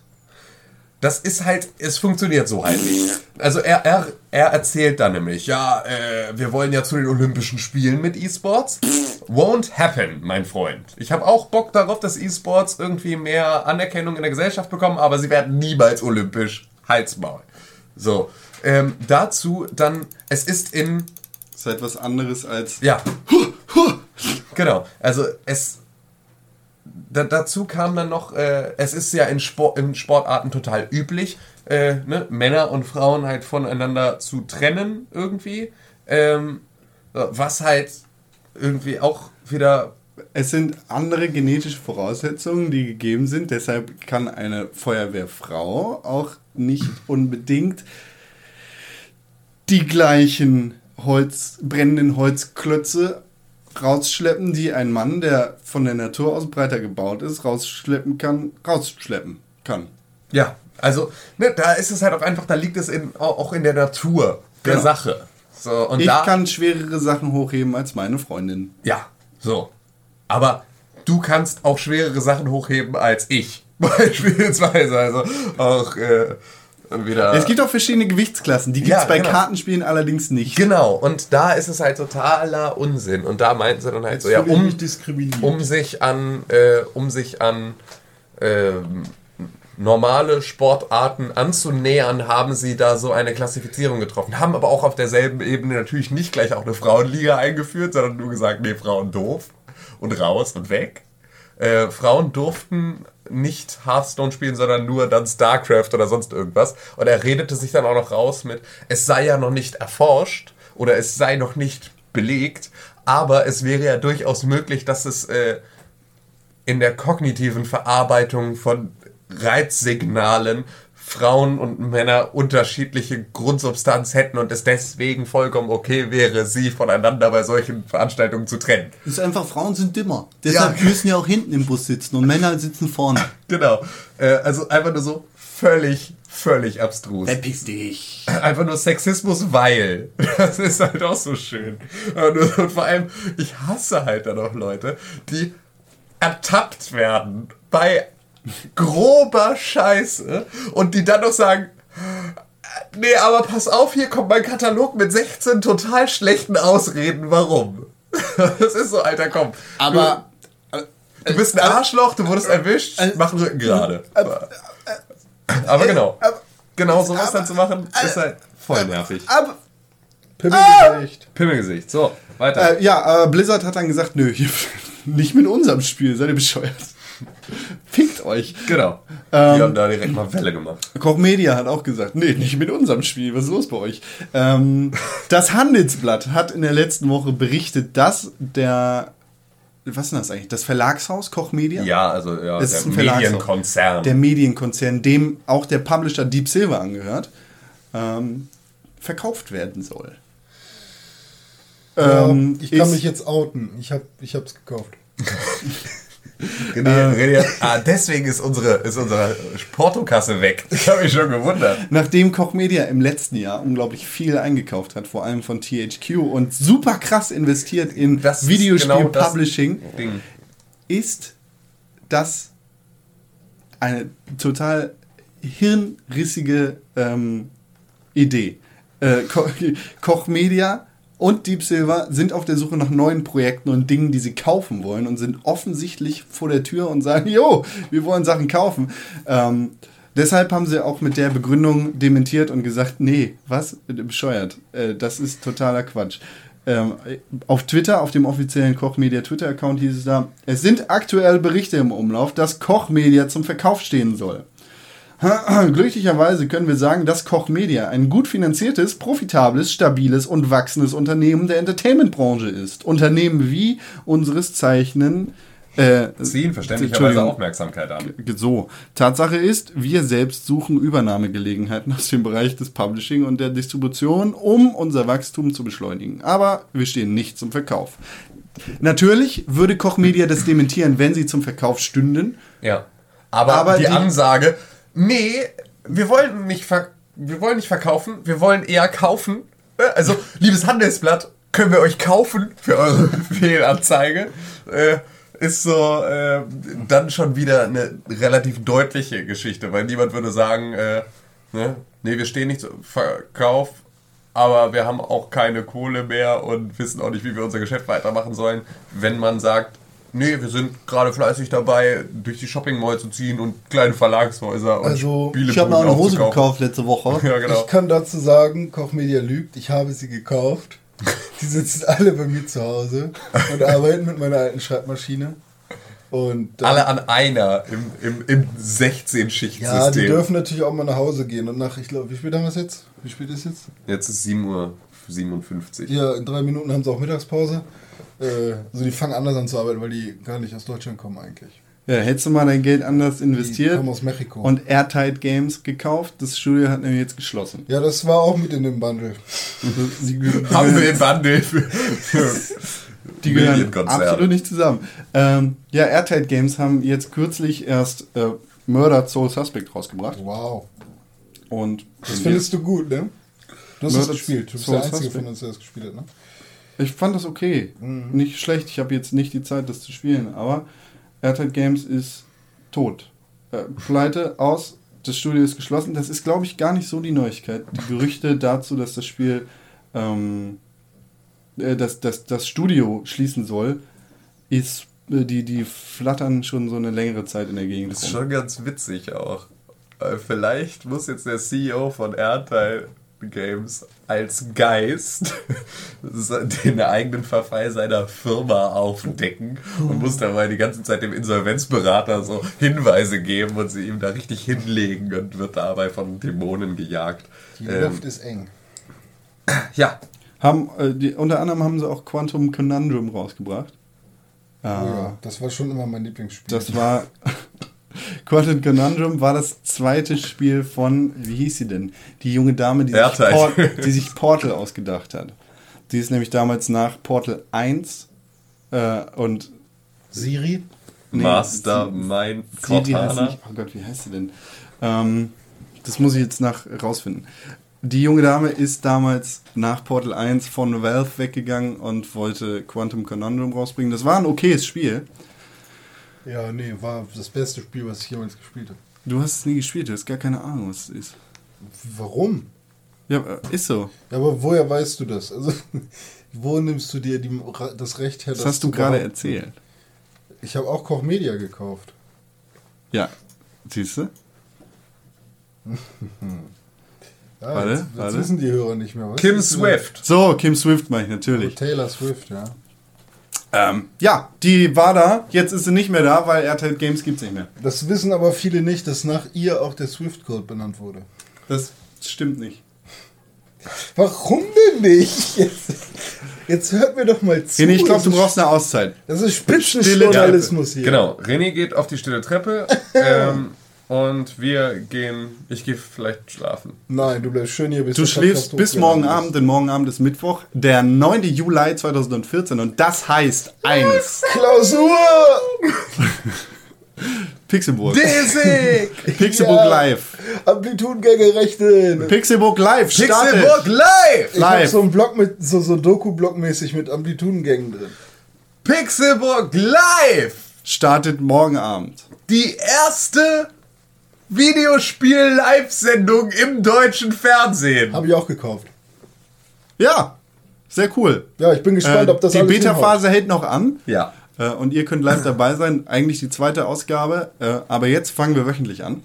[1.01, 3.21] Das ist halt, es funktioniert so halt nicht.
[3.37, 7.57] Also er, er, er erzählt dann nämlich, ja, äh, wir wollen ja zu den Olympischen
[7.57, 8.81] Spielen mit E-Sports.
[9.29, 10.93] Won't happen, mein Freund.
[10.97, 15.19] Ich habe auch Bock darauf, dass E-Sports irgendwie mehr Anerkennung in der Gesellschaft bekommen, aber
[15.19, 16.67] sie werden niemals olympisch.
[16.87, 17.41] Halsmaul.
[17.95, 18.29] So,
[18.63, 21.05] ähm, dazu dann, es ist in,
[21.51, 22.81] Das ist halt was anderes als.
[22.81, 23.01] ja,
[24.55, 25.78] genau, also es,
[27.09, 31.37] da, dazu kam dann noch, äh, es ist ja in, Sport, in Sportarten total üblich,
[31.65, 35.71] äh, ne, Männer und Frauen halt voneinander zu trennen irgendwie.
[36.07, 36.61] Ähm,
[37.13, 37.91] was halt
[38.55, 39.95] irgendwie auch wieder.
[40.33, 43.51] Es sind andere genetische Voraussetzungen, die gegeben sind.
[43.51, 47.85] Deshalb kann eine Feuerwehrfrau auch nicht unbedingt
[49.69, 53.23] die gleichen Holz, brennenden Holzklötze
[53.81, 59.39] rausschleppen, die ein Mann, der von der Natur aus breiter gebaut ist, rausschleppen kann, rausschleppen
[59.63, 59.87] kann.
[60.31, 63.63] Ja, also ne, da ist es halt auch einfach, da liegt es in, auch in
[63.63, 64.83] der Natur der Genau.
[64.83, 65.27] Sache.
[65.57, 68.73] So, und Ich da, kann schwerere Sachen hochheben als meine Freundin.
[68.83, 69.07] Ja,
[69.39, 69.69] so.
[70.27, 70.63] Aber
[71.05, 73.65] du kannst auch schwerere Sachen hochheben als ich.
[73.79, 74.97] Beispielsweise.
[74.97, 75.23] Also
[75.57, 76.35] auch äh,
[76.91, 77.33] wieder.
[77.33, 79.29] Es gibt auch verschiedene Gewichtsklassen, die gibt es Ja, bei genau.
[79.31, 80.55] Kartenspielen allerdings nicht.
[80.55, 83.25] Genau, und da ist es halt totaler Unsinn.
[83.25, 84.73] Und da meinten sie dann halt so, ja, um,
[85.41, 87.75] um sich an, äh, um sich an
[88.41, 89.03] ähm,
[89.77, 94.39] normale Sportarten anzunähern, haben sie da so eine Klassifizierung getroffen.
[94.39, 98.29] Haben aber auch auf derselben Ebene natürlich nicht gleich auch eine Frauenliga eingeführt, sondern nur
[98.29, 99.49] gesagt, nee, Frauen doof
[99.99, 101.03] und raus und weg.
[101.59, 106.75] Äh, Frauen durften nicht Hearthstone spielen, sondern nur dann StarCraft oder sonst irgendwas.
[106.95, 110.53] Und er redete sich dann auch noch raus mit, es sei ja noch nicht erforscht
[110.75, 112.71] oder es sei noch nicht belegt,
[113.05, 115.59] aber es wäre ja durchaus möglich, dass es äh,
[116.65, 118.91] in der kognitiven Verarbeitung von
[119.29, 120.63] Reizsignalen
[121.09, 127.41] Frauen und Männer unterschiedliche Grundsubstanz hätten und es deswegen vollkommen okay wäre, sie voneinander bei
[127.41, 128.91] solchen Veranstaltungen zu trennen.
[129.05, 130.27] Das ist einfach, Frauen sind dümmer.
[130.43, 130.83] Deshalb Ja.
[130.83, 133.21] müssen ja auch hinten im Bus sitzen und Männer sitzen vorne.
[133.47, 133.81] Genau.
[134.19, 137.27] Äh, also einfach nur so völlig, völlig abstrus.
[137.27, 138.27] Verpiss dich.
[138.43, 140.09] Einfach nur Sexismus, weil.
[140.37, 141.79] Das ist halt auch so schön.
[142.13, 143.07] Und vor allem,
[143.37, 144.97] ich hasse halt dann auch Leute,
[145.31, 145.55] die
[146.19, 148.05] ertappt werden bei
[148.75, 151.69] grober Scheiße und die dann noch sagen,
[152.95, 157.29] Nee, aber pass auf, hier kommt mein Katalog mit 16 total schlechten Ausreden.
[157.31, 157.85] Warum?
[158.37, 159.51] Das ist so, Alter, komm.
[159.77, 160.25] Aber
[161.25, 164.03] Du bist ein Arschloch, du wurdest erwischt, mach den Rücken gerade.
[165.65, 166.17] Aber genau.
[166.75, 169.23] Genau sowas dann zu machen, ist halt voll nervig.
[169.27, 169.55] aber
[170.37, 171.33] Pimmelgesicht.
[171.33, 171.91] Pimmelgesicht.
[171.91, 172.77] So, weiter.
[172.79, 174.49] Äh, ja, aber Blizzard hat dann gesagt, nö, hier,
[175.05, 176.73] nicht mit unserem Spiel, seid ihr bescheuert.
[177.85, 178.55] Fickt euch.
[178.67, 178.99] Genau.
[179.31, 180.89] Ähm, Die haben da direkt mal Welle gemacht.
[180.99, 184.01] Koch Media hat auch gesagt, nee, nicht mit unserem Spiel, was ist los bei euch?
[184.33, 184.91] Ähm,
[185.29, 189.13] das Handelsblatt hat in der letzten Woche berichtet, dass der,
[189.85, 191.83] was ist denn das eigentlich, das Verlagshaus Koch Media?
[191.83, 193.23] Ja, also ja, Es der ist ein Verlagshaus.
[193.31, 194.03] Medienkonzern.
[194.03, 197.29] Der Medienkonzern, dem auch der Publisher Deep Silver angehört,
[197.93, 198.47] ähm,
[198.99, 200.15] verkauft werden soll.
[201.97, 203.71] Ähm, ich kann ist- mich jetzt outen.
[203.79, 204.91] Ich hab, ich hab's gekauft.
[206.73, 209.35] René, René, ah, deswegen ist unsere, ist unsere
[209.73, 210.65] Portokasse weg.
[210.71, 211.91] Ich habe mich schon gewundert.
[211.91, 216.53] Nachdem Koch Media im letzten Jahr unglaublich viel eingekauft hat, vor allem von THQ und
[216.53, 220.21] super krass investiert in Das ist Videospiel-Publishing, genau das Ding.
[220.87, 221.35] ist
[222.07, 222.51] das
[223.81, 224.95] eine total
[225.41, 227.49] hirnrissige ähm,
[228.13, 228.59] Idee.
[229.01, 229.49] Äh, Ko
[230.01, 230.87] Koch Media
[231.19, 234.83] und Deep Silver sind auf der Suche nach neuen Projekten und Dingen, die sie kaufen
[234.83, 238.89] wollen und sind offensichtlich vor der Tür und sagen, jo, wir wollen Sachen kaufen.
[239.27, 239.71] Ähm,
[240.15, 243.77] deshalb haben sie auch mit der Begründung dementiert und gesagt, nee, was?
[243.87, 244.57] Bescheuert.
[244.71, 246.19] Äh, das ist totaler Quatsch.
[246.65, 246.93] Ähm,
[247.47, 251.77] auf Twitter, auf dem offiziellen Koch Media Twitter-Account hieß es da, es sind aktuell Berichte
[251.77, 254.45] im Umlauf, dass Koch Media zum Verkauf stehen soll.
[255.73, 261.47] Glücklicherweise können wir sagen, dass Koch Media ein gut finanziertes, profitables, stabiles und wachsendes Unternehmen
[261.47, 262.85] der Entertainment-Branche ist.
[262.85, 265.33] Unternehmen wie unseres Zeichnen.
[265.75, 267.23] Äh, Ziehen verständlicherweise.
[267.23, 268.13] Aufmerksamkeit an.
[268.35, 274.33] So, Tatsache ist, wir selbst suchen Übernahmegelegenheiten aus dem Bereich des Publishing und der Distribution,
[274.33, 276.21] um unser Wachstum zu beschleunigen.
[276.21, 277.97] Aber wir stehen nicht zum Verkauf.
[278.79, 282.35] Natürlich würde Koch Media das dementieren, wenn sie zum Verkauf stünden.
[282.61, 282.85] Ja.
[283.31, 284.57] Aber, Aber die, die- Ansage,
[284.99, 285.45] nee,
[285.87, 286.69] wir wollen nicht
[287.15, 289.43] wir wollen nicht verkaufen, wir wollen eher kaufen.
[289.77, 294.27] Äh, Also, liebes Handelsblatt, können wir euch kaufen für eure Fehlanzeige?
[294.71, 294.97] Äh,
[295.39, 296.41] ist so äh,
[296.87, 301.01] dann schon wieder eine relativ deutliche Geschichte, weil niemand würde sagen, äh,
[301.53, 303.69] ne, nee, wir stehen nicht zum Verkauf,
[304.33, 307.87] aber wir haben auch keine Kohle mehr und wissen auch nicht, wie wir unser Geschäft
[307.87, 308.61] weitermachen sollen.
[308.91, 309.78] Wenn man sagt,
[310.13, 314.81] nee, wir sind gerade fleißig dabei, durch die Shopping Mall zu ziehen und kleine Verlagshäuser
[314.81, 317.19] und Also, Ich habe mir auch eine Hose gekauft letzte Woche.
[317.27, 317.59] Ja, genau.
[317.59, 319.55] Ich kann dazu sagen, Kochmedia lügt.
[319.57, 320.79] Ich habe sie gekauft.
[321.41, 323.11] Die sitzen alle bei mir zu Hause
[323.53, 325.35] und arbeiten mit meiner alten Schreibmaschine.
[326.11, 329.61] Und Alle an einer im, im, im 16-Schichtsystem.
[329.63, 331.47] ja, die dürfen natürlich auch mal nach Hause gehen.
[331.47, 332.85] Und nach, ich glaube, wie spät haben wir es jetzt?
[333.03, 333.65] Wie spät ist jetzt?
[333.85, 334.41] Jetzt ist 7.57
[335.83, 335.87] Uhr.
[335.87, 337.61] Ja, in drei Minuten haben sie auch Mittagspause.
[338.19, 341.17] Äh, also die fangen anders an zu arbeiten, weil die gar nicht aus Deutschland kommen
[341.17, 341.61] eigentlich.
[341.87, 344.41] Ja, hättest du mal dein Geld anders Die investiert kommen aus Mexiko.
[344.41, 347.65] und Airtight Games gekauft, das Studio hat nämlich jetzt geschlossen.
[347.67, 349.15] ja, das war auch mit in dem Bundle.
[350.01, 352.29] Die, die, Haben wir den Bundle für, für
[353.23, 354.87] die gehören absolut nicht zusammen.
[355.15, 358.27] Ähm, ja, Airtight Games haben jetzt kürzlich erst äh,
[358.67, 360.19] Murder Soul Suspect rausgebracht.
[360.23, 360.67] Wow.
[361.49, 363.09] Und Das findest du gut, ne?
[363.79, 364.49] Du hast es das- gespielt.
[364.49, 366.03] Du bist so der ist Einzige das von uns, der das gespielt hat, ne?
[366.79, 367.73] Ich fand das okay.
[367.79, 368.69] Nicht schlecht.
[368.69, 370.33] Ich habe jetzt nicht die Zeit, das zu spielen.
[370.33, 370.65] Aber
[371.21, 372.23] Airtight Games ist
[372.71, 373.11] tot.
[373.51, 374.77] Äh, pleite, aus.
[375.03, 375.93] Das Studio ist geschlossen.
[375.93, 377.65] Das ist, glaube ich, gar nicht so die Neuigkeit.
[377.71, 379.47] Die Gerüchte dazu, dass das Spiel,
[379.93, 380.59] ähm,
[381.57, 383.81] äh, dass, dass das Studio schließen soll,
[384.49, 387.91] ist, äh, die, die flattern schon so eine längere Zeit in der Gegend.
[387.91, 388.21] Das ist rum.
[388.21, 389.47] schon ganz witzig auch.
[389.99, 392.87] Äh, Vielleicht muss jetzt der CEO von Airtime
[393.21, 395.33] Games als Geist
[396.65, 402.41] den eigenen Verfall seiner Firma aufdecken und muss dabei die ganze Zeit dem Insolvenzberater so
[402.59, 407.25] Hinweise geben und sie ihm da richtig hinlegen und wird dabei von Dämonen gejagt.
[407.59, 408.47] Die Ähm, Luft ist eng.
[409.75, 409.99] ja,
[410.39, 413.73] Haben, äh, die, unter anderem haben sie auch Quantum Conundrum rausgebracht.
[414.63, 416.57] Oh ja, das war schon immer mein Lieblingsspiel.
[416.57, 417.03] Das war.
[418.25, 421.91] Quantum Conundrum war das zweite Spiel von, wie hieß sie denn?
[422.23, 423.01] Die junge Dame, die sich.
[423.01, 423.53] Port,
[423.85, 425.33] die sich Portal ausgedacht hat.
[425.91, 428.07] Die ist nämlich damals nach Portal 1
[428.71, 429.51] äh, und
[430.11, 430.63] Siri?
[431.11, 433.23] Nee, Mastermind Cortana.
[433.23, 434.31] nicht, oh Gott, wie heißt sie denn?
[434.81, 435.33] Ähm,
[435.83, 437.25] das muss ich jetzt nach rausfinden.
[437.81, 443.53] Die junge Dame ist damals nach Portal 1 von Valve weggegangen und wollte Quantum Conundrum
[443.53, 443.91] rausbringen.
[443.91, 445.07] Das war ein okayes Spiel.
[446.29, 448.79] Ja, nee, war das beste Spiel, was ich jemals gespielt habe.
[449.05, 451.15] Du hast es nie gespielt, du hast gar keine Ahnung, was es ist.
[451.97, 452.45] Warum?
[453.07, 453.89] Ja, äh, ist so.
[454.11, 455.31] Ja, aber woher weißt du das?
[455.31, 455.51] Also,
[456.33, 457.41] wo nimmst du dir die,
[457.75, 458.35] das Recht her?
[458.35, 459.53] Das hast du gerade erzählt.
[460.41, 461.93] Ich habe auch Koch Media gekauft.
[462.91, 463.09] Ja.
[463.69, 464.09] Siehst du?
[467.41, 468.17] Ja, Warte, jetzt, jetzt warte.
[468.17, 469.11] wissen die Hörer nicht mehr.
[469.11, 470.05] Was Kim Swift.
[470.05, 471.55] So, Kim Swift mache ich natürlich.
[471.55, 472.43] Taylor Swift, ja.
[473.51, 475.25] Ähm, ja, die war da.
[475.31, 477.47] Jetzt ist sie nicht mehr da, weil RTL Games gibt's nicht mehr.
[477.63, 481.01] Das wissen aber viele nicht, dass nach ihr auch der Swift-Code benannt wurde.
[481.47, 481.71] Das
[482.01, 482.61] stimmt nicht.
[483.95, 484.43] Warum
[484.73, 485.37] denn nicht?
[485.37, 485.73] Jetzt,
[486.47, 487.61] jetzt hört mir doch mal zu.
[487.63, 488.95] René, ich glaube, du ist- brauchst eine Auszeit.
[489.07, 490.83] Das ist Spitzenjournalismus hier.
[490.83, 493.51] Genau, René geht auf die stille Treppe ähm,
[493.89, 496.73] und wir gehen, ich gehe vielleicht schlafen.
[496.87, 499.09] Nein, du bleibst schön hier bis Du schläfst bis morgen ist.
[499.09, 501.23] Abend, denn morgen Abend ist Mittwoch, der 9.
[501.23, 504.21] Juli 2014 und das heißt eins.
[504.31, 504.91] Klausur!
[507.47, 507.95] Pixelburg.
[507.95, 508.91] Desig!
[509.17, 509.65] Pixelburg Ja.
[509.65, 510.17] live.
[510.45, 512.07] Amplitudengänge rechnen.
[512.07, 513.31] Pixelburg live startet.
[513.33, 514.35] Pixelburg live!
[514.35, 514.69] Ich hab live.
[514.69, 517.89] so einen Block mit, so, so Doku-Block mäßig mit Amplitudengängen drin.
[518.63, 520.35] Pixelburg live!
[520.63, 522.03] Startet morgen Abend.
[522.29, 523.47] Die erste
[524.29, 527.93] Videospiel-Live-Sendung im deutschen Fernsehen.
[527.93, 528.67] Habe ich auch gekauft.
[529.77, 530.17] Ja,
[530.67, 531.25] sehr cool.
[531.37, 533.79] Ja, ich bin gespannt, Äh, ob das die Beta-Phase hält noch an.
[533.85, 534.13] Ja.
[534.37, 535.87] Äh, und ihr könnt live dabei sein.
[535.87, 537.31] Eigentlich die zweite Ausgabe.
[537.39, 539.03] Äh, aber jetzt fangen wir wöchentlich an.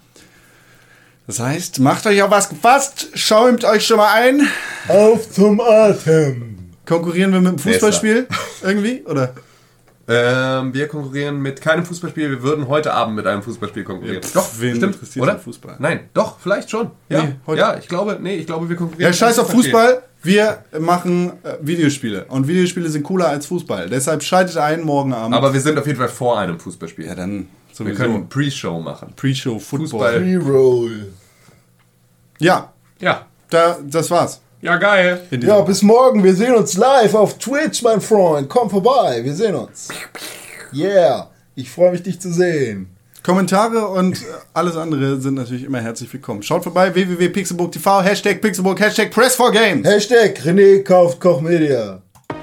[1.26, 4.46] Das heißt, macht euch auf was gefasst, schäumt euch schon mal ein.
[4.88, 6.72] Auf zum Atem.
[6.84, 8.26] Konkurrieren wir mit dem Fußballspiel
[8.62, 9.02] irgendwie?
[9.06, 9.32] Oder?
[10.06, 12.30] Ähm, wir konkurrieren mit keinem Fußballspiel.
[12.30, 14.16] Wir würden heute Abend mit einem Fußballspiel konkurrieren.
[14.16, 15.38] Ja, pff, doch, wen stimmt, interessiert oder?
[15.38, 15.76] Fußball?
[15.78, 16.90] Nein, doch, vielleicht schon.
[17.08, 19.10] Ja, Nee, heute- ja, ich glaube, nee, ich glaube, wir konkurrieren.
[19.10, 20.02] Ja, scheiß auf Fußball.
[20.22, 22.24] Wir machen äh, Videospiele.
[22.26, 23.88] Und Videospiele sind cooler als Fußball.
[23.88, 25.34] Deshalb schaltet ein morgen Abend.
[25.34, 27.06] Aber wir sind auf jeden Fall vor einem Fußballspiel.
[27.06, 28.02] ja, dann wir sowieso.
[28.02, 29.12] können Pre-Show machen.
[29.16, 29.88] Pre-Show Football.
[29.88, 30.16] Fußball.
[30.18, 31.06] Reroll.
[32.38, 33.26] Ja, Ja.
[33.50, 34.40] da, das war's.
[34.64, 35.20] Ja, geil.
[35.42, 36.24] Ja, bis morgen.
[36.24, 38.48] Wir sehen uns live auf Twitch, mein Freund.
[38.48, 39.22] Komm vorbei.
[39.22, 39.88] Wir sehen uns.
[40.72, 41.28] Yeah.
[41.54, 42.88] Ich freue mich, dich zu sehen.
[43.22, 44.16] Kommentare und
[44.54, 46.42] alles andere sind natürlich immer herzlich willkommen.
[46.42, 49.84] Schaut vorbei, www.pixelburg.tv, Hashtag Pixelburg, Hashtag Press4Games.
[49.84, 52.00] Hashtag René kauft Kochmedia.